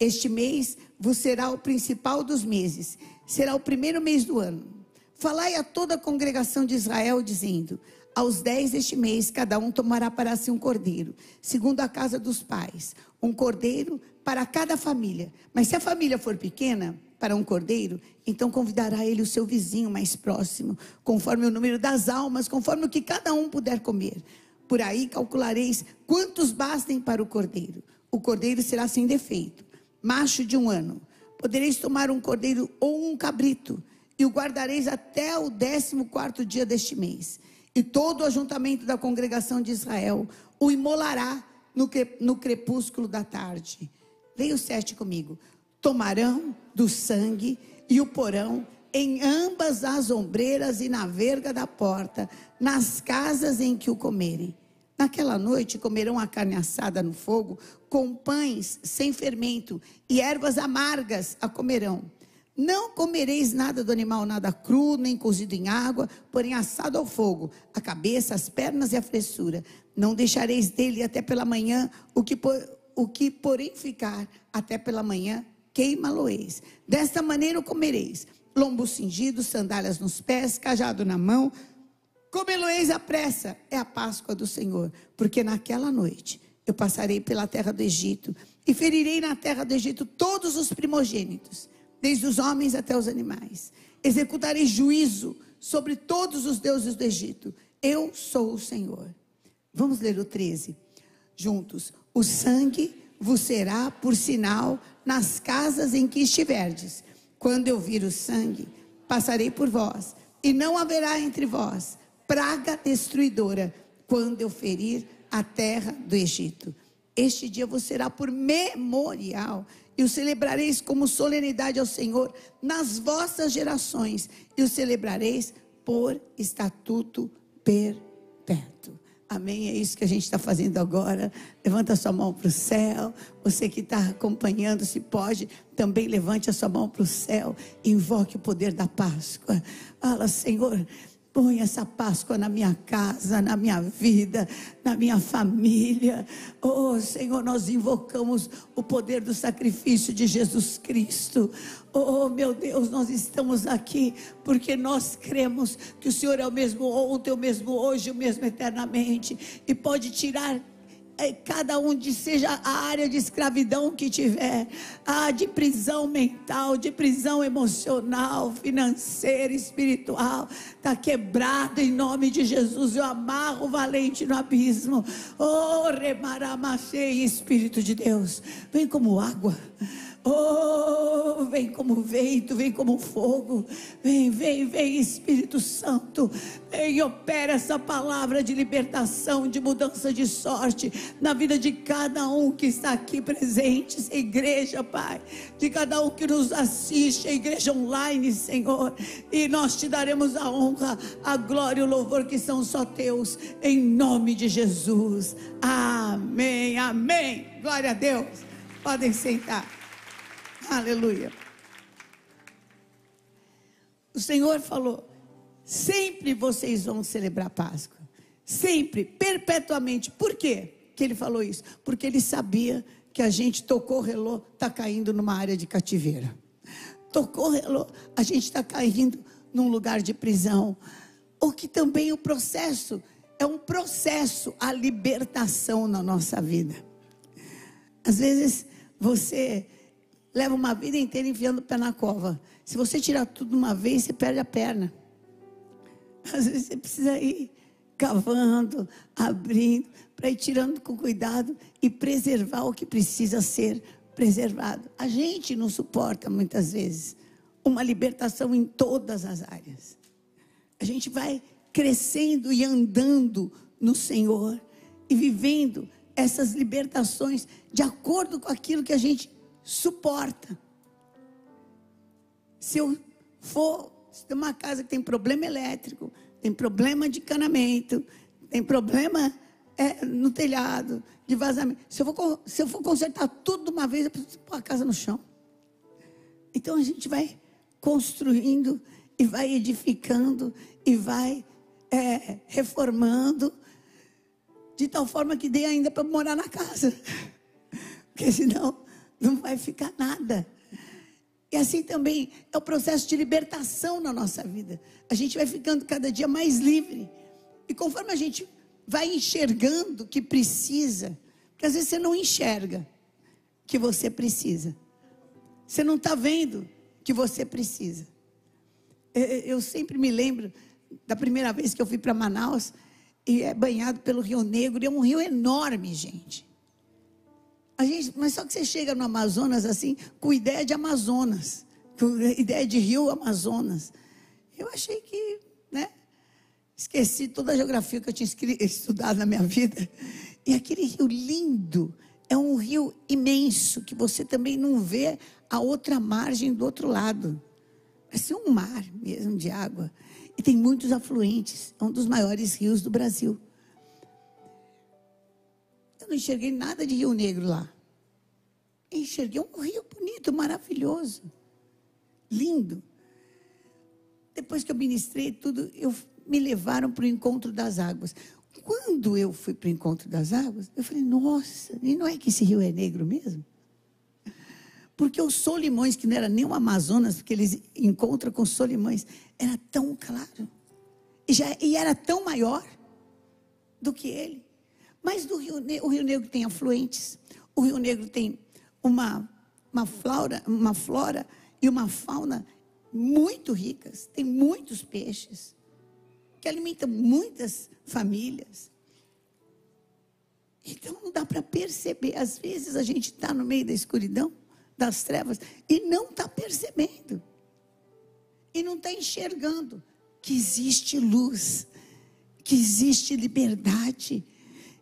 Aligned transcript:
Este 0.00 0.30
mês 0.30 0.78
vos 0.98 1.18
será 1.18 1.50
o 1.50 1.58
principal 1.58 2.24
dos 2.24 2.42
meses, 2.42 2.96
será 3.26 3.54
o 3.54 3.60
primeiro 3.60 4.00
mês 4.00 4.24
do 4.24 4.38
ano. 4.38 4.64
Falai 5.14 5.56
a 5.56 5.62
toda 5.62 5.92
a 5.96 5.98
congregação 5.98 6.64
de 6.64 6.74
Israel, 6.74 7.20
dizendo: 7.20 7.78
Aos 8.14 8.40
dez 8.40 8.70
deste 8.70 8.96
mês, 8.96 9.30
cada 9.30 9.58
um 9.58 9.70
tomará 9.70 10.10
para 10.10 10.34
si 10.36 10.50
um 10.50 10.58
cordeiro, 10.58 11.14
segundo 11.42 11.80
a 11.80 11.88
casa 11.88 12.18
dos 12.18 12.42
pais, 12.42 12.96
um 13.22 13.30
cordeiro 13.30 14.00
para 14.24 14.46
cada 14.46 14.74
família. 14.74 15.30
Mas 15.52 15.68
se 15.68 15.76
a 15.76 15.80
família 15.80 16.16
for 16.16 16.34
pequena, 16.38 16.98
para 17.18 17.36
um 17.36 17.44
cordeiro, 17.44 18.00
então 18.26 18.50
convidará 18.50 19.04
ele 19.04 19.20
o 19.20 19.26
seu 19.26 19.44
vizinho 19.44 19.90
mais 19.90 20.16
próximo, 20.16 20.78
conforme 21.04 21.44
o 21.44 21.50
número 21.50 21.78
das 21.78 22.08
almas, 22.08 22.48
conforme 22.48 22.86
o 22.86 22.88
que 22.88 23.02
cada 23.02 23.34
um 23.34 23.50
puder 23.50 23.80
comer. 23.80 24.16
Por 24.66 24.80
aí 24.80 25.06
calculareis 25.06 25.84
quantos 26.06 26.52
bastem 26.52 26.98
para 26.98 27.22
o 27.22 27.26
cordeiro. 27.26 27.84
O 28.10 28.18
cordeiro 28.18 28.62
será 28.62 28.88
sem 28.88 29.06
defeito, 29.06 29.62
macho 30.02 30.44
de 30.44 30.56
um 30.56 30.68
ano. 30.70 31.00
Podereis 31.38 31.76
tomar 31.76 32.10
um 32.10 32.20
cordeiro 32.20 32.70
ou 32.78 33.10
um 33.10 33.16
cabrito, 33.16 33.82
e 34.18 34.26
o 34.26 34.30
guardareis 34.30 34.86
até 34.86 35.38
o 35.38 35.48
décimo 35.48 36.04
quarto 36.04 36.44
dia 36.44 36.66
deste 36.66 36.94
mês. 36.94 37.40
E 37.74 37.82
todo 37.82 38.20
o 38.20 38.24
ajuntamento 38.24 38.84
da 38.84 38.98
congregação 38.98 39.62
de 39.62 39.70
Israel 39.70 40.28
o 40.58 40.70
imolará 40.70 41.42
no, 41.74 42.36
crepúsculo 42.36 43.08
da 43.08 43.24
tarde. 43.24 43.90
Veio 44.36 44.58
sete 44.58 44.94
comigo 44.94 45.38
tomarão 45.80 46.54
do 46.74 46.88
sangue 46.88 47.58
e 47.88 48.00
o 48.00 48.06
porão 48.06 48.66
em 48.92 49.22
ambas 49.22 49.84
as 49.84 50.10
ombreiras 50.10 50.80
e 50.80 50.88
na 50.88 51.06
verga 51.06 51.52
da 51.52 51.66
porta, 51.66 52.28
nas 52.58 53.00
casas 53.00 53.60
em 53.60 53.76
que 53.76 53.90
o 53.90 53.96
comerem. 53.96 54.56
Naquela 55.00 55.38
noite 55.38 55.78
comerão 55.78 56.18
a 56.18 56.26
carne 56.26 56.54
assada 56.54 57.02
no 57.02 57.14
fogo, 57.14 57.58
com 57.88 58.14
pães 58.14 58.78
sem 58.82 59.14
fermento 59.14 59.80
e 60.06 60.20
ervas 60.20 60.58
amargas 60.58 61.38
a 61.40 61.48
comerão. 61.48 62.02
Não 62.54 62.90
comereis 62.90 63.54
nada 63.54 63.82
do 63.82 63.92
animal, 63.92 64.26
nada 64.26 64.52
cru, 64.52 64.98
nem 64.98 65.16
cozido 65.16 65.54
em 65.54 65.68
água, 65.68 66.06
porém 66.30 66.52
assado 66.52 66.98
ao 66.98 67.06
fogo, 67.06 67.50
a 67.72 67.80
cabeça, 67.80 68.34
as 68.34 68.50
pernas 68.50 68.92
e 68.92 68.98
a 68.98 69.00
fressura. 69.00 69.64
Não 69.96 70.14
deixareis 70.14 70.68
dele 70.68 71.02
até 71.02 71.22
pela 71.22 71.46
manhã, 71.46 71.88
o 72.14 72.22
que, 72.22 72.38
o 72.94 73.08
que 73.08 73.30
porém 73.30 73.74
ficar 73.74 74.28
até 74.52 74.76
pela 74.76 75.02
manhã, 75.02 75.42
queima-lo-eis. 75.72 76.62
Desta 76.86 77.22
maneira 77.22 77.58
o 77.58 77.62
comereis: 77.62 78.26
lombo 78.54 78.86
cingido, 78.86 79.42
sandálias 79.42 79.98
nos 79.98 80.20
pés, 80.20 80.58
cajado 80.58 81.06
na 81.06 81.16
mão. 81.16 81.50
Comê-lo-eis 82.30 82.90
à 82.90 82.98
pressa, 82.98 83.56
é 83.70 83.76
a 83.76 83.84
Páscoa 83.84 84.34
do 84.34 84.46
Senhor, 84.46 84.92
porque 85.16 85.42
naquela 85.42 85.90
noite 85.90 86.40
eu 86.64 86.72
passarei 86.72 87.20
pela 87.20 87.46
terra 87.46 87.72
do 87.72 87.82
Egito 87.82 88.34
e 88.66 88.72
ferirei 88.72 89.20
na 89.20 89.34
terra 89.34 89.64
do 89.64 89.74
Egito 89.74 90.06
todos 90.06 90.56
os 90.56 90.72
primogênitos, 90.72 91.68
desde 92.00 92.26
os 92.26 92.38
homens 92.38 92.74
até 92.74 92.96
os 92.96 93.08
animais. 93.08 93.72
Executarei 94.02 94.64
juízo 94.64 95.36
sobre 95.58 95.96
todos 95.96 96.46
os 96.46 96.60
deuses 96.60 96.94
do 96.94 97.02
Egito. 97.02 97.52
Eu 97.82 98.12
sou 98.14 98.54
o 98.54 98.58
Senhor. 98.58 99.12
Vamos 99.74 100.00
ler 100.00 100.18
o 100.18 100.24
13 100.24 100.76
juntos. 101.34 101.92
O 102.14 102.22
sangue 102.22 102.94
vos 103.18 103.40
será 103.40 103.90
por 103.90 104.14
sinal 104.14 104.78
nas 105.04 105.40
casas 105.40 105.94
em 105.94 106.06
que 106.06 106.20
estiverdes. 106.20 107.02
Quando 107.38 107.66
eu 107.66 107.80
vir 107.80 108.04
o 108.04 108.10
sangue, 108.10 108.68
passarei 109.08 109.50
por 109.50 109.68
vós, 109.68 110.14
e 110.42 110.52
não 110.52 110.78
haverá 110.78 111.18
entre 111.18 111.44
vós 111.44 111.98
praga 112.30 112.78
destruidora, 112.84 113.74
quando 114.06 114.40
eu 114.40 114.48
ferir 114.48 115.04
a 115.32 115.42
terra 115.42 115.90
do 115.90 116.14
Egito. 116.14 116.72
Este 117.16 117.48
dia 117.48 117.66
vos 117.66 117.82
será 117.82 118.08
por 118.08 118.30
memorial, 118.30 119.66
e 119.98 120.04
o 120.04 120.08
celebrareis 120.08 120.80
como 120.80 121.08
solenidade 121.08 121.80
ao 121.80 121.86
Senhor 121.86 122.32
nas 122.62 123.00
vossas 123.00 123.52
gerações, 123.52 124.30
e 124.56 124.62
o 124.62 124.68
celebrareis 124.68 125.52
por 125.84 126.20
estatuto 126.38 127.28
perpétuo. 127.64 128.96
Amém? 129.28 129.68
É 129.68 129.72
isso 129.74 129.96
que 129.96 130.04
a 130.04 130.08
gente 130.08 130.22
está 130.22 130.38
fazendo 130.38 130.78
agora. 130.78 131.32
Levanta 131.64 131.94
a 131.94 131.96
sua 131.96 132.12
mão 132.12 132.32
para 132.32 132.48
o 132.48 132.50
céu. 132.50 133.12
Você 133.44 133.68
que 133.68 133.80
está 133.80 134.08
acompanhando, 134.08 134.84
se 134.84 135.00
pode, 135.00 135.48
também 135.76 136.08
levante 136.08 136.50
a 136.50 136.52
sua 136.52 136.68
mão 136.68 136.88
para 136.88 137.02
o 137.02 137.06
céu. 137.06 137.54
Invoque 137.84 138.36
o 138.36 138.40
poder 138.40 138.72
da 138.72 138.88
Páscoa. 138.88 139.62
Fala, 140.00 140.26
Senhor, 140.26 140.84
Põe 141.40 141.60
essa 141.60 141.86
Páscoa 141.86 142.36
na 142.36 142.50
minha 142.50 142.76
casa, 142.84 143.40
na 143.40 143.56
minha 143.56 143.80
vida, 143.80 144.46
na 144.84 144.94
minha 144.94 145.18
família. 145.18 146.26
Oh, 146.60 147.00
Senhor, 147.00 147.42
nós 147.42 147.70
invocamos 147.70 148.50
o 148.76 148.82
poder 148.82 149.22
do 149.22 149.32
sacrifício 149.32 150.12
de 150.12 150.26
Jesus 150.26 150.76
Cristo. 150.76 151.50
Oh, 151.94 152.28
meu 152.28 152.52
Deus, 152.52 152.90
nós 152.90 153.08
estamos 153.08 153.66
aqui 153.66 154.12
porque 154.44 154.76
nós 154.76 155.16
cremos 155.18 155.78
que 155.98 156.10
o 156.10 156.12
Senhor 156.12 156.38
é 156.38 156.46
o 156.46 156.52
mesmo 156.52 156.84
ontem, 156.84 157.30
o 157.30 157.38
mesmo 157.38 157.70
hoje, 157.70 158.10
o 158.10 158.14
mesmo 158.14 158.44
eternamente 158.44 159.62
e 159.66 159.74
pode 159.74 160.10
tirar 160.10 160.60
cada 161.44 161.78
um 161.78 161.94
de 161.94 162.12
seja 162.12 162.60
a 162.64 162.86
área 162.86 163.08
de 163.08 163.16
escravidão 163.16 163.90
que 163.90 164.08
tiver, 164.08 164.66
ah, 165.06 165.30
de 165.30 165.46
prisão 165.46 166.06
mental, 166.06 166.76
de 166.76 166.90
prisão 166.90 167.42
emocional, 167.44 168.52
financeira, 168.52 169.52
espiritual, 169.52 170.48
está 170.76 170.96
quebrado 170.96 171.80
em 171.80 171.90
nome 171.90 172.30
de 172.30 172.44
Jesus. 172.44 172.96
Eu 172.96 173.04
amarro 173.04 173.66
o 173.66 173.68
valente 173.68 174.26
no 174.26 174.36
abismo. 174.36 175.04
Oh, 175.38 175.90
remaramachei, 175.90 177.22
Espírito 177.24 177.82
de 177.82 177.94
Deus, 177.94 178.42
vem 178.72 178.86
como 178.86 179.20
água. 179.20 179.56
Oh, 180.22 181.46
vem 181.46 181.68
como 181.68 182.02
vento, 182.02 182.54
vem 182.54 182.70
como 182.70 182.98
fogo. 182.98 183.64
Vem, 184.02 184.30
vem, 184.30 184.66
vem, 184.66 184.98
Espírito 184.98 185.58
Santo. 185.58 186.30
Vem 186.70 187.00
opera 187.00 187.54
essa 187.54 187.78
palavra 187.78 188.42
de 188.42 188.54
libertação, 188.54 189.48
de 189.48 189.60
mudança 189.60 190.12
de 190.12 190.26
sorte 190.26 190.92
na 191.20 191.32
vida 191.32 191.58
de 191.58 191.72
cada 191.72 192.28
um 192.28 192.52
que 192.52 192.66
está 192.66 192.92
aqui 192.92 193.22
presente, 193.22 193.96
igreja, 194.10 194.84
Pai. 194.84 195.22
De 195.58 195.70
cada 195.70 196.02
um 196.02 196.10
que 196.10 196.26
nos 196.26 196.52
assiste, 196.52 197.26
a 197.26 197.32
igreja 197.32 197.72
online, 197.72 198.30
Senhor. 198.32 198.94
E 199.32 199.48
nós 199.48 199.76
te 199.76 199.88
daremos 199.88 200.36
a 200.36 200.50
honra, 200.50 200.98
a 201.24 201.36
glória 201.38 201.80
e 201.80 201.84
o 201.84 201.86
louvor 201.86 202.26
que 202.26 202.38
são 202.38 202.62
só 202.62 202.84
teus, 202.84 203.38
em 203.62 203.80
nome 203.80 204.34
de 204.34 204.48
Jesus. 204.48 205.34
Amém, 205.62 206.78
amém. 206.78 207.46
Glória 207.62 207.92
a 207.92 207.94
Deus. 207.94 208.26
Podem 208.82 209.14
sentar. 209.14 209.79
Aleluia. 210.70 211.32
O 214.14 214.20
Senhor 214.20 214.60
falou: 214.60 215.10
sempre 215.64 216.32
vocês 216.32 216.84
vão 216.84 217.02
celebrar 217.02 217.50
Páscoa. 217.50 217.98
Sempre, 218.44 219.04
perpetuamente. 219.04 220.12
Por 220.12 220.36
quê 220.36 220.72
que 220.94 221.02
ele 221.02 221.16
falou 221.16 221.42
isso? 221.42 221.64
Porque 221.84 222.06
ele 222.06 222.20
sabia 222.20 222.84
que 223.12 223.20
a 223.20 223.30
gente 223.30 223.64
tocou 223.64 224.00
relô, 224.00 224.42
está 224.52 224.70
caindo 224.70 225.12
numa 225.12 225.34
área 225.34 225.56
de 225.56 225.66
cativeiro. 225.66 226.32
Tocou 227.12 227.50
relô, 227.50 227.88
a 228.16 228.22
gente 228.22 228.44
está 228.44 228.62
caindo 228.62 229.18
num 229.52 229.68
lugar 229.68 230.00
de 230.00 230.14
prisão. 230.14 230.76
O 231.40 231.50
que 231.50 231.66
também 231.66 232.12
o 232.12 232.16
processo 232.16 233.02
é 233.40 233.46
um 233.46 233.58
processo 233.58 234.54
a 234.60 234.72
libertação 234.72 235.88
na 235.88 236.00
nossa 236.00 236.40
vida. 236.40 236.76
Às 238.04 238.18
vezes 238.18 238.66
você 239.00 239.66
leva 240.34 240.54
uma 240.54 240.74
vida 240.74 240.96
inteira 240.96 241.28
enfiando 241.28 241.58
o 241.58 241.62
pé 241.62 241.76
na 241.76 241.92
cova. 241.92 242.40
Se 242.64 242.76
você 242.76 243.00
tirar 243.00 243.26
tudo 243.26 243.50
de 243.50 243.56
uma 243.56 243.74
vez, 243.74 244.04
você 244.04 244.12
perde 244.12 244.38
a 244.38 244.44
perna. 244.44 244.92
Às 246.32 246.46
vezes 246.46 246.66
você 246.66 246.76
precisa 246.76 247.18
ir 247.18 247.50
cavando, 247.96 248.88
abrindo, 249.14 249.88
para 250.16 250.30
ir 250.30 250.36
tirando 250.36 250.80
com 250.80 250.96
cuidado 250.96 251.56
e 251.82 251.90
preservar 251.90 252.64
o 252.64 252.72
que 252.72 252.86
precisa 252.86 253.40
ser 253.40 253.82
preservado. 254.14 254.88
A 254.98 255.08
gente 255.08 255.56
não 255.56 255.68
suporta 255.68 256.30
muitas 256.30 256.72
vezes 256.72 257.16
uma 257.64 257.82
libertação 257.82 258.54
em 258.54 258.64
todas 258.64 259.24
as 259.24 259.42
áreas. 259.42 259.98
A 260.78 260.84
gente 260.84 261.10
vai 261.10 261.42
crescendo 261.72 262.52
e 262.52 262.64
andando 262.64 263.52
no 263.80 263.94
Senhor 263.94 264.60
e 265.08 265.14
vivendo 265.14 265.88
essas 266.16 266.52
libertações 266.52 267.46
de 267.72 267.82
acordo 267.82 268.40
com 268.40 268.50
aquilo 268.50 268.82
que 268.82 268.92
a 268.92 268.98
gente 268.98 269.30
suporta. 269.62 270.58
Se 272.58 272.78
eu 272.78 272.96
for, 273.40 273.92
se 274.12 274.26
tem 274.26 274.36
uma 274.36 274.52
casa 274.52 274.82
que 274.82 274.90
tem 274.90 275.00
problema 275.00 275.46
elétrico, 275.46 276.12
tem 276.40 276.52
problema 276.52 277.08
de 277.08 277.20
encanamento, 277.20 278.04
tem 278.48 278.62
problema 278.62 279.32
é, 279.76 280.04
no 280.04 280.30
telhado, 280.30 281.02
de 281.26 281.34
vazamento. 281.34 281.80
Se 281.88 282.02
eu, 282.02 282.14
for, 282.14 282.40
se 282.44 282.62
eu 282.62 282.66
for 282.66 282.82
consertar 282.82 283.28
tudo 283.28 283.64
de 283.64 283.70
uma 283.70 283.86
vez, 283.86 284.04
eu 284.04 284.10
preciso 284.10 284.38
pôr 284.40 284.56
a 284.56 284.62
casa 284.62 284.84
no 284.84 284.92
chão. 284.92 285.20
Então 286.54 286.76
a 286.76 286.82
gente 286.82 287.08
vai 287.08 287.38
construindo 287.80 288.80
e 289.18 289.24
vai 289.24 289.52
edificando 289.52 290.52
e 290.84 290.96
vai 290.96 291.44
é, 291.90 292.38
reformando 292.46 293.52
de 294.76 294.88
tal 294.88 295.06
forma 295.06 295.36
que 295.36 295.48
dê 295.48 295.64
ainda 295.64 295.90
para 295.90 296.02
morar 296.02 296.34
na 296.34 296.48
casa. 296.48 296.94
Porque 298.12 298.32
senão 298.32 298.84
Não 299.20 299.36
vai 299.36 299.58
ficar 299.58 299.92
nada. 299.98 300.46
E 301.52 301.56
assim 301.56 301.82
também 301.82 302.30
é 302.52 302.56
o 302.56 302.60
processo 302.60 303.08
de 303.08 303.16
libertação 303.16 304.00
na 304.00 304.12
nossa 304.12 304.42
vida. 304.42 304.80
A 305.10 305.14
gente 305.14 305.36
vai 305.36 305.46
ficando 305.46 305.84
cada 305.84 306.10
dia 306.10 306.26
mais 306.26 306.58
livre. 306.58 307.08
E 307.68 307.74
conforme 307.74 308.12
a 308.12 308.16
gente 308.16 308.48
vai 308.86 309.14
enxergando 309.14 310.06
que 310.06 310.22
precisa, 310.22 311.16
porque 311.50 311.66
às 311.66 311.74
vezes 311.74 311.88
você 311.88 311.98
não 311.98 312.14
enxerga 312.14 312.86
que 313.66 313.78
você 313.78 314.08
precisa. 314.08 314.74
Você 315.66 315.84
não 315.84 315.96
está 315.96 316.14
vendo 316.14 316.68
que 317.04 317.12
você 317.12 317.44
precisa. 317.44 318.06
Eu 319.14 319.60
sempre 319.60 319.98
me 319.98 320.10
lembro 320.10 320.52
da 321.06 321.14
primeira 321.14 321.52
vez 321.52 321.74
que 321.74 321.82
eu 321.82 321.86
fui 321.86 321.98
para 321.98 322.14
Manaus 322.14 322.72
e 323.26 323.42
é 323.42 323.54
banhado 323.54 324.00
pelo 324.00 324.20
Rio 324.20 324.42
Negro, 324.42 324.82
e 324.82 324.86
é 324.86 324.90
um 324.90 325.00
rio 325.00 325.20
enorme, 325.20 325.94
gente. 325.94 326.44
A 327.80 327.84
gente, 327.86 328.12
mas 328.14 328.34
só 328.34 328.44
que 328.44 328.52
você 328.52 328.62
chega 328.62 328.94
no 328.94 329.04
Amazonas 329.04 329.64
assim, 329.64 329.96
com 330.20 330.34
ideia 330.34 330.66
de 330.66 330.74
Amazonas, 330.74 331.64
com 331.98 332.20
ideia 332.20 332.66
de 332.66 332.78
rio 332.78 333.08
Amazonas. 333.08 333.90
Eu 334.58 334.68
achei 334.68 335.00
que, 335.00 335.38
né? 335.72 335.88
Esqueci 336.76 337.26
toda 337.26 337.52
a 337.52 337.56
geografia 337.56 337.98
que 337.98 338.10
eu 338.10 338.12
tinha 338.12 338.28
estudado 338.60 339.16
na 339.16 339.24
minha 339.24 339.42
vida. 339.42 339.88
E 340.46 340.52
aquele 340.52 340.84
rio 340.84 341.06
lindo, 341.06 341.94
é 342.28 342.36
um 342.36 342.56
rio 342.56 342.94
imenso, 343.08 343.80
que 343.80 343.94
você 343.94 344.26
também 344.26 344.58
não 344.58 344.78
vê 344.78 345.18
a 345.48 345.58
outra 345.58 345.98
margem 345.98 346.52
do 346.52 346.66
outro 346.66 346.86
lado. 346.86 347.40
Parece 348.08 348.34
um 348.34 348.50
mar 348.50 348.84
mesmo 348.92 349.38
de 349.38 349.50
água. 349.50 349.90
E 350.36 350.42
tem 350.42 350.54
muitos 350.54 350.92
afluentes. 350.92 351.74
É 351.80 351.84
um 351.84 351.90
dos 351.90 352.06
maiores 352.06 352.56
rios 352.56 352.82
do 352.82 352.90
Brasil 352.90 353.40
não 356.10 356.16
enxerguei 356.16 356.50
nada 356.50 356.84
de 356.84 356.94
Rio 356.96 357.14
Negro 357.14 357.46
lá. 357.46 357.72
Enxerguei 358.90 359.40
um 359.40 359.60
rio 359.60 359.84
bonito, 359.94 360.32
maravilhoso, 360.32 361.22
lindo. 362.28 362.82
Depois 364.34 364.64
que 364.64 364.72
eu 364.72 364.76
ministrei 364.76 365.30
tudo, 365.30 365.70
eu, 365.72 365.94
me 366.26 366.40
levaram 366.40 366.90
para 366.90 367.04
o 367.04 367.06
encontro 367.06 367.52
das 367.52 367.78
águas. 367.78 368.14
Quando 368.64 369.16
eu 369.16 369.32
fui 369.32 369.54
para 369.54 369.68
o 369.68 369.70
encontro 369.70 370.08
das 370.08 370.32
águas, 370.32 370.70
eu 370.76 370.82
falei, 370.82 371.02
nossa, 371.02 371.78
e 371.80 371.94
não 371.94 372.06
é 372.06 372.18
que 372.18 372.30
esse 372.30 372.44
rio 372.44 372.60
é 372.60 372.72
negro 372.72 373.06
mesmo? 373.06 373.44
Porque 374.96 375.22
os 375.22 375.34
Solimões, 375.34 375.94
que 375.94 376.06
não 376.06 376.16
era 376.16 376.28
nem 376.28 376.44
o 376.44 376.52
Amazonas, 376.52 377.16
porque 377.16 377.32
eles 377.32 377.62
encontram 377.74 378.32
com 378.32 378.44
Solimões, 378.44 379.06
era 379.38 379.56
tão 379.70 379.96
claro. 379.96 380.48
E, 381.26 381.32
já, 381.32 381.56
e 381.60 381.76
era 381.76 381.94
tão 381.94 382.24
maior 382.24 382.66
do 383.80 383.92
que 383.92 384.08
ele. 384.08 384.49
Mas 385.02 385.24
do 385.24 385.36
Rio, 385.36 385.56
o 385.82 385.88
Rio 385.88 386.02
Negro 386.02 386.28
tem 386.28 386.44
afluentes, 386.44 387.18
o 387.54 387.62
Rio 387.62 387.78
Negro 387.78 388.08
tem 388.08 388.38
uma, 388.82 389.28
uma, 389.72 389.86
flora, 389.86 390.42
uma 390.46 390.74
flora 390.74 391.26
e 391.60 391.68
uma 391.68 391.88
fauna 391.88 392.46
muito 392.92 393.52
ricas, 393.52 394.08
tem 394.12 394.24
muitos 394.24 394.82
peixes, 394.82 395.54
que 396.40 396.48
alimentam 396.48 396.88
muitas 396.88 397.70
famílias. 397.84 398.70
Então 400.64 400.98
não 401.02 401.12
dá 401.12 401.24
para 401.24 401.42
perceber. 401.42 402.16
Às 402.16 402.38
vezes 402.38 402.76
a 402.76 402.82
gente 402.82 403.12
está 403.12 403.32
no 403.34 403.44
meio 403.44 403.64
da 403.64 403.72
escuridão, 403.72 404.32
das 404.76 405.02
trevas, 405.02 405.38
e 405.68 405.80
não 405.80 406.10
está 406.10 406.26
percebendo. 406.28 407.22
E 408.52 408.62
não 408.62 408.76
está 408.76 408.92
enxergando 408.92 409.82
que 410.22 410.34
existe 410.34 410.98
luz, 410.98 411.66
que 412.42 412.54
existe 412.54 413.16
liberdade, 413.16 414.24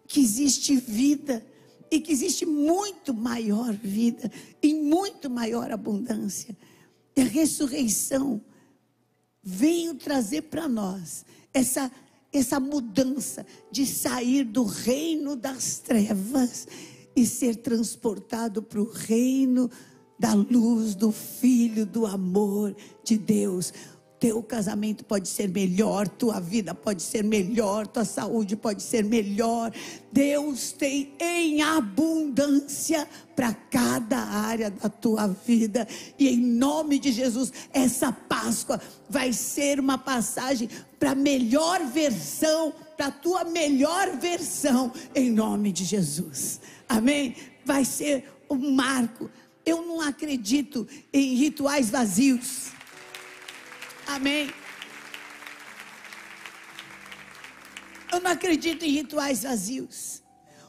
que 0.09 0.21
existe 0.21 0.75
vida 0.75 1.47
e 1.91 2.01
que 2.01 2.11
existe 2.11 2.45
muito 2.45 3.15
maior 3.15 3.73
vida 3.73 4.29
e 4.61 4.75
muito 4.75 5.31
maior 5.31 5.71
abundância. 5.71 6.57
E 7.15 7.21
a 7.21 7.25
ressurreição 7.25 8.41
veio 9.43 9.95
trazer 9.95 10.43
para 10.43 10.67
nós 10.69 11.25
essa 11.55 11.93
essa 12.33 12.61
mudança 12.61 13.47
de 13.71 13.87
sair 13.87 14.45
do 14.45 14.65
reino 14.65 15.35
das 15.35 15.79
trevas 15.79 16.69
e 17.17 17.27
ser 17.27 17.57
transportado 17.57 18.63
para 18.63 18.81
o 18.81 18.91
reino 18.91 19.71
da 20.19 20.35
luz 20.35 20.95
do 20.95 21.11
Filho 21.11 21.87
do 21.87 22.07
amor 22.07 22.77
de 23.03 23.17
Deus. 23.17 23.73
Teu 24.21 24.43
casamento 24.43 25.05
pode 25.05 25.29
ser 25.29 25.49
melhor, 25.49 26.09
tua 26.09 26.41
vida 26.41 26.75
pode 26.75 27.03
ser 27.03 27.23
melhor, 27.23 27.87
tua 27.87 28.05
saúde 28.05 28.57
pode 28.57 28.83
ser 28.83 29.05
melhor. 29.05 29.73
Deus 30.11 30.73
tem 30.73 31.15
em 31.21 31.63
abundância 31.63 33.09
para 33.37 33.55
cada 33.55 34.19
área 34.19 34.71
da 34.71 34.89
tua 34.89 35.29
vida. 35.29 35.87
E 36.19 36.29
em 36.29 36.37
nome 36.37 36.99
de 36.99 37.13
Jesus, 37.13 37.53
essa 37.73 38.11
Páscoa 38.11 38.81
vai 39.09 39.33
ser 39.33 39.79
uma 39.79 39.97
passagem 39.97 40.69
para 40.99 41.13
a 41.13 41.15
melhor 41.15 41.87
versão, 41.87 42.75
para 42.97 43.07
a 43.07 43.13
tua 43.13 43.45
melhor 43.45 44.17
versão, 44.17 44.93
em 45.15 45.31
nome 45.31 45.71
de 45.71 45.85
Jesus. 45.85 46.61
Amém? 46.89 47.37
Vai 47.65 47.85
ser 47.85 48.25
um 48.51 48.73
marco. 48.73 49.31
Eu 49.65 49.83
não 49.83 50.01
acredito 50.01 50.89
em 51.13 51.37
rituais 51.37 51.91
vazios. 51.91 52.78
Amém. 54.09 54.51
Eu 58.11 58.21
não 58.21 58.31
acredito 58.31 58.83
em 58.83 58.91
rituais 58.91 59.43
vazios. 59.43 60.23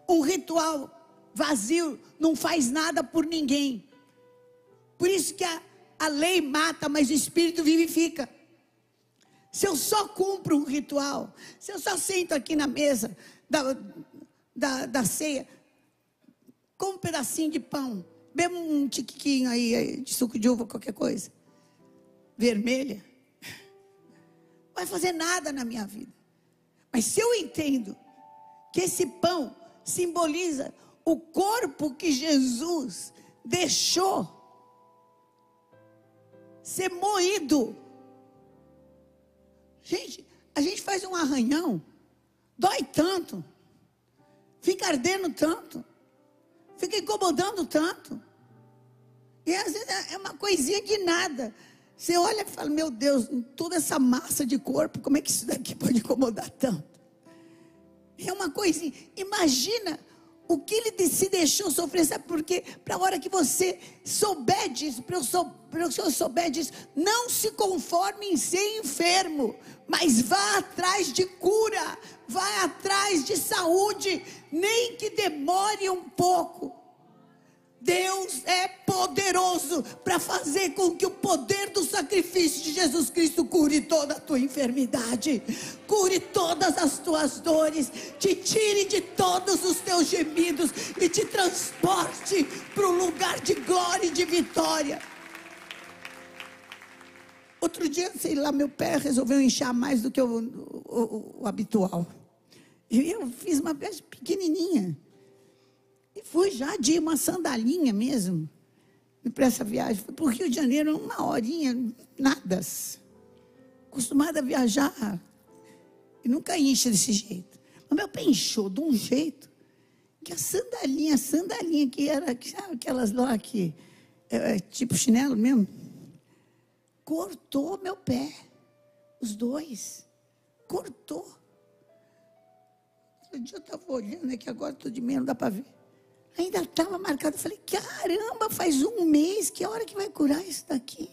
Um 0.08 0.20
ritual 0.20 0.94
vazio 1.34 1.98
não 2.20 2.36
faz 2.36 2.70
nada 2.70 3.02
por 3.02 3.26
ninguém. 3.26 3.88
Por 4.98 5.10
isso 5.10 5.34
que 5.36 5.46
a, 5.46 5.62
a 5.98 6.10
lei 6.10 6.42
mata, 6.42 6.90
mas 6.90 7.10
o 7.10 7.14
espírito 7.14 7.64
vivifica. 7.64 8.30
Se 9.54 9.66
eu 9.66 9.78
só 9.78 10.10
cumpro 10.10 10.58
um 10.58 10.66
ritual, 10.66 11.34
se 11.58 11.72
eu 11.72 11.80
só 11.80 11.96
sento 11.96 12.34
aqui 12.34 12.58
na 12.58 12.68
mesa 12.68 13.16
da, 13.50 13.78
da, 14.54 14.86
da 14.86 15.06
ceia, 15.06 15.48
com 16.78 16.96
um 16.96 16.98
pedacinho 16.98 17.52
de 17.52 17.60
pão, 17.60 18.06
bebo 18.36 18.58
um 18.58 18.86
tiquinho 18.90 19.50
aí 19.50 20.02
de 20.02 20.14
suco 20.14 20.38
de 20.38 20.50
uva, 20.50 20.66
qualquer 20.66 20.94
coisa, 20.94 21.32
vermelha, 22.38 23.09
vai 24.80 24.86
fazer 24.86 25.12
nada 25.12 25.52
na 25.52 25.66
minha 25.66 25.86
vida. 25.86 26.12
Mas 26.92 27.06
se 27.06 27.20
eu 27.20 27.34
entendo 27.34 27.96
que 28.74 28.82
esse 28.82 29.06
pão 29.06 29.56
simboliza 29.84 30.74
o 31.04 31.20
corpo 31.20 31.94
que 31.96 32.12
Jesus 32.12 33.14
deixou 33.44 34.38
ser 36.64 36.90
moído. 36.90 37.76
Gente, 39.82 40.26
a 40.54 40.62
gente 40.62 40.82
faz 40.82 41.04
um 41.04 41.16
arranhão, 41.16 41.82
dói 42.58 42.84
tanto, 42.84 43.44
fica 44.62 44.88
ardendo 44.88 45.34
tanto, 45.34 45.84
fica 46.78 46.98
incomodando 46.98 47.66
tanto. 47.66 48.22
E 49.46 49.56
às 49.56 49.74
vezes 49.74 50.12
é 50.12 50.18
uma 50.18 50.36
coisinha 50.36 50.82
de 50.82 51.00
nada. 51.00 51.54
Você 52.00 52.18
olha 52.18 52.44
e 52.44 52.46
fala, 52.46 52.70
meu 52.70 52.90
Deus, 52.90 53.28
toda 53.58 53.76
essa 53.76 54.00
massa 54.00 54.46
de 54.46 54.58
corpo, 54.58 55.02
como 55.02 55.18
é 55.18 55.22
que 55.22 55.30
isso 55.30 55.46
daqui 55.46 55.76
pode 55.76 55.98
incomodar 55.98 56.50
tanto? 56.50 56.98
É 58.18 58.32
uma 58.32 58.50
coisa, 58.50 58.90
imagina 59.18 60.00
o 60.48 60.58
que 60.60 60.76
ele 60.76 61.10
se 61.10 61.28
deixou 61.28 61.70
sofrer, 61.70 62.06
sabe 62.06 62.24
por 62.24 62.42
quê? 62.42 62.64
Para 62.86 62.96
a 62.96 63.00
hora 63.00 63.20
que 63.20 63.28
você 63.28 63.78
souber 64.06 64.70
disso, 64.70 65.04
para 65.04 65.20
o 65.20 65.92
senhor 65.92 66.10
souber 66.10 66.50
disso, 66.50 66.72
não 66.96 67.30
se 67.30 67.52
conforme 67.52 68.28
em 68.28 68.38
ser 68.38 68.80
enfermo, 68.80 69.54
mas 69.86 70.22
vá 70.22 70.58
atrás 70.58 71.12
de 71.12 71.26
cura, 71.26 71.98
vá 72.30 72.64
atrás 72.64 73.26
de 73.26 73.36
saúde, 73.36 74.24
nem 74.50 74.96
que 74.96 75.10
demore 75.10 75.90
um 75.90 76.10
pouco. 76.10 76.79
Deus 77.82 78.44
é 78.46 78.68
poderoso 78.68 79.84
para 80.04 80.20
fazer 80.20 80.72
com 80.72 80.96
que 80.96 81.06
o 81.06 81.12
poder 81.12 81.70
do 81.70 81.84
sacrifício 81.84 82.62
de 82.64 82.74
Jesus 82.74 83.10
Cristo 83.10 83.46
cure 83.46 83.82
toda 83.82 84.16
a 84.16 84.20
tua 84.20 84.40
enfermidade, 84.40 85.42
cure 85.88 86.20
todas 86.20 86.78
as 86.78 87.00
tuas 87.00 87.40
dores, 87.40 87.92
te 88.20 88.36
tire 88.36 88.86
de 88.86 89.02
todos 89.02 89.64
os 89.64 89.78
teus 89.78 90.08
gemidos 90.08 90.72
e 91.00 91.08
te 91.08 91.26
transporte 91.26 92.44
para 92.76 92.90
um 92.90 92.98
lugar 93.06 93.40
de 93.40 93.54
glória 93.56 94.08
e 94.08 94.12
de 94.12 94.26
vitória. 94.26 95.02
Outro 97.62 97.88
dia, 97.90 98.12
sei 98.18 98.36
lá, 98.36 98.52
meu 98.52 98.70
pé 98.70 98.98
resolveu 98.98 99.40
inchar 99.40 99.74
mais 99.74 100.02
do 100.02 100.12
que 100.12 100.22
o, 100.22 100.40
o, 100.86 101.02
o, 101.02 101.42
o 101.42 101.48
habitual. 101.48 102.08
E 102.90 103.12
eu 103.12 103.28
fiz 103.28 103.60
uma 103.60 103.76
peça 103.76 104.02
pequenininha. 104.04 104.98
E 106.20 106.24
fui 106.24 106.52
já 106.52 106.76
de 106.76 107.00
uma 107.00 107.16
sandalinha 107.16 107.94
mesmo. 107.94 108.50
Para 109.34 109.46
essa 109.46 109.64
viagem. 109.64 110.04
Fui 110.04 110.14
para 110.14 110.26
o 110.26 110.28
Rio 110.28 110.50
de 110.50 110.56
Janeiro, 110.56 110.98
uma 110.98 111.26
horinha, 111.26 111.94
nada. 112.18 112.60
Acostumada 113.88 114.40
a 114.40 114.42
viajar. 114.42 115.22
E 116.24 116.28
nunca 116.28 116.58
incha 116.58 116.90
desse 116.90 117.14
jeito. 117.14 117.58
Mas 117.90 117.98
meu 117.98 118.10
pé 118.10 118.24
inchou 118.24 118.70
de 118.70 118.82
um 118.82 118.92
jeito 118.92 119.50
que 120.24 120.34
a 120.34 120.38
sandalinha, 120.38 121.16
a 121.16 121.18
sandalinha 121.18 121.90
que 121.90 122.10
era, 122.10 122.28
sabe, 122.28 122.74
aquelas 122.74 123.14
lá 123.14 123.38
que, 123.38 123.74
é, 124.30 124.56
é, 124.56 124.60
tipo 124.60 124.96
chinelo 124.96 125.38
mesmo, 125.38 125.66
cortou 127.06 127.80
meu 127.82 127.96
pé. 127.96 128.34
Os 129.22 129.36
dois. 129.36 130.06
Cortou. 130.68 131.28
Um 133.34 133.42
dia 133.42 133.58
eu 133.58 133.62
estava 133.62 133.84
olhando 133.88 134.34
aqui, 134.34 134.50
agora 134.50 134.74
estou 134.74 134.92
de 134.92 135.00
meio, 135.00 135.20
não 135.20 135.26
dá 135.26 135.36
para 135.36 135.50
ver. 135.50 135.79
Ainda 136.40 136.62
estava 136.62 136.98
marcado. 136.98 137.36
Eu 137.36 137.40
falei, 137.40 137.60
caramba, 137.66 138.50
faz 138.50 138.82
um 138.82 139.04
mês, 139.04 139.50
que 139.50 139.66
hora 139.66 139.84
que 139.84 139.94
vai 139.94 140.10
curar 140.10 140.42
isso 140.48 140.66
daqui? 140.70 141.10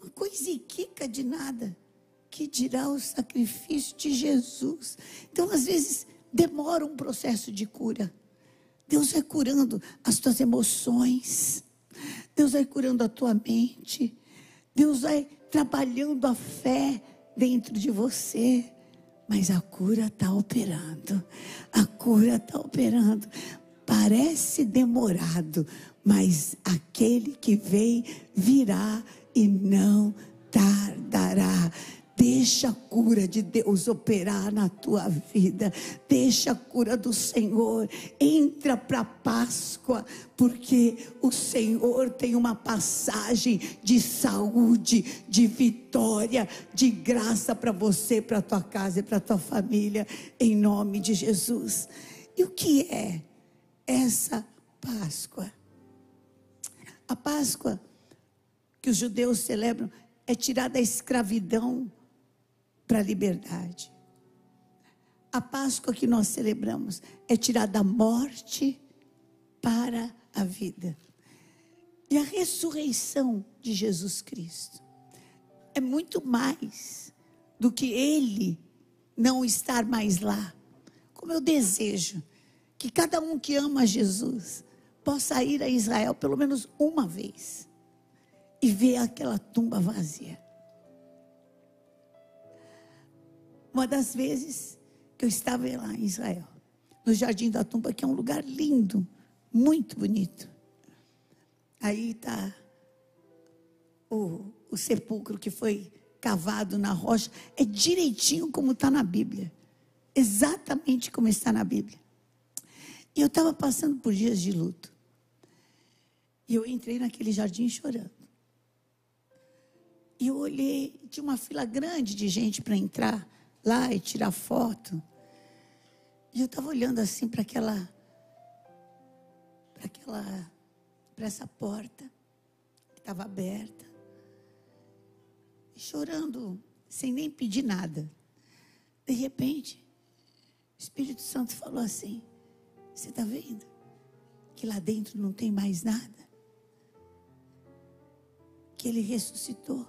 Uma 0.00 0.10
coisiquica 0.10 1.06
de 1.06 1.22
nada. 1.22 1.76
Que 2.30 2.46
dirá 2.46 2.88
o 2.88 2.98
sacrifício 2.98 3.94
de 3.94 4.14
Jesus. 4.14 4.96
Então, 5.30 5.50
às 5.50 5.66
vezes, 5.66 6.06
demora 6.32 6.86
um 6.86 6.96
processo 6.96 7.52
de 7.52 7.66
cura. 7.66 8.12
Deus 8.88 9.12
vai 9.12 9.22
curando 9.22 9.82
as 10.02 10.18
tuas 10.18 10.40
emoções. 10.40 11.62
Deus 12.34 12.52
vai 12.52 12.64
curando 12.64 13.04
a 13.04 13.08
tua 13.08 13.34
mente. 13.34 14.16
Deus 14.74 15.02
vai 15.02 15.24
trabalhando 15.50 16.24
a 16.24 16.34
fé 16.34 17.02
dentro 17.36 17.74
de 17.74 17.90
você. 17.90 18.72
Mas 19.28 19.50
a 19.50 19.60
cura 19.60 20.06
está 20.06 20.32
operando. 20.32 21.22
A 21.72 21.84
cura 21.84 22.36
está 22.36 22.58
operando. 22.58 23.28
Parece 23.84 24.64
demorado, 24.64 25.66
mas 26.04 26.56
aquele 26.64 27.36
que 27.36 27.56
vem 27.56 28.04
virá 28.34 29.02
e 29.34 29.46
não 29.46 30.14
tardará. 30.50 31.70
Deixa 32.16 32.70
a 32.70 32.72
cura 32.72 33.28
de 33.28 33.42
Deus 33.42 33.88
operar 33.88 34.50
na 34.50 34.70
tua 34.70 35.06
vida. 35.06 35.70
Deixa 36.08 36.52
a 36.52 36.54
cura 36.54 36.96
do 36.96 37.12
Senhor. 37.12 37.86
Entra 38.18 38.74
para 38.74 39.00
a 39.00 39.04
Páscoa, 39.04 40.02
porque 40.34 40.96
o 41.20 41.30
Senhor 41.30 42.08
tem 42.08 42.34
uma 42.34 42.54
passagem 42.54 43.60
de 43.82 44.00
saúde, 44.00 45.24
de 45.28 45.46
vitória, 45.46 46.48
de 46.72 46.88
graça 46.88 47.54
para 47.54 47.70
você, 47.70 48.22
para 48.22 48.40
tua 48.40 48.62
casa 48.62 49.00
e 49.00 49.02
para 49.02 49.20
tua 49.20 49.38
família, 49.38 50.06
em 50.40 50.56
nome 50.56 51.00
de 51.00 51.12
Jesus. 51.12 51.86
E 52.34 52.42
o 52.44 52.48
que 52.48 52.88
é 52.90 53.20
essa 53.86 54.42
Páscoa? 54.80 55.52
A 57.06 57.14
Páscoa 57.14 57.78
que 58.80 58.88
os 58.88 58.96
judeus 58.96 59.40
celebram 59.40 59.90
é 60.26 60.34
tirar 60.34 60.68
da 60.68 60.80
escravidão 60.80 61.90
para 62.86 62.98
a 62.98 63.02
liberdade. 63.02 63.92
A 65.32 65.40
Páscoa 65.40 65.92
que 65.92 66.06
nós 66.06 66.28
celebramos 66.28 67.02
é 67.28 67.36
tirar 67.36 67.66
da 67.66 67.82
morte 67.82 68.80
para 69.60 70.14
a 70.34 70.44
vida. 70.44 70.96
E 72.10 72.16
a 72.16 72.22
ressurreição 72.22 73.44
de 73.60 73.74
Jesus 73.74 74.22
Cristo 74.22 74.82
é 75.74 75.80
muito 75.80 76.26
mais 76.26 77.12
do 77.58 77.72
que 77.72 77.92
ele 77.92 78.58
não 79.16 79.44
estar 79.44 79.84
mais 79.84 80.20
lá. 80.20 80.54
Como 81.12 81.32
eu 81.32 81.40
desejo 81.40 82.22
que 82.78 82.90
cada 82.90 83.20
um 83.20 83.38
que 83.38 83.56
ama 83.56 83.86
Jesus 83.86 84.64
possa 85.02 85.42
ir 85.42 85.62
a 85.62 85.68
Israel 85.68 86.14
pelo 86.14 86.36
menos 86.36 86.68
uma 86.78 87.06
vez 87.06 87.68
e 88.62 88.70
ver 88.70 88.96
aquela 88.96 89.38
tumba 89.38 89.80
vazia. 89.80 90.45
Uma 93.76 93.86
das 93.86 94.14
vezes 94.14 94.78
que 95.18 95.26
eu 95.26 95.28
estava 95.28 95.64
lá 95.76 95.92
em 95.92 96.02
Israel, 96.02 96.48
no 97.04 97.12
Jardim 97.12 97.50
da 97.50 97.62
Tumba, 97.62 97.92
que 97.92 98.06
é 98.06 98.08
um 98.08 98.14
lugar 98.14 98.42
lindo, 98.42 99.06
muito 99.52 99.98
bonito. 99.98 100.48
Aí 101.78 102.12
está 102.12 102.56
o, 104.08 104.50
o 104.70 104.78
sepulcro 104.78 105.38
que 105.38 105.50
foi 105.50 105.92
cavado 106.22 106.78
na 106.78 106.90
rocha, 106.94 107.30
é 107.54 107.66
direitinho 107.66 108.50
como 108.50 108.72
está 108.72 108.90
na 108.90 109.02
Bíblia. 109.02 109.52
Exatamente 110.14 111.10
como 111.10 111.28
está 111.28 111.52
na 111.52 111.62
Bíblia. 111.62 112.00
E 113.14 113.20
eu 113.20 113.26
estava 113.26 113.52
passando 113.52 114.00
por 114.00 114.14
dias 114.14 114.40
de 114.40 114.52
luto. 114.52 114.90
E 116.48 116.54
eu 116.54 116.64
entrei 116.64 116.98
naquele 116.98 117.30
jardim 117.30 117.68
chorando. 117.68 118.10
E 120.18 120.28
eu 120.28 120.38
olhei, 120.38 120.98
tinha 121.10 121.22
uma 121.22 121.36
fila 121.36 121.66
grande 121.66 122.14
de 122.14 122.26
gente 122.26 122.62
para 122.62 122.74
entrar 122.74 123.35
lá 123.66 123.92
e 123.92 123.98
tirar 123.98 124.30
foto. 124.30 125.02
E 126.32 126.40
eu 126.40 126.46
estava 126.46 126.68
olhando 126.68 127.00
assim 127.00 127.26
para 127.26 127.42
aquela, 127.42 127.92
para 129.74 129.86
aquela, 129.86 130.52
para 131.16 131.26
essa 131.26 131.46
porta 131.46 132.08
que 132.94 133.00
estava 133.00 133.24
aberta, 133.24 133.84
chorando 135.74 136.62
sem 136.88 137.12
nem 137.12 137.28
pedir 137.28 137.64
nada. 137.64 138.08
De 139.04 139.12
repente, 139.12 139.84
o 140.78 140.82
Espírito 140.82 141.20
Santo 141.20 141.54
falou 141.56 141.80
assim: 141.80 142.22
Você 142.94 143.08
está 143.08 143.24
vendo 143.24 143.66
que 144.54 144.66
lá 144.66 144.78
dentro 144.78 145.18
não 145.18 145.32
tem 145.32 145.50
mais 145.50 145.82
nada? 145.82 146.26
Que 148.76 148.88
ele 148.88 149.00
ressuscitou. 149.00 149.86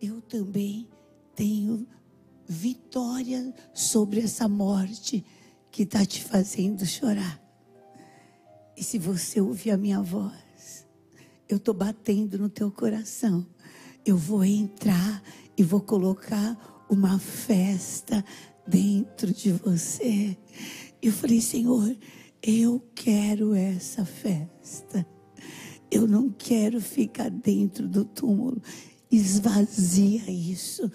Eu 0.00 0.20
também 0.22 0.88
tenho 1.34 1.86
vitória 2.46 3.54
sobre 3.72 4.20
essa 4.20 4.48
morte 4.48 5.24
que 5.70 5.82
está 5.82 6.04
te 6.04 6.22
fazendo 6.22 6.86
chorar. 6.86 7.42
E 8.76 8.82
se 8.82 8.98
você 8.98 9.40
ouvir 9.40 9.70
a 9.70 9.76
minha 9.76 10.00
voz, 10.02 10.86
eu 11.48 11.56
estou 11.56 11.74
batendo 11.74 12.38
no 12.38 12.48
teu 12.48 12.70
coração. 12.70 13.46
Eu 14.04 14.16
vou 14.16 14.44
entrar 14.44 15.22
e 15.56 15.62
vou 15.62 15.80
colocar 15.80 16.84
uma 16.88 17.18
festa 17.18 18.24
dentro 18.66 19.32
de 19.32 19.52
você. 19.52 20.36
Eu 21.00 21.12
falei, 21.12 21.40
Senhor, 21.40 21.96
eu 22.42 22.82
quero 22.94 23.54
essa 23.54 24.04
festa. 24.04 25.06
Eu 25.90 26.06
não 26.06 26.30
quero 26.30 26.80
ficar 26.80 27.30
dentro 27.30 27.88
do 27.88 28.04
túmulo. 28.04 28.60
Esvazia 29.10 30.30
isso. 30.30 30.90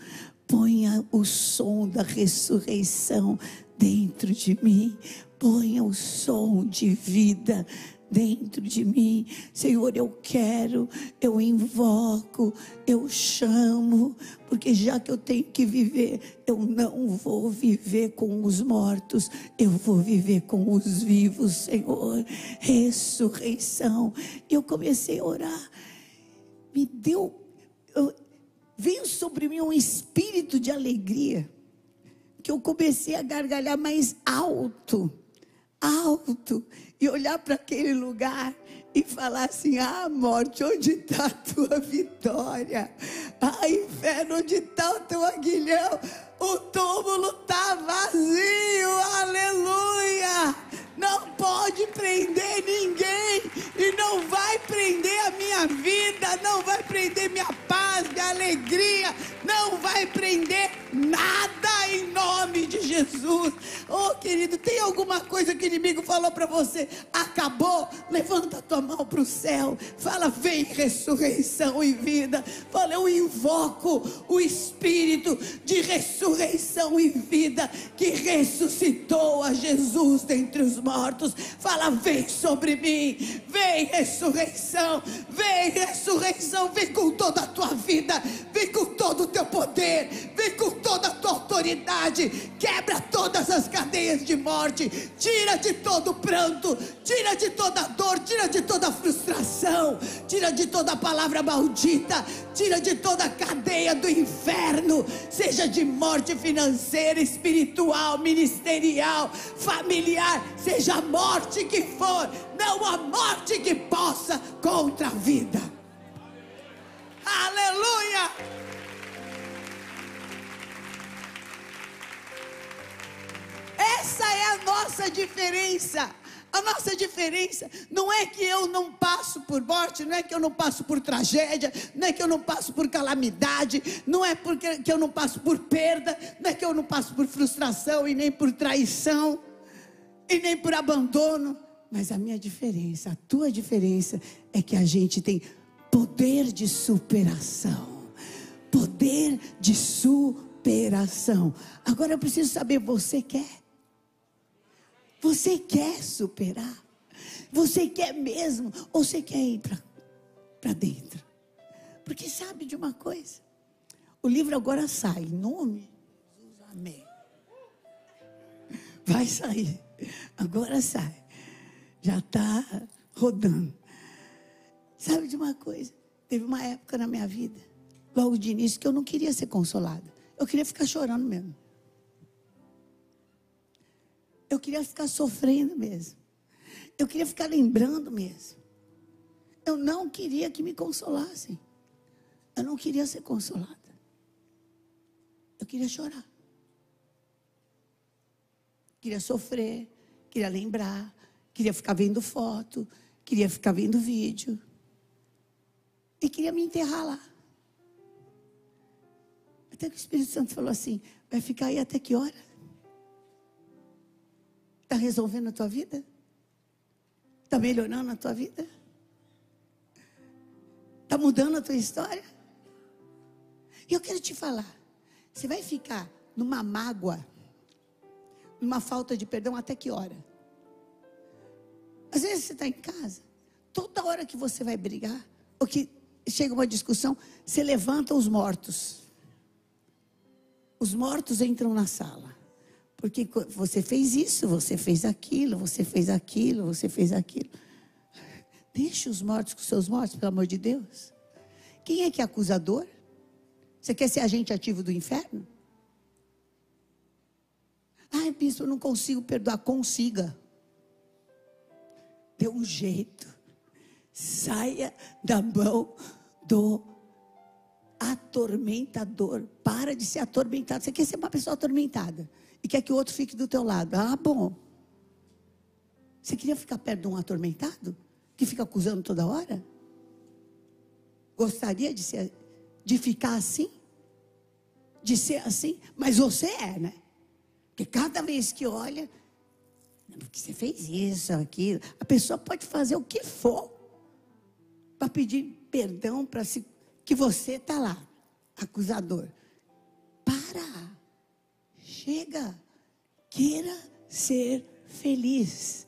Ponha 0.49 1.05
o 1.11 1.23
som 1.23 1.87
da 1.87 2.01
ressurreição 2.01 3.37
dentro 3.77 4.33
de 4.33 4.57
mim. 4.63 4.97
Ponha 5.37 5.83
o 5.83 5.93
som 5.93 6.65
de 6.65 6.89
vida 6.89 7.67
dentro 8.09 8.59
de 8.59 8.83
mim. 8.83 9.27
Senhor, 9.53 9.95
eu 9.95 10.09
quero, 10.23 10.89
eu 11.21 11.39
invoco, 11.39 12.51
eu 12.87 13.07
chamo, 13.07 14.15
porque 14.47 14.73
já 14.73 14.99
que 14.99 15.11
eu 15.11 15.17
tenho 15.19 15.43
que 15.43 15.67
viver, 15.67 16.41
eu 16.47 16.57
não 16.57 17.09
vou 17.09 17.51
viver 17.51 18.13
com 18.13 18.43
os 18.43 18.59
mortos, 18.59 19.29
eu 19.55 19.69
vou 19.69 19.97
viver 19.97 20.41
com 20.41 20.73
os 20.73 21.03
vivos, 21.03 21.57
Senhor. 21.57 22.25
Ressurreição. 22.59 24.11
Eu 24.49 24.63
comecei 24.63 25.19
a 25.19 25.23
orar. 25.23 25.69
Me 26.73 26.87
deu 26.91 27.35
eu, 27.95 28.13
veio 28.79 29.05
sobre 29.05 29.49
mim 29.49 29.59
um 29.59 29.73
espírito 29.73 30.57
de 30.57 30.71
alegria, 30.71 31.51
que 32.41 32.49
eu 32.49 32.61
comecei 32.61 33.13
a 33.13 33.21
gargalhar 33.21 33.77
mais 33.77 34.15
alto, 34.25 35.11
alto, 35.81 36.65
e 36.99 37.09
olhar 37.09 37.37
para 37.39 37.55
aquele 37.55 37.93
lugar 37.93 38.55
e 38.95 39.03
falar 39.03 39.49
assim: 39.49 39.77
Ah, 39.79 40.07
morte, 40.07 40.63
onde 40.63 40.91
está 40.91 41.25
a 41.25 41.29
tua 41.29 41.79
vitória? 41.83 42.89
Ah, 43.41 43.67
inferno, 43.67 44.37
onde 44.37 44.55
está 44.55 44.95
o 44.95 45.01
teu 45.01 45.25
aguilhão? 45.25 45.99
O 46.39 46.57
túmulo 46.57 47.29
está 47.41 47.75
vazio, 47.75 48.89
aleluia! 49.21 50.55
Não 50.97 51.29
pode 51.31 51.85
prender 51.87 52.63
ninguém 52.65 53.41
e 53.77 53.91
não 53.97 54.27
vai 54.27 54.57
prender 54.59 55.27
a 55.27 55.31
minha 55.31 55.67
vida, 55.67 56.39
não 56.41 56.61
vai 56.61 56.81
prender 56.83 57.29
minha 57.29 57.47
paz, 57.67 58.07
minha 58.11 58.29
alegria, 58.29 59.13
não 59.43 59.77
vai 59.77 60.05
prender 60.05 60.71
nada 60.93 61.58
Jesus. 63.05 63.53
Oh, 63.87 64.15
querido, 64.15 64.57
tem 64.57 64.79
alguma 64.79 65.19
coisa 65.19 65.55
que 65.55 65.65
o 65.65 65.67
inimigo 65.67 66.01
falou 66.01 66.31
para 66.31 66.45
você? 66.45 66.87
Acabou? 67.11 67.87
Levanta 68.09 68.57
a 68.57 68.61
tua 68.61 68.81
mão 68.81 69.05
para 69.05 69.21
o 69.21 69.25
céu. 69.25 69.77
Fala, 69.97 70.29
vem 70.29 70.63
ressurreição 70.63 71.83
e 71.83 71.93
vida. 71.93 72.43
Fala, 72.71 72.93
eu 72.93 73.07
invoco 73.07 74.07
o 74.27 74.39
espírito 74.39 75.37
de 75.65 75.81
ressurreição 75.81 76.99
e 76.99 77.09
vida 77.09 77.69
que 77.95 78.09
ressuscitou 78.09 79.43
a 79.43 79.53
Jesus 79.53 80.23
dentre 80.23 80.61
os 80.61 80.77
mortos. 80.77 81.33
Fala, 81.59 81.89
vem 81.89 82.27
sobre 82.27 82.75
mim. 82.75 83.41
Vem 83.47 83.85
ressurreição. 83.85 85.01
Vem 85.29 85.71
ressurreição. 85.71 86.69
Vem 86.69 86.93
com 86.93 87.11
toda 87.11 87.41
a 87.41 87.47
tua 87.47 87.73
vida. 87.73 88.21
Vem 88.53 88.71
com 88.71 88.85
todo 88.85 89.23
o 89.23 89.27
teu 89.27 89.45
poder. 89.45 90.09
Vem 90.35 90.51
com 90.51 90.71
toda 90.71 91.07
a 91.07 91.11
tua 91.11 91.31
autoridade. 91.31 92.51
Quebra 92.59 92.88
Quebra 92.89 93.01
todas 93.11 93.51
as 93.51 93.67
cadeias 93.67 94.25
de 94.25 94.35
morte. 94.35 94.89
Tira 95.15 95.57
de 95.57 95.73
todo 95.73 96.15
pranto. 96.15 96.75
Tira 97.03 97.35
de 97.35 97.51
toda 97.51 97.83
dor. 97.83 98.17
Tira 98.17 98.49
de 98.49 98.63
toda 98.63 98.91
frustração. 98.91 99.99
Tira 100.27 100.51
de 100.51 100.65
toda 100.65 100.95
palavra 100.95 101.43
maldita. 101.43 102.25
Tira 102.55 102.81
de 102.81 102.95
toda 102.95 103.29
cadeia 103.29 103.93
do 103.93 104.09
inferno. 104.09 105.05
Seja 105.29 105.67
de 105.67 105.85
morte 105.85 106.35
financeira, 106.35 107.21
espiritual, 107.21 108.17
ministerial, 108.17 109.29
familiar. 109.31 110.43
Seja 110.57 110.95
a 110.95 111.01
morte 111.01 111.65
que 111.65 111.83
for. 111.83 112.27
Não 112.57 112.83
a 112.83 112.97
morte 112.97 113.59
que 113.59 113.75
possa 113.75 114.41
contra 114.63 115.05
a 115.05 115.11
vida. 115.11 115.61
Aleluia! 117.23 118.68
Essa 123.79 124.25
é 124.25 124.45
a 124.53 124.57
nossa 124.65 125.09
diferença. 125.09 126.13
A 126.51 126.61
nossa 126.61 126.95
diferença 126.95 127.69
não 127.89 128.11
é 128.11 128.25
que 128.25 128.43
eu 128.43 128.67
não 128.67 128.91
passo 128.91 129.41
por 129.41 129.61
morte, 129.61 130.03
não 130.03 130.15
é 130.15 130.23
que 130.23 130.33
eu 130.33 130.39
não 130.39 130.51
passo 130.51 130.83
por 130.83 130.99
tragédia, 130.99 131.71
não 131.95 132.07
é 132.07 132.11
que 132.11 132.21
eu 132.21 132.27
não 132.27 132.39
passo 132.39 132.73
por 132.73 132.89
calamidade, 132.89 134.03
não 134.05 134.25
é 134.25 134.33
porque 134.33 134.79
que 134.79 134.91
eu 134.91 134.97
não 134.97 135.09
passo 135.09 135.39
por 135.39 135.59
perda, 135.59 136.17
não 136.41 136.49
é 136.49 136.53
que 136.53 136.65
eu 136.65 136.73
não 136.73 136.83
passo 136.83 137.13
por 137.13 137.27
frustração 137.27 138.07
e 138.07 138.15
nem 138.15 138.31
por 138.31 138.51
traição 138.51 139.39
e 140.27 140.39
nem 140.39 140.57
por 140.57 140.73
abandono. 140.73 141.55
Mas 141.91 142.11
a 142.11 142.17
minha 142.17 142.37
diferença, 142.37 143.11
a 143.11 143.15
tua 143.27 143.51
diferença 143.51 144.19
é 144.51 144.61
que 144.61 144.75
a 144.75 144.85
gente 144.85 145.21
tem 145.21 145.41
poder 145.91 146.51
de 146.51 146.67
superação. 146.67 148.09
Poder 148.71 149.39
de 149.59 149.75
superação. 149.75 151.53
Agora 151.85 152.13
eu 152.13 152.19
preciso 152.19 152.51
saber, 152.51 152.79
você 152.79 153.21
quer? 153.21 153.58
Você 155.21 155.59
quer 155.59 156.03
superar? 156.03 156.83
Você 157.51 157.87
quer 157.87 158.13
mesmo? 158.13 158.71
Ou 158.93 159.03
você 159.03 159.21
quer 159.21 159.43
ir 159.43 159.61
para 160.61 160.73
dentro? 160.73 161.23
Porque 162.05 162.29
sabe 162.29 162.65
de 162.65 162.75
uma 162.75 162.93
coisa? 162.93 163.41
O 164.21 164.27
livro 164.27 164.55
agora 164.55 164.87
sai, 164.87 165.23
em 165.23 165.35
nome 165.35 165.89
Jesus, 166.37 166.71
amém. 166.71 167.03
Vai 169.05 169.25
sair, 169.25 169.79
agora 170.37 170.81
sai. 170.81 171.23
Já 172.01 172.19
está 172.19 172.87
rodando. 173.15 173.73
Sabe 174.97 175.27
de 175.27 175.35
uma 175.35 175.53
coisa? 175.53 175.93
Teve 176.27 176.45
uma 176.45 176.63
época 176.63 176.97
na 176.97 177.07
minha 177.07 177.27
vida, 177.27 177.59
logo 178.15 178.37
de 178.37 178.51
início, 178.51 178.79
que 178.79 178.87
eu 178.87 178.91
não 178.91 179.03
queria 179.03 179.33
ser 179.33 179.47
consolada. 179.47 180.13
Eu 180.37 180.45
queria 180.45 180.65
ficar 180.65 180.85
chorando 180.85 181.25
mesmo. 181.25 181.55
Eu 184.49 184.59
queria 184.59 184.83
ficar 184.83 185.07
sofrendo 185.07 185.77
mesmo. 185.77 186.17
Eu 186.97 187.07
queria 187.07 187.25
ficar 187.25 187.47
lembrando 187.47 188.11
mesmo. 188.11 188.57
Eu 189.65 189.77
não 189.77 190.09
queria 190.09 190.49
que 190.49 190.63
me 190.63 190.73
consolassem. 190.73 191.59
Eu 192.55 192.63
não 192.63 192.75
queria 192.75 193.05
ser 193.05 193.21
consolada. 193.21 193.77
Eu 195.59 195.65
queria 195.65 195.87
chorar. 195.87 196.25
Queria 198.99 199.19
sofrer, 199.19 199.87
queria 200.29 200.49
lembrar, 200.49 201.15
queria 201.53 201.73
ficar 201.73 201.93
vendo 201.93 202.21
foto, 202.21 202.87
queria 203.23 203.49
ficar 203.49 203.71
vendo 203.71 203.99
vídeo. 203.99 204.59
E 206.21 206.29
queria 206.29 206.51
me 206.51 206.63
enterrar 206.63 207.05
lá. 207.05 207.29
Até 209.71 209.89
que 209.89 209.95
o 209.95 209.97
Espírito 209.97 210.31
Santo 210.31 210.53
falou 210.53 210.69
assim: 210.69 211.01
vai 211.31 211.39
ficar 211.39 211.67
aí 211.67 211.79
até 211.79 211.97
que 211.97 212.13
hora? 212.13 212.48
Está 214.89 214.95
resolvendo 214.95 215.49
a 215.49 215.51
tua 215.51 215.67
vida? 215.67 216.03
Está 217.43 217.59
melhorando 217.59 218.09
a 218.09 218.15
tua 218.15 218.33
vida? 218.33 218.67
Está 221.03 221.15
mudando 221.15 221.57
a 221.57 221.61
tua 221.61 221.75
história? 221.75 222.23
E 223.87 223.93
eu 223.93 224.01
quero 224.01 224.19
te 224.19 224.33
falar: 224.33 224.65
você 225.31 225.47
vai 225.47 225.61
ficar 225.61 226.09
numa 226.35 226.63
mágoa, 226.63 227.23
numa 228.59 228.79
falta 228.79 229.15
de 229.15 229.27
perdão 229.27 229.55
até 229.55 229.75
que 229.75 229.91
hora? 229.91 230.17
Às 232.11 232.23
vezes 232.23 232.45
você 232.45 232.53
está 232.53 232.65
em 232.65 232.71
casa, 232.71 233.21
toda 233.71 234.03
hora 234.03 234.25
que 234.25 234.35
você 234.35 234.63
vai 234.63 234.75
brigar, 234.75 235.23
ou 235.59 235.67
que 235.67 235.87
chega 236.27 236.51
uma 236.51 236.65
discussão, 236.65 237.15
você 237.45 237.61
levanta 237.61 238.15
os 238.15 238.27
mortos. 238.27 239.03
Os 240.79 240.95
mortos 240.95 241.41
entram 241.41 241.75
na 241.75 241.85
sala. 241.85 242.38
Porque 242.99 243.27
você 243.47 243.81
fez 243.81 244.13
isso, 244.13 244.45
você 244.45 244.75
fez 244.75 245.05
aquilo, 245.05 245.57
você 245.57 245.85
fez 245.85 246.09
aquilo, 246.09 246.65
você 246.65 246.89
fez 246.89 247.13
aquilo. 247.13 247.49
Deixe 248.75 249.07
os 249.07 249.21
mortos 249.21 249.53
com 249.53 249.61
seus 249.61 249.87
mortos, 249.87 250.17
pelo 250.17 250.27
amor 250.27 250.45
de 250.45 250.57
Deus. 250.57 251.13
Quem 251.85 252.03
é 252.03 252.11
que 252.11 252.19
é 252.19 252.25
acusador? 252.25 252.85
Você 253.79 253.95
quer 253.95 254.09
ser 254.09 254.19
agente 254.19 254.51
ativo 254.51 254.83
do 254.83 254.91
inferno? 254.91 255.47
Ai, 258.11 258.31
bispo, 258.33 258.63
eu 258.63 258.67
não 258.67 258.77
consigo 258.77 259.21
perdoar. 259.21 259.59
Consiga. 259.59 260.37
Dê 262.37 262.49
um 262.49 262.65
jeito. 262.65 263.33
Saia 264.11 264.93
da 265.23 265.41
mão 265.41 265.95
do 266.45 266.83
atormentador. 267.97 269.47
Para 269.63 269.95
de 269.95 270.05
ser 270.05 270.19
atormentado. 270.19 270.83
Você 270.83 270.91
quer 270.91 271.05
ser 271.05 271.15
uma 271.15 271.29
pessoa 271.29 271.53
atormentada 271.53 272.29
e 272.63 272.67
quer 272.67 272.81
que 272.81 272.91
o 272.91 272.95
outro 272.95 273.13
fique 273.13 273.35
do 273.35 273.47
teu 273.47 273.63
lado. 273.63 273.95
Ah, 273.95 274.15
bom. 274.15 274.55
Você 276.21 276.35
queria 276.35 276.55
ficar 276.55 276.77
perto 276.77 277.01
de 277.01 277.07
um 277.07 277.15
atormentado? 277.15 277.95
Que 278.35 278.45
fica 278.45 278.63
acusando 278.63 279.01
toda 279.01 279.25
hora? 279.25 279.63
Gostaria 281.37 281.93
de 281.93 282.03
ser, 282.03 282.31
de 282.83 282.97
ficar 282.97 283.35
assim? 283.35 283.71
De 285.01 285.15
ser 285.15 285.37
assim? 285.37 285.79
Mas 285.95 286.17
você 286.17 286.47
é, 286.47 286.79
né? 286.79 286.93
Porque 287.69 287.85
cada 287.85 288.21
vez 288.21 288.51
que 288.51 288.67
olha, 288.67 289.09
porque 290.17 290.37
você 290.37 290.53
fez 290.53 290.89
isso, 290.89 291.33
aquilo, 291.33 291.79
a 291.99 292.05
pessoa 292.05 292.37
pode 292.37 292.65
fazer 292.65 292.95
o 292.95 293.01
que 293.01 293.23
for 293.23 293.71
para 294.97 295.07
pedir 295.07 295.67
perdão 295.71 296.25
para 296.25 296.43
se 296.43 296.65
que 297.05 297.15
você 297.15 297.53
está 297.53 297.79
lá, 297.79 298.07
acusador. 298.57 299.27
Para. 300.23 300.88
Chega, 302.01 302.57
queira 303.29 303.75
ser 304.07 304.63
feliz. 304.87 305.85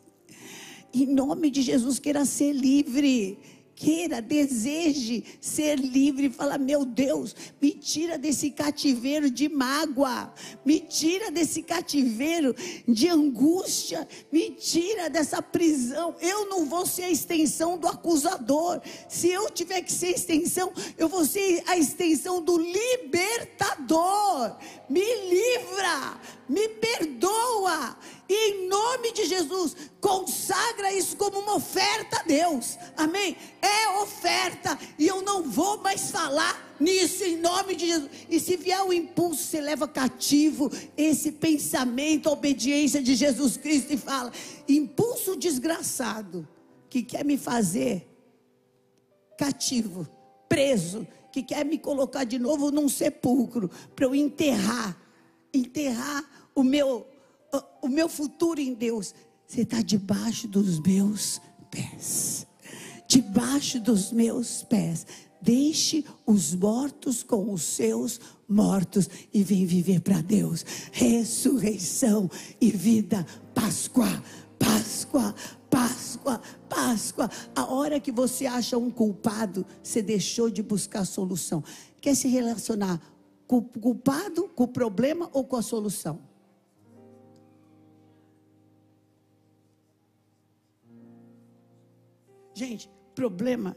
Em 0.94 1.06
nome 1.06 1.50
de 1.50 1.62
Jesus, 1.62 2.00
queira 2.00 2.26
ser 2.26 2.52
livre 2.52 3.40
queira, 3.82 4.22
deseje 4.22 5.24
ser 5.42 5.80
livre. 5.80 6.30
Fala, 6.30 6.60
meu 6.60 6.86
Deus, 6.86 7.36
me 7.60 7.72
tira 7.72 8.16
desse 8.16 8.52
cativeiro 8.52 9.32
de 9.32 9.50
mágoa, 9.50 10.32
me 10.64 10.80
tira 10.80 11.32
desse 11.32 11.64
cativeiro 11.64 12.56
de 12.88 13.08
angústia, 13.08 14.08
me 14.32 14.52
tira 14.52 15.10
dessa 15.10 15.42
prisão. 15.42 16.16
Eu 16.22 16.48
não 16.48 16.68
vou 16.68 16.86
ser 16.86 17.06
a 17.06 17.10
extensão 17.10 17.76
do 17.76 17.88
acusador. 17.88 18.80
Se 19.10 19.30
eu 19.30 19.50
tiver 19.50 19.82
que 19.82 19.92
ser 19.92 20.12
extensão, 20.12 20.72
eu 20.96 21.10
vou 21.10 21.26
ser 21.26 21.64
a 21.66 21.76
extensão 21.76 22.40
do 22.40 22.60
libertador. 22.60 24.58
Me 24.88 25.02
livra, 25.28 26.22
me 26.52 26.68
perdoa. 26.68 27.98
E 28.28 28.52
em 28.52 28.68
nome 28.68 29.14
de 29.14 29.26
Jesus, 29.26 29.76
consagra 30.02 30.94
isso 30.94 31.16
como 31.16 31.40
uma 31.40 31.56
oferta 31.56 32.20
a 32.20 32.24
Deus. 32.24 32.78
Amém? 32.98 33.38
É 33.62 33.90
oferta. 34.02 34.78
E 35.00 35.08
eu 35.08 35.22
não 35.22 35.44
vou 35.44 35.78
mais 35.78 36.12
falar 36.12 36.76
nisso 36.78 37.24
em 37.24 37.38
nome 37.38 37.76
de 37.76 37.88
Jesus. 37.88 38.12
E 38.30 38.40
se 38.40 38.58
vier 38.58 38.82
o 38.84 38.92
impulso, 38.92 39.44
você 39.44 39.62
leva 39.62 39.88
cativo 39.88 40.70
esse 40.98 41.32
pensamento, 41.32 42.28
a 42.28 42.34
obediência 42.34 43.02
de 43.02 43.16
Jesus 43.16 43.56
Cristo 43.56 43.94
e 43.94 43.98
fala: 43.98 44.32
impulso 44.68 45.38
desgraçado 45.38 46.48
que 46.90 47.02
quer 47.02 47.24
me 47.24 47.38
fazer 47.38 48.08
cativo, 49.38 50.06
preso, 50.50 51.08
que 51.32 51.42
quer 51.42 51.64
me 51.64 51.78
colocar 51.78 52.26
de 52.26 52.38
novo 52.38 52.72
num 52.72 52.90
sepulcro 52.90 53.70
para 53.96 54.06
eu 54.06 54.14
enterrar, 54.14 54.98
enterrar 55.54 56.41
o 56.56 56.64
meu 56.64 57.08
o 57.82 57.88
meu 57.88 58.08
futuro 58.08 58.60
em 58.60 58.74
Deus, 58.74 59.14
você 59.46 59.62
está 59.62 59.82
debaixo 59.82 60.48
dos 60.48 60.80
meus 60.80 61.42
pés. 61.70 62.48
Debaixo 63.08 63.80
dos 63.80 64.12
meus 64.12 64.64
pés. 64.64 65.06
Deixe 65.42 66.06
os 66.26 66.54
mortos 66.54 67.24
com 67.24 67.52
os 67.52 67.64
seus 67.64 68.20
mortos 68.48 69.10
e 69.34 69.44
vem 69.44 69.66
viver 69.66 70.00
para 70.02 70.22
Deus. 70.22 70.64
Ressurreição 70.92 72.30
e 72.62 72.70
vida. 72.70 73.26
Páscoa, 73.54 74.24
Páscoa, 74.60 75.36
Páscoa, 75.70 76.42
Páscoa. 76.70 77.30
A 77.56 77.66
hora 77.74 78.00
que 78.00 78.12
você 78.12 78.46
acha 78.46 78.78
um 78.78 78.92
culpado, 78.92 79.66
você 79.82 80.02
deixou 80.02 80.50
de 80.50 80.62
buscar 80.62 81.04
solução. 81.06 81.64
Quer 82.00 82.16
se 82.16 82.28
relacionar 82.28 83.02
com 83.48 83.58
o 83.58 83.64
culpado, 83.64 84.48
com 84.56 84.66
o 84.66 84.68
problema 84.68 85.30
ou 85.34 85.44
com 85.44 85.56
a 85.56 85.62
solução? 85.62 86.31
Gente, 92.62 92.88
problema 93.16 93.76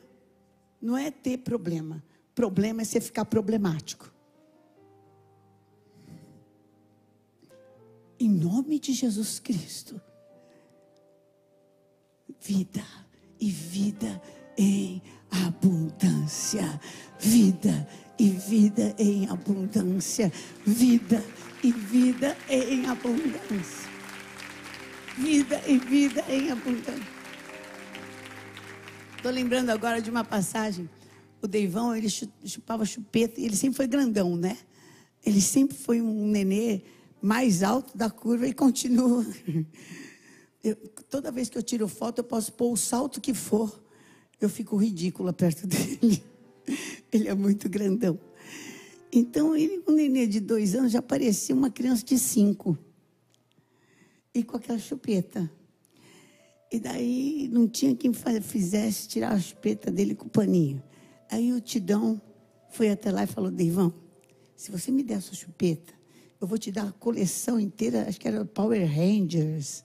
não 0.79 0.95
é 0.95 1.11
ter 1.11 1.39
problema. 1.39 2.05
Problema 2.35 2.83
é 2.83 2.85
você 2.85 3.01
ficar 3.01 3.25
problemático. 3.25 4.13
Em 8.21 8.29
nome 8.29 8.79
de 8.79 8.93
Jesus 8.93 9.39
Cristo. 9.39 9.99
Vida 12.39 12.85
e 13.41 13.51
vida 13.51 14.21
em 14.59 15.01
abundância. 15.31 16.79
Vida 17.19 17.89
e 18.19 18.29
vida 18.29 18.95
em 18.99 19.27
abundância. 19.31 20.31
Vida 20.67 21.25
e 21.63 21.73
vida 21.73 22.37
em 22.51 22.85
abundância. 22.85 23.91
Vida 25.17 25.63
e 25.67 25.79
vida 25.79 26.23
em 26.29 26.51
abundância. 26.51 27.14
Estou 29.25 29.33
lembrando 29.35 29.71
agora 29.71 30.03
de 30.03 30.11
uma 30.11 30.23
passagem. 30.23 30.87
O 31.41 31.47
Deivão, 31.47 31.97
ele 31.97 32.11
chupava 32.11 32.85
chupeta, 32.85 33.41
e 33.41 33.47
ele 33.47 33.57
sempre 33.57 33.75
foi 33.79 33.87
grandão, 33.87 34.37
né? 34.37 34.59
Ele 35.25 35.41
sempre 35.41 35.75
foi 35.75 36.03
um 36.03 36.27
nenê 36.27 36.83
mais 37.23 37.63
alto 37.63 37.97
da 37.97 38.11
curva 38.11 38.47
e 38.47 38.53
continua. 38.53 39.25
Eu, 40.63 40.77
toda 41.09 41.33
vez 41.33 41.49
que 41.49 41.57
eu 41.57 41.63
tiro 41.63 41.89
foto, 41.89 42.19
eu 42.19 42.25
posso 42.25 42.53
pôr 42.53 42.71
o 42.71 42.77
salto 42.77 43.19
que 43.19 43.33
for. 43.33 43.83
Eu 44.39 44.51
fico 44.51 44.77
ridícula 44.77 45.33
perto 45.33 45.65
dele. 45.69 46.23
Ele 47.11 47.29
é 47.29 47.35
muito 47.35 47.67
grandão. 47.67 48.21
Então, 49.11 49.57
ele, 49.57 49.83
um 49.89 49.93
nenê 49.93 50.27
de 50.27 50.41
dois 50.41 50.75
anos, 50.75 50.93
já 50.93 51.01
parecia 51.01 51.55
uma 51.55 51.71
criança 51.71 52.05
de 52.05 52.19
cinco. 52.19 52.79
E 54.35 54.43
com 54.43 54.59
aquela 54.59 54.79
chupeta. 54.79 55.51
E 56.75 56.81
daí 56.81 57.49
não 57.53 57.69
tinha 57.69 57.95
quem 57.95 58.13
fizesse 58.43 59.07
tirar 59.07 59.31
a 59.31 59.39
chupeta 59.39 59.93
dele 59.93 60.13
com 60.13 60.27
o 60.27 60.29
paninho. 60.29 60.83
Aí 61.31 61.53
o 61.53 61.61
Tidão 61.61 62.21
foi 62.69 62.91
até 62.91 63.13
lá 63.13 63.23
e 63.23 63.29
falou: 63.29 63.49
Deivão, 63.49 63.95
se 64.57 64.73
você 64.73 64.91
me 64.91 65.05
der 65.05 65.15
a 65.15 65.21
sua 65.21 65.37
chupeta, 65.37 65.95
eu 66.41 66.49
vou 66.49 66.59
te 66.59 66.73
dar 66.73 66.89
a 66.89 66.93
coleção 66.93 67.61
inteira, 67.61 68.09
acho 68.09 68.19
que 68.19 68.27
era 68.27 68.45
Power 68.45 68.85
Rangers, 68.93 69.85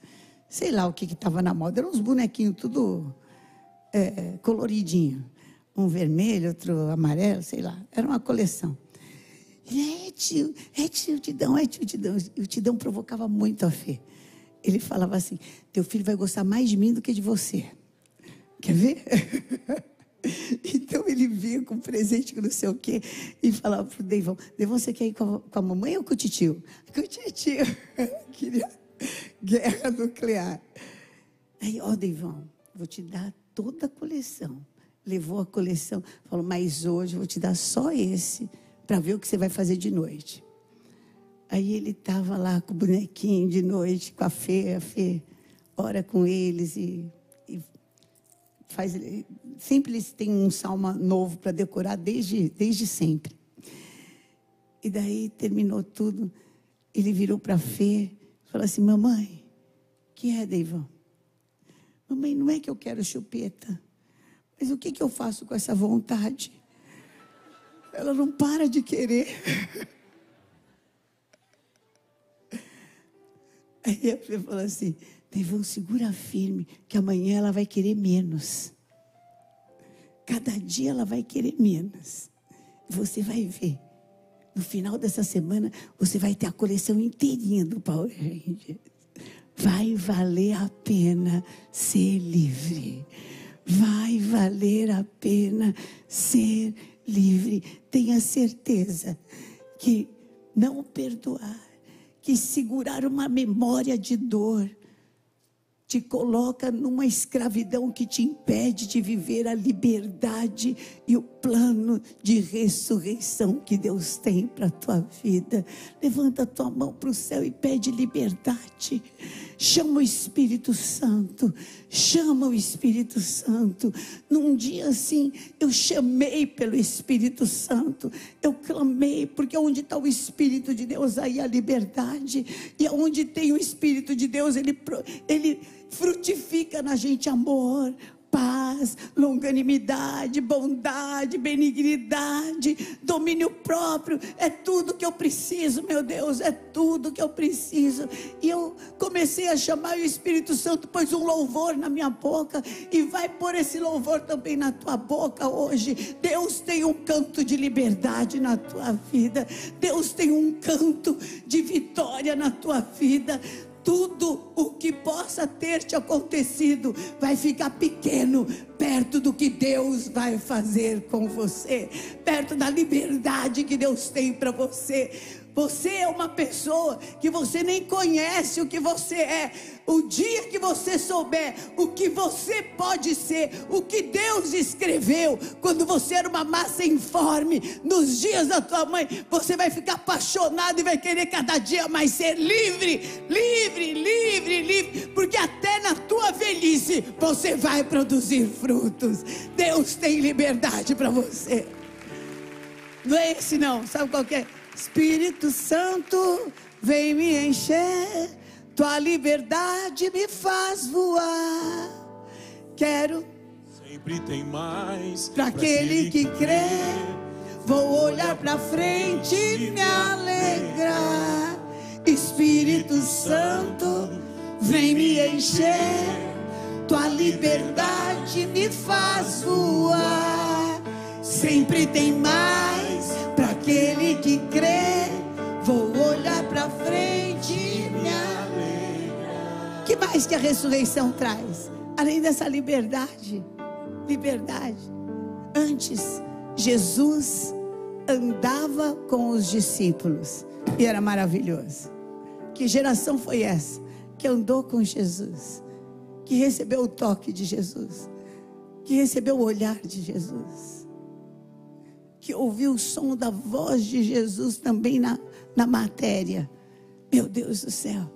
sei 0.50 0.72
lá 0.72 0.88
o 0.88 0.94
que 0.94 1.06
estava 1.06 1.44
na 1.44 1.54
moda. 1.54 1.80
Eram 1.80 1.92
uns 1.92 2.00
bonequinhos 2.00 2.56
tudo 2.58 3.14
é, 3.94 4.40
coloridinho. 4.42 5.24
Um 5.78 5.88
vermelho, 5.88 6.48
outro 6.48 6.90
amarelo, 6.90 7.44
sei 7.44 7.62
lá. 7.62 7.80
Era 7.92 8.08
uma 8.08 8.20
coleção. 8.20 8.76
Ele, 9.70 10.08
é 10.08 10.12
tio, 10.12 10.56
é 10.76 10.88
tio 10.88 11.20
Tidão, 11.20 11.56
é 11.56 11.68
tio 11.68 11.86
Tidão. 11.86 12.18
E 12.36 12.42
o 12.42 12.48
Tidão 12.48 12.76
provocava 12.76 13.28
muito 13.28 13.64
a 13.64 13.70
fé. 13.70 14.02
Ele 14.64 14.80
falava 14.80 15.16
assim: 15.16 15.40
teu 15.72 15.84
filho 15.84 16.04
vai 16.04 16.16
gostar 16.16 16.44
mais 16.44 16.70
de 16.70 16.78
mim 16.78 16.94
do 16.94 17.02
que 17.02 17.14
de 17.14 17.22
você. 17.22 17.66
Quer 18.62 18.74
ver? 18.74 19.04
Então 20.22 21.08
ele 21.08 21.28
vinha 21.28 21.64
com 21.64 21.80
presente 21.80 22.36
com 22.36 22.42
não 22.42 22.52
sei 22.52 22.68
o 22.68 22.76
quê 22.76 23.02
e 23.42 23.52
falava 23.52 23.86
pro 23.86 24.04
Deivão: 24.04 24.38
Deivão, 24.58 24.78
você 24.78 24.92
quer 24.92 25.06
ir 25.06 25.14
com 25.14 25.36
a, 25.36 25.40
com 25.40 25.60
a 25.60 25.62
mamãe 25.62 25.98
ou 25.98 26.04
com 26.04 26.14
o 26.14 26.18
titio? 26.18 26.62
Com 26.94 27.00
o 27.00 27.08
titio. 27.08 27.66
Queria 28.34 28.70
guerra 29.42 29.92
nuclear. 29.92 30.62
Aí, 31.62 31.80
ó, 31.82 31.96
Deivão, 31.96 32.50
vou 32.76 32.86
te 32.86 33.02
dar 33.02 33.34
toda 33.56 33.86
a 33.86 33.90
coleção. 33.90 34.66
Levou 35.06 35.40
a 35.40 35.46
coleção, 35.46 36.04
falou: 36.30 36.46
Mas 36.46 36.86
hoje 36.86 37.16
eu 37.16 37.20
vou 37.20 37.28
te 37.28 37.40
dar 37.40 37.56
só 37.56 37.92
esse 37.92 38.50
para 38.86 39.00
ver 39.00 39.14
o 39.14 39.20
que 39.20 39.28
você 39.28 39.38
vai 39.38 39.50
fazer 39.50 39.78
de 39.78 39.90
noite. 39.90 40.44
Aí 41.50 41.74
ele 41.74 41.92
estava 41.92 42.38
lá 42.38 42.62
com 42.62 42.74
o 42.74 42.78
bonequinho 42.78 43.50
de 43.50 43.62
noite, 43.64 44.14
com 44.14 44.24
a 44.24 44.30
Fê, 44.30 44.76
a 44.76 44.80
Fê 44.80 45.22
ora 45.76 46.04
com 46.04 46.28
eles 46.28 46.76
e, 46.76 47.12
e 47.48 47.62
faz. 48.68 48.94
Sempre 49.58 49.94
eles 49.94 50.12
têm 50.12 50.30
um 50.30 50.52
salmo 50.52 50.94
novo 50.94 51.38
para 51.38 51.52
decorar 51.52 51.96
desde, 51.96 52.50
desde 52.50 52.86
sempre. 52.86 53.36
E 54.84 54.90
daí 54.90 55.30
terminou 55.30 55.84
tudo. 55.84 56.32
Ele 56.94 57.12
virou 57.12 57.40
para 57.40 57.56
a 57.56 57.60
Fê 57.60 58.12
e 58.46 58.50
falou 58.52 58.66
assim: 58.66 58.82
Mamãe, 58.82 59.44
que 60.14 60.32
é, 60.32 60.46
Deivão? 60.46 60.88
Mamãe, 62.08 62.36
não 62.36 62.50
é 62.50 62.60
que 62.60 62.70
eu 62.70 62.76
quero 62.76 63.04
chupeta, 63.04 63.82
mas 64.60 64.70
o 64.72 64.78
que, 64.78 64.92
que 64.92 65.02
eu 65.02 65.10
faço 65.10 65.46
com 65.46 65.56
essa 65.56 65.74
vontade? 65.74 66.52
Ela 67.94 68.14
não 68.14 68.32
para 68.32 68.68
de 68.68 68.82
querer. 68.82 69.28
Aí 73.86 74.12
a 74.12 74.18
Fê 74.18 74.40
falou 74.40 74.60
assim: 74.60 74.96
Devon, 75.32 75.64
segura 75.64 76.12
firme, 76.12 76.68
que 76.88 76.98
amanhã 76.98 77.38
ela 77.38 77.52
vai 77.52 77.66
querer 77.66 77.96
menos. 77.96 78.74
Cada 80.26 80.52
dia 80.60 80.92
ela 80.92 81.06
vai 81.06 81.24
querer 81.24 81.56
menos. 81.60 82.30
Você 82.90 83.22
vai 83.22 83.46
ver. 83.46 83.80
No 84.56 84.64
final 84.64 84.98
dessa 84.98 85.24
semana, 85.24 85.72
você 85.98 86.18
vai 86.18 86.36
ter 86.36 86.48
a 86.48 86.52
coleção 86.52 87.00
inteirinha 87.00 87.64
do 87.64 87.80
Power 87.80 88.12
Rangers. 88.12 88.80
Vai 89.56 89.96
valer 89.96 90.54
a 90.54 90.70
pena 90.84 91.44
ser 91.72 92.18
livre. 92.18 93.06
Vai 93.66 94.20
valer 94.20 94.92
a 94.92 95.04
pena 95.04 95.76
ser 96.08 96.74
livre. 97.08 97.62
Tenha 97.92 98.20
certeza 98.20 99.18
que 99.78 100.10
não 100.56 100.84
perdoar 100.84 101.69
que 102.30 102.38
segurar 102.38 103.06
uma 103.06 103.28
memória 103.28 103.98
de 103.98 104.16
dor 104.16 104.70
te 105.90 106.00
coloca 106.00 106.70
numa 106.70 107.04
escravidão 107.04 107.92
que 107.92 108.06
te 108.06 108.22
impede 108.22 108.86
de 108.86 109.02
viver 109.02 109.48
a 109.48 109.56
liberdade 109.56 110.78
e 111.08 111.18
o 111.18 111.22
plano 111.24 112.00
de 112.22 112.40
ressurreição 112.40 113.56
que 113.56 113.76
Deus 113.76 114.16
tem 114.16 114.46
para 114.46 114.68
a 114.68 114.70
tua 114.70 115.00
vida. 115.24 115.66
Levanta 116.00 116.44
a 116.44 116.46
tua 116.46 116.70
mão 116.70 116.94
para 116.94 117.10
o 117.10 117.14
céu 117.14 117.44
e 117.44 117.50
pede 117.50 117.90
liberdade. 117.90 119.02
Chama 119.58 119.98
o 119.98 120.02
Espírito 120.02 120.76
Santo, 120.76 121.52
chama 121.90 122.48
o 122.48 122.54
Espírito 122.54 123.20
Santo. 123.20 123.92
Num 124.30 124.56
dia 124.56 124.90
assim, 124.90 125.32
eu 125.60 125.72
chamei 125.72 126.46
pelo 126.46 126.76
Espírito 126.76 127.48
Santo, 127.48 128.12
eu 128.44 128.54
clamei, 128.54 129.26
porque 129.26 129.58
onde 129.58 129.82
está 129.82 129.98
o 129.98 130.06
Espírito 130.06 130.76
de 130.76 130.86
Deus, 130.86 131.18
aí 131.18 131.40
a 131.40 131.48
liberdade, 131.48 132.46
e 132.78 132.88
onde 132.90 133.26
tem 133.26 133.52
o 133.52 133.58
Espírito 133.58 134.16
de 134.16 134.28
Deus, 134.28 134.56
ele, 134.56 134.80
ele 135.28 135.60
frutifica 135.90 136.82
na 136.82 136.96
gente 136.96 137.30
amor, 137.30 137.94
paz, 138.32 138.96
longanimidade, 139.16 140.40
bondade, 140.40 141.38
benignidade, 141.38 142.98
domínio 143.02 143.50
próprio. 143.50 144.20
É 144.38 144.50
tudo 144.50 144.94
que 144.94 145.06
eu 145.06 145.12
preciso, 145.12 145.84
meu 145.84 146.04
Deus, 146.04 146.40
é 146.40 146.52
tudo 146.52 147.12
que 147.12 147.22
eu 147.22 147.30
preciso. 147.30 148.08
E 148.42 148.50
eu 148.50 148.76
comecei 148.98 149.48
a 149.48 149.58
chamar 149.58 149.98
o 149.98 150.02
Espírito 150.02 150.56
Santo, 150.56 150.88
pôs 150.88 151.12
um 151.14 151.24
louvor 151.24 151.76
na 151.76 151.90
minha 151.90 152.10
boca 152.10 152.64
e 152.92 153.04
vai 153.04 153.28
pôr 153.28 153.56
esse 153.56 153.80
louvor 153.80 154.22
também 154.22 154.56
na 154.56 154.72
tua 154.72 154.96
boca 154.96 155.48
hoje. 155.48 156.16
Deus 156.22 156.60
tem 156.60 156.86
um 156.86 156.94
canto 156.94 157.44
de 157.44 157.56
liberdade 157.56 158.40
na 158.40 158.58
tua 158.58 158.94
vida. 159.12 159.48
Deus 159.80 160.12
tem 160.12 160.32
um 160.32 160.54
canto 160.54 161.18
de 161.46 161.62
vitória 161.62 162.36
na 162.36 162.52
tua 162.52 162.80
vida 162.80 163.42
tudo 163.90 164.52
o 164.56 164.70
que 164.70 164.94
possa 164.94 165.48
ter 165.48 165.82
te 165.82 165.96
acontecido 165.96 166.96
vai 167.20 167.36
ficar 167.36 167.72
pequeno 167.72 168.46
perto 168.78 169.20
do 169.20 169.34
que 169.34 169.50
Deus 169.50 170.08
vai 170.08 170.38
fazer 170.38 171.08
com 171.10 171.28
você, 171.28 171.90
perto 172.24 172.56
da 172.56 172.70
liberdade 172.70 173.64
que 173.64 173.76
Deus 173.76 174.10
tem 174.10 174.32
para 174.32 174.52
você. 174.52 175.10
Você 175.56 175.90
é 175.90 176.08
uma 176.08 176.30
pessoa 176.30 176.98
que 177.20 177.30
você 177.30 177.64
nem 177.64 177.84
conhece 177.84 178.62
o 178.62 178.68
que 178.68 178.80
você 178.80 179.16
é. 179.16 179.52
O 179.86 180.04
dia 180.04 180.44
que 180.44 180.60
você 180.60 181.00
souber 181.00 181.56
o 181.76 181.88
que 181.88 182.10
você 182.10 182.62
pode 182.62 183.16
ser, 183.16 183.52
o 183.70 183.82
que 183.82 184.04
Deus 184.04 184.54
escreveu, 184.54 185.40
quando 185.62 185.86
você 185.86 186.16
era 186.16 186.30
uma 186.30 186.44
massa 186.44 186.86
informe, 186.86 187.80
nos 187.84 188.20
dias 188.20 188.48
da 188.48 188.62
tua 188.62 188.86
mãe, 188.86 189.08
você 189.30 189.58
vai 189.58 189.70
ficar 189.70 189.94
apaixonado 189.94 190.80
e 190.80 190.84
vai 190.84 190.98
querer 190.98 191.26
cada 191.28 191.58
dia 191.58 191.88
mais 191.88 192.12
ser 192.12 192.36
livre, 192.36 193.24
livre, 193.30 193.94
livre, 193.94 194.62
livre, 194.62 195.08
porque 195.08 195.38
até 195.38 195.80
na 195.80 195.96
tua 195.96 196.32
velhice 196.32 197.04
você 197.20 197.56
vai 197.56 197.84
produzir 197.84 198.48
frutos. 198.48 199.24
Deus 199.56 199.96
tem 199.96 200.20
liberdade 200.20 200.96
para 200.96 201.10
você. 201.10 201.68
Não 203.04 203.18
é 203.18 203.32
esse 203.32 203.58
não, 203.58 203.88
sabe 203.88 204.10
qual 204.10 204.26
é? 204.32 204.59
Espírito 204.80 205.52
Santo, 205.52 206.54
vem 206.82 207.14
me 207.14 207.36
encher, 207.48 208.30
tua 208.74 208.98
liberdade 208.98 210.10
me 210.10 210.26
faz 210.26 210.88
voar. 210.88 211.90
Quero 212.78 213.26
sempre 213.86 214.22
tem 214.22 214.42
mais 214.46 215.28
para 215.28 215.48
aquele 215.48 216.10
que 216.10 216.24
crê. 216.24 216.64
Vou 217.66 218.06
olhar 218.06 218.38
para 218.38 218.58
frente 218.58 219.36
e 219.36 219.70
me 219.70 219.82
alegrar. 219.82 221.60
Espírito 222.06 223.02
Santo, 223.02 224.10
vem 224.62 224.96
me 224.96 225.20
encher, 225.20 225.76
tua 226.88 227.10
liberdade 227.10 228.46
me 228.46 228.70
faz 228.70 229.44
Sempre 231.30 231.86
tem 231.86 232.12
mais 232.12 233.12
para 233.36 233.52
aquele 233.52 234.16
que 234.16 234.40
crê. 234.48 235.06
Vou 235.64 235.96
olhar 235.96 236.44
para 236.50 236.68
frente 236.72 237.54
e 237.54 237.90
me 237.92 238.10
alegrar. 238.10 239.84
Que 239.86 239.96
mais 239.96 240.26
que 240.26 240.34
a 240.34 240.40
ressurreição 240.40 241.12
traz? 241.12 241.70
Além 241.96 242.20
dessa 242.20 242.48
liberdade, 242.48 243.46
liberdade. 244.08 244.80
Antes, 245.56 246.20
Jesus 246.56 247.54
andava 248.08 248.96
com 249.08 249.30
os 249.30 249.52
discípulos 249.52 250.48
e 250.80 250.88
era 250.88 251.00
maravilhoso. 251.00 251.92
Que 252.56 252.68
geração 252.68 253.20
foi 253.20 253.44
essa 253.44 253.80
que 254.18 254.28
andou 254.28 254.64
com 254.64 254.84
Jesus, 254.84 255.64
que 256.26 256.40
recebeu 256.40 256.82
o 256.82 256.88
toque 256.88 257.32
de 257.32 257.46
Jesus, 257.46 258.10
que 258.84 258.96
recebeu 258.96 259.38
o 259.38 259.44
olhar 259.44 259.80
de 259.80 260.02
Jesus, 260.02 260.89
que 262.20 262.34
ouviu 262.34 262.74
o 262.74 262.80
som 262.80 263.16
da 263.16 263.30
voz 263.30 263.86
de 263.86 264.04
Jesus 264.04 264.58
também 264.58 265.00
na, 265.00 265.18
na 265.56 265.66
matéria? 265.66 266.50
Meu 267.12 267.28
Deus 267.28 267.64
do 267.64 267.72
céu, 267.72 268.12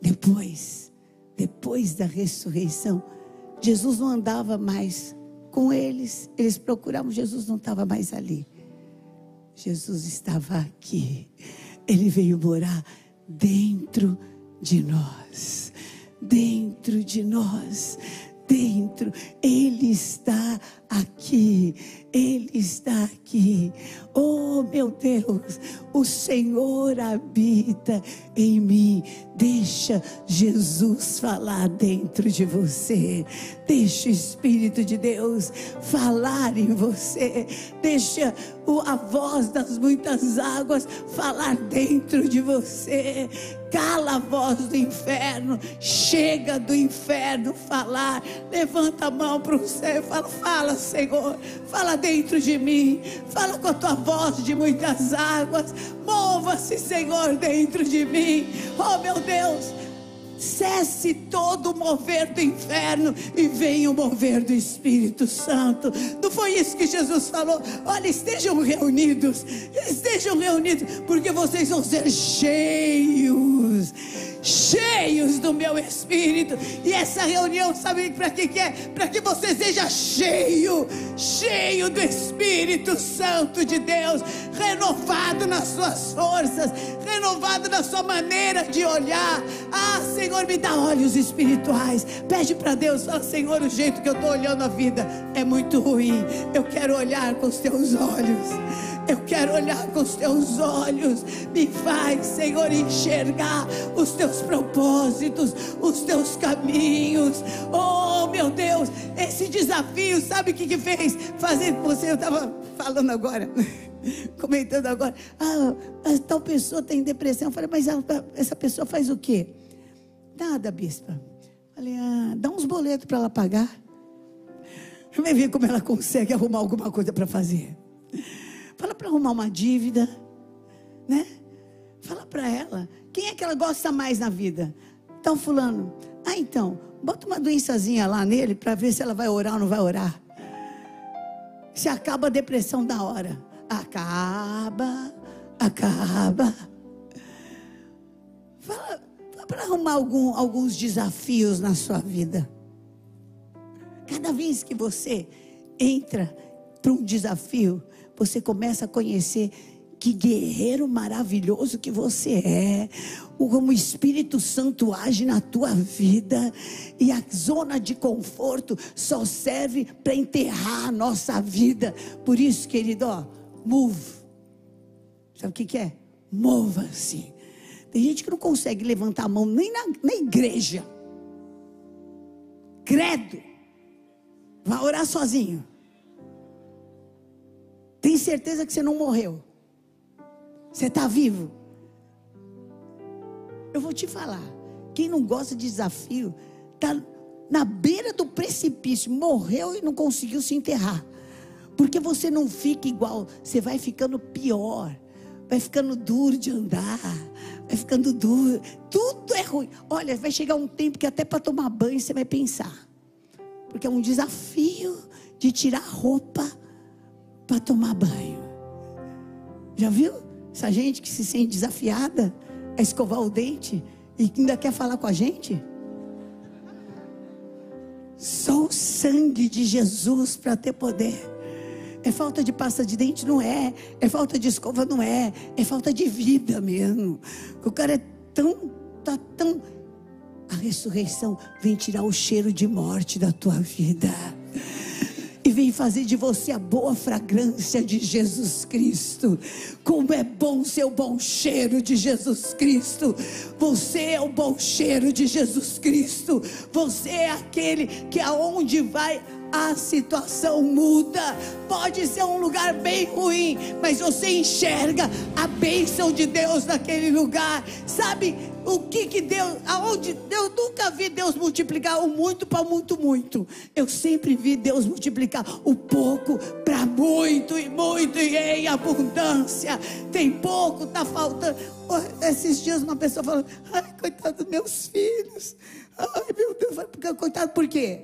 depois, 0.00 0.92
depois 1.36 1.94
da 1.94 2.04
ressurreição, 2.04 3.02
Jesus 3.60 3.98
não 3.98 4.08
andava 4.08 4.58
mais 4.58 5.16
com 5.50 5.72
eles, 5.72 6.28
eles 6.36 6.58
procuravam, 6.58 7.10
Jesus 7.10 7.46
não 7.46 7.56
estava 7.56 7.86
mais 7.86 8.12
ali. 8.12 8.46
Jesus 9.54 10.04
estava 10.04 10.58
aqui. 10.58 11.28
Ele 11.86 12.08
veio 12.08 12.38
morar 12.38 12.84
dentro 13.28 14.18
de 14.60 14.82
nós. 14.82 15.72
Dentro 16.20 17.04
de 17.04 17.22
nós. 17.22 17.98
Dentro. 18.46 19.12
Ele 19.42 19.90
está 19.90 20.60
aqui. 20.88 21.74
Ele 22.12 22.50
está 22.54 23.04
aqui. 23.04 23.72
Oh, 24.14 24.62
meu 24.62 24.90
Deus, 24.90 25.58
o 25.92 26.04
Senhor 26.04 27.00
habita 27.00 28.00
em 28.36 28.60
mim. 28.60 29.02
Deixa 29.34 30.00
Jesus 30.26 31.18
falar 31.18 31.68
dentro 31.68 32.30
de 32.30 32.44
você. 32.44 33.24
Deixa 33.66 34.08
o 34.08 34.12
Espírito 34.12 34.84
de 34.84 34.96
Deus 34.96 35.52
falar 35.82 36.56
em 36.56 36.72
você. 36.74 37.46
Deixa 37.82 38.32
a 38.86 38.96
voz 38.96 39.48
das 39.48 39.78
muitas 39.78 40.38
águas 40.38 40.86
falar 41.08 41.56
dentro 41.56 42.28
de 42.28 42.40
você. 42.40 43.28
Cala 43.74 44.14
a 44.14 44.18
voz 44.20 44.68
do 44.68 44.76
inferno. 44.76 45.58
Chega 45.80 46.60
do 46.60 46.72
inferno 46.72 47.52
falar. 47.52 48.22
Levanta 48.48 49.06
a 49.06 49.10
mão 49.10 49.40
para 49.40 49.56
o 49.56 49.66
céu 49.66 50.00
fala: 50.04 50.28
Fala, 50.28 50.74
Senhor. 50.76 51.36
Fala 51.66 51.96
dentro 51.96 52.40
de 52.40 52.56
mim. 52.56 53.02
Fala 53.30 53.58
com 53.58 53.66
a 53.66 53.74
tua 53.74 53.94
voz 53.94 54.44
de 54.44 54.54
muitas 54.54 55.12
águas. 55.12 55.74
Mova-se, 56.06 56.78
Senhor, 56.78 57.34
dentro 57.34 57.82
de 57.82 58.04
mim. 58.04 58.46
Oh, 58.78 58.96
meu 58.98 59.18
Deus. 59.18 59.83
Cesse 60.44 61.14
todo 61.14 61.70
o 61.70 61.76
mover 61.76 62.32
do 62.34 62.40
inferno 62.40 63.14
e 63.34 63.48
venha 63.48 63.90
o 63.90 63.94
mover 63.94 64.44
do 64.44 64.52
Espírito 64.52 65.26
Santo. 65.26 65.90
Não 66.22 66.30
foi 66.30 66.54
isso 66.54 66.76
que 66.76 66.86
Jesus 66.86 67.28
falou? 67.28 67.60
Olha, 67.86 68.08
estejam 68.08 68.60
reunidos, 68.60 69.44
estejam 69.88 70.38
reunidos, 70.38 71.00
porque 71.06 71.32
vocês 71.32 71.70
vão 71.70 71.82
ser 71.82 72.10
cheios 72.10 73.92
cheios 74.44 75.38
do 75.38 75.52
meu 75.52 75.78
espírito. 75.78 76.56
E 76.84 76.92
essa 76.92 77.22
reunião, 77.22 77.74
sabe 77.74 78.10
para 78.10 78.30
que, 78.30 78.46
que 78.46 78.60
é? 78.60 78.70
Para 78.94 79.08
que 79.08 79.20
você 79.20 79.54
seja 79.54 79.88
cheio, 79.88 80.86
cheio 81.16 81.88
do 81.88 82.00
Espírito 82.00 82.98
Santo 82.98 83.64
de 83.64 83.78
Deus, 83.78 84.22
renovado 84.52 85.46
nas 85.46 85.68
suas 85.68 86.12
forças, 86.12 86.70
renovado 87.04 87.68
na 87.68 87.82
sua 87.82 88.02
maneira 88.02 88.64
de 88.64 88.84
olhar. 88.84 89.42
Ah, 89.72 90.00
Senhor, 90.14 90.46
me 90.46 90.58
dá 90.58 90.74
olhos 90.74 91.16
espirituais. 91.16 92.06
Pede 92.28 92.54
para 92.54 92.74
Deus, 92.74 93.04
fala, 93.04 93.22
Senhor, 93.22 93.62
o 93.62 93.68
jeito 93.68 94.02
que 94.02 94.08
eu 94.08 94.14
estou 94.14 94.30
olhando 94.30 94.62
a 94.62 94.68
vida 94.68 95.06
é 95.34 95.42
muito 95.42 95.80
ruim. 95.80 96.24
Eu 96.52 96.64
quero 96.64 96.96
olhar 96.96 97.34
com 97.36 97.46
os 97.46 97.56
teus 97.58 97.94
olhos. 97.94 98.93
Eu 99.06 99.18
quero 99.26 99.54
olhar 99.54 99.86
com 99.88 100.00
os 100.00 100.16
teus 100.16 100.58
olhos. 100.58 101.24
Me 101.52 101.66
faz, 101.66 102.26
Senhor, 102.26 102.72
enxergar 102.72 103.66
os 103.94 104.12
teus 104.12 104.40
propósitos, 104.42 105.54
os 105.80 106.00
teus 106.00 106.36
caminhos. 106.36 107.42
Oh, 107.72 108.26
meu 108.28 108.50
Deus, 108.50 108.88
esse 109.16 109.48
desafio, 109.48 110.20
sabe 110.20 110.52
o 110.52 110.54
que, 110.54 110.66
que 110.66 110.78
fez? 110.78 111.14
Fazer 111.38 111.72
você, 111.74 112.10
eu 112.10 112.14
estava 112.14 112.52
falando 112.76 113.10
agora. 113.10 113.48
Comentando 114.40 114.86
agora, 114.86 115.14
ah, 115.38 115.74
tal 116.26 116.40
pessoa 116.40 116.82
tem 116.82 117.02
depressão. 117.02 117.48
Eu 117.48 117.52
falei, 117.52 117.68
mas 117.70 117.86
essa 118.34 118.56
pessoa 118.56 118.86
faz 118.86 119.10
o 119.10 119.16
quê? 119.16 119.48
Nada, 120.38 120.70
bispa. 120.70 121.20
Falei, 121.74 121.96
ah, 121.98 122.34
dá 122.36 122.50
uns 122.50 122.64
boletos 122.64 123.06
para 123.06 123.18
ela 123.18 123.30
pagar. 123.30 123.70
Vem 125.22 125.34
ver 125.34 125.48
como 125.48 125.64
ela 125.64 125.80
consegue 125.80 126.32
arrumar 126.32 126.58
alguma 126.58 126.90
coisa 126.90 127.12
para 127.12 127.26
fazer. 127.26 127.76
Fala 128.84 128.94
para 128.94 129.08
arrumar 129.08 129.30
uma 129.30 129.48
dívida, 129.48 130.06
né? 131.08 131.26
Fala 132.02 132.26
para 132.26 132.46
ela. 132.46 132.86
Quem 133.14 133.28
é 133.28 133.34
que 133.34 133.42
ela 133.42 133.54
gosta 133.54 133.90
mais 133.90 134.18
na 134.18 134.28
vida? 134.28 134.74
Então, 135.18 135.38
fulano. 135.38 135.90
Ah, 136.22 136.36
então, 136.36 136.78
bota 137.02 137.26
uma 137.26 137.40
doençazinha 137.40 138.06
lá 138.06 138.26
nele 138.26 138.54
para 138.54 138.74
ver 138.74 138.92
se 138.92 139.02
ela 139.02 139.14
vai 139.14 139.26
orar 139.26 139.54
ou 139.54 139.60
não 139.60 139.68
vai 139.68 139.80
orar. 139.80 140.20
Se 141.72 141.88
acaba 141.88 142.26
a 142.26 142.30
depressão 142.30 142.84
da 142.84 143.02
hora. 143.02 143.42
Acaba, 143.70 145.14
acaba. 145.58 146.54
Fala, 148.58 149.00
fala 149.34 149.46
para 149.46 149.62
arrumar 149.62 149.94
algum, 149.94 150.36
alguns 150.36 150.76
desafios 150.76 151.58
na 151.58 151.74
sua 151.74 152.00
vida. 152.00 152.46
Cada 154.06 154.30
vez 154.30 154.62
que 154.62 154.74
você 154.74 155.26
entra 155.80 156.36
para 156.82 156.92
um 156.92 157.02
desafio, 157.02 157.82
você 158.16 158.40
começa 158.40 158.84
a 158.84 158.88
conhecer 158.88 159.50
que 159.98 160.12
guerreiro 160.12 160.86
maravilhoso 160.86 161.78
que 161.78 161.90
você 161.90 162.32
é, 162.32 162.88
como 163.38 163.68
o 163.68 163.72
Espírito 163.72 164.38
Santo 164.38 164.92
age 164.92 165.24
na 165.24 165.40
tua 165.40 165.74
vida, 165.74 166.52
e 167.00 167.10
a 167.10 167.22
zona 167.34 167.80
de 167.80 167.94
conforto 167.94 168.76
só 168.94 169.24
serve 169.24 169.86
para 170.04 170.14
enterrar 170.14 170.88
a 170.88 170.92
nossa 170.92 171.40
vida. 171.40 171.94
Por 172.24 172.38
isso, 172.38 172.68
querido, 172.68 173.06
ó, 173.06 173.24
move. 173.64 174.12
Sabe 175.36 175.50
o 175.50 175.54
que, 175.54 175.64
que 175.64 175.78
é? 175.78 175.92
Mova-se. 176.30 177.32
Tem 177.90 178.02
gente 178.02 178.24
que 178.24 178.30
não 178.30 178.38
consegue 178.38 178.84
levantar 178.84 179.24
a 179.24 179.28
mão 179.28 179.46
nem 179.46 179.72
na, 179.72 179.86
na 180.02 180.14
igreja. 180.14 180.84
Credo. 182.84 183.38
Vai 184.64 184.82
orar 184.82 185.06
sozinho. 185.06 185.64
Tem 188.04 188.18
certeza 188.18 188.66
que 188.66 188.72
você 188.74 188.82
não 188.82 188.96
morreu? 188.96 189.42
Você 190.70 190.88
está 190.88 191.08
vivo? 191.08 191.50
Eu 193.72 193.80
vou 193.80 193.94
te 193.94 194.06
falar. 194.06 194.42
Quem 194.94 195.08
não 195.08 195.22
gosta 195.24 195.56
de 195.56 195.66
desafio, 195.66 196.34
está 196.74 197.02
na 197.50 197.64
beira 197.64 198.12
do 198.12 198.26
precipício, 198.26 199.10
morreu 199.10 199.74
e 199.74 199.80
não 199.80 199.94
conseguiu 199.94 200.42
se 200.42 200.54
enterrar. 200.54 201.02
Porque 201.78 201.98
você 201.98 202.30
não 202.30 202.46
fica 202.46 202.86
igual, 202.86 203.26
você 203.42 203.58
vai 203.58 203.78
ficando 203.78 204.18
pior, 204.18 204.94
vai 205.48 205.58
ficando 205.58 205.96
duro 205.96 206.36
de 206.36 206.50
andar, 206.50 207.00
vai 207.66 207.74
ficando 207.74 208.12
duro, 208.12 208.60
tudo 208.90 209.32
é 209.32 209.40
ruim. 209.40 209.70
Olha, 209.88 210.14
vai 210.14 210.30
chegar 210.30 210.56
um 210.56 210.68
tempo 210.68 210.98
que 210.98 211.06
até 211.06 211.24
para 211.24 211.40
tomar 211.40 211.70
banho 211.70 211.98
você 211.98 212.12
vai 212.12 212.26
pensar, 212.26 212.86
porque 213.70 213.86
é 213.86 213.90
um 213.90 214.02
desafio 214.02 214.94
de 215.38 215.50
tirar 215.50 215.80
roupa 215.80 216.63
para 217.54 217.60
tomar 217.60 217.94
banho. 217.94 218.42
Já 219.76 219.88
viu? 219.88 220.12
Essa 220.52 220.72
gente 220.72 221.00
que 221.00 221.08
se 221.08 221.24
sente 221.24 221.48
desafiada 221.48 222.34
a 222.76 222.82
escovar 222.82 223.20
o 223.20 223.30
dente 223.30 223.82
e 224.18 224.32
ainda 224.36 224.56
quer 224.56 224.72
falar 224.72 224.96
com 224.96 225.06
a 225.06 225.12
gente? 225.12 225.62
Só 228.16 228.66
o 228.66 228.72
sangue 228.72 229.48
de 229.48 229.64
Jesus 229.64 230.36
para 230.36 230.56
ter 230.56 230.72
poder. 230.72 231.14
É 232.02 232.10
falta 232.10 232.42
de 232.42 232.52
pasta 232.52 232.84
de 232.84 232.96
dente? 232.96 233.24
Não 233.24 233.40
é. 233.40 233.72
É 234.00 234.08
falta 234.08 234.36
de 234.36 234.48
escova? 234.48 234.84
Não 234.84 235.00
é. 235.00 235.32
É 235.56 235.64
falta 235.64 235.92
de 235.92 236.08
vida 236.08 236.60
mesmo. 236.60 237.20
O 237.64 237.70
cara 237.70 237.94
é 237.94 237.98
tão, 238.32 238.70
tá 239.04 239.16
tão. 239.36 239.62
A 240.48 240.56
ressurreição 240.56 241.38
vem 241.62 241.76
tirar 241.76 242.02
o 242.02 242.12
cheiro 242.12 242.52
de 242.52 242.66
morte 242.66 243.18
da 243.18 243.32
tua 243.32 243.60
vida 243.60 244.10
e 245.44 245.50
vem 245.50 245.70
fazer 245.70 246.04
de 246.04 246.16
você 246.16 246.52
a 246.52 246.58
boa 246.58 246.94
fragrância 246.94 247.84
de 247.84 247.98
Jesus 247.98 248.64
Cristo. 248.64 249.38
Como 249.84 250.12
é 250.14 250.24
bom 250.24 250.64
ser 250.64 250.84
o 250.84 250.90
bom 250.90 251.18
cheiro 251.18 251.82
de 251.82 251.96
Jesus 251.96 252.54
Cristo. 252.54 253.14
Você 253.58 254.00
é 254.00 254.20
o 254.20 254.30
bom 254.30 254.58
cheiro 254.58 255.12
de 255.12 255.26
Jesus 255.26 255.78
Cristo. 255.78 256.42
Você 256.72 257.10
é 257.10 257.30
aquele 257.30 257.86
que 258.10 258.20
aonde 258.20 258.80
vai 258.80 259.22
a 259.52 259.76
situação 259.76 260.62
muda. 260.62 261.36
Pode 261.68 262.06
ser 262.06 262.24
um 262.24 262.38
lugar 262.38 262.72
bem 262.74 263.04
ruim, 263.04 263.58
mas 263.82 264.00
você 264.00 264.38
enxerga 264.38 265.10
a 265.36 265.46
bênção 265.46 266.10
de 266.10 266.26
Deus 266.26 266.64
naquele 266.64 267.10
lugar. 267.10 267.62
Sabe 267.86 268.34
o 268.64 268.88
que 268.88 269.06
que 269.06 269.20
Deus, 269.20 269.58
aonde 269.66 270.16
eu 270.30 270.50
nunca 270.50 270.90
vi 270.90 271.08
Deus 271.08 271.34
multiplicar 271.34 272.02
o 272.02 272.08
muito 272.08 272.46
para 272.46 272.62
muito 272.64 273.00
muito. 273.00 273.46
Eu 273.74 273.88
sempre 273.88 274.34
vi 274.34 274.56
Deus 274.56 274.86
multiplicar 274.86 275.44
o 275.64 275.74
pouco 275.74 276.38
para 276.64 276.86
muito 276.86 277.58
e 277.58 277.68
muito 277.68 278.18
e 278.18 278.36
em 278.36 278.66
abundância. 278.66 279.78
Tem 280.10 280.30
pouco, 280.30 280.86
tá 280.86 281.04
faltando. 281.04 281.58
Esses 282.22 282.62
dias 282.62 282.82
uma 282.82 282.96
pessoa 282.96 283.22
falou: 283.22 283.44
"Ai, 283.72 283.94
coitado 284.00 284.42
dos 284.42 284.50
meus 284.50 284.86
filhos". 284.86 285.56
Ai, 285.96 286.24
meu 286.36 286.54
Deus, 286.54 286.76
coitado 287.18 287.52
por 287.52 287.68
quê? 287.68 288.02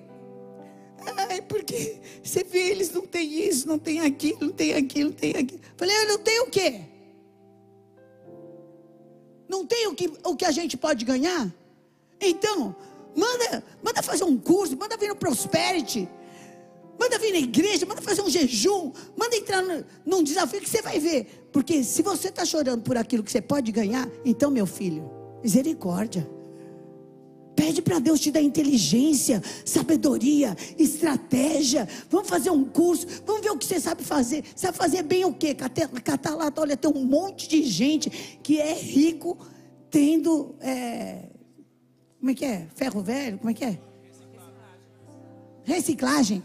Ai, 1.17 1.41
porque 1.43 1.97
você 2.23 2.45
vê, 2.45 2.71
eles 2.71 2.91
não 2.93 3.07
têm 3.07 3.49
isso, 3.49 3.67
não 3.67 3.79
tem 3.79 4.01
aquilo, 4.01 4.39
não 4.41 4.53
tem 4.53 4.75
aquilo, 4.75 5.11
não 5.11 5.17
tem 5.17 5.31
aquilo. 5.37 5.61
Falei, 5.77 5.97
eu 5.97 6.09
não 6.09 6.19
tenho 6.19 6.45
o 6.45 6.51
quê? 6.51 6.83
Não 9.51 9.67
tem 9.67 9.89
o 9.89 9.95
que, 9.97 10.09
o 10.23 10.37
que 10.37 10.45
a 10.45 10.53
gente 10.53 10.77
pode 10.77 11.05
ganhar? 11.05 11.53
Então, 12.21 12.77
manda, 13.17 13.65
manda 13.83 14.01
fazer 14.01 14.23
um 14.23 14.39
curso, 14.39 14.77
manda 14.77 14.97
vir 14.97 15.09
no 15.09 15.17
Prosperity, 15.17 16.09
manda 16.97 17.19
vir 17.19 17.33
na 17.33 17.41
igreja, 17.41 17.85
manda 17.85 18.01
fazer 18.01 18.23
um 18.23 18.31
jejum, 18.31 18.93
manda 19.17 19.35
entrar 19.35 19.61
no, 19.61 19.85
num 20.07 20.23
desafio 20.23 20.61
que 20.61 20.71
você 20.71 20.81
vai 20.81 21.01
ver. 21.01 21.49
Porque 21.53 21.83
se 21.83 22.01
você 22.01 22.29
está 22.29 22.45
chorando 22.45 22.83
por 22.85 22.97
aquilo 22.97 23.25
que 23.25 23.33
você 23.33 23.43
pode 23.43 23.73
ganhar, 23.73 24.09
então, 24.25 24.53
meu 24.53 24.67
filho, 24.67 25.11
misericórdia. 25.43 26.31
Pede 27.61 27.83
para 27.83 27.99
Deus 27.99 28.19
te 28.19 28.31
dar 28.31 28.41
inteligência, 28.41 29.43
sabedoria, 29.67 30.57
estratégia. 30.79 31.87
Vamos 32.09 32.27
fazer 32.27 32.49
um 32.49 32.65
curso. 32.65 33.07
Vamos 33.27 33.43
ver 33.43 33.51
o 33.51 33.59
que 33.59 33.67
você 33.67 33.79
sabe 33.79 34.03
fazer. 34.03 34.43
Sabe 34.57 34.79
fazer 34.79 35.03
bem 35.03 35.27
o 35.27 35.35
quê? 35.35 35.55
Catar 35.55 36.39
olha, 36.57 36.75
tem 36.75 36.91
um 36.91 37.05
monte 37.05 37.47
de 37.47 37.63
gente 37.65 38.09
que 38.43 38.59
é 38.59 38.73
rico 38.73 39.37
tendo. 39.91 40.55
É, 40.59 41.29
como 42.19 42.31
é 42.31 42.35
que 42.35 42.47
é? 42.47 42.67
Ferro 42.75 43.03
velho? 43.03 43.37
Como 43.37 43.51
é 43.51 43.53
que 43.53 43.65
é? 43.67 43.79
Reciclagem. 45.63 46.43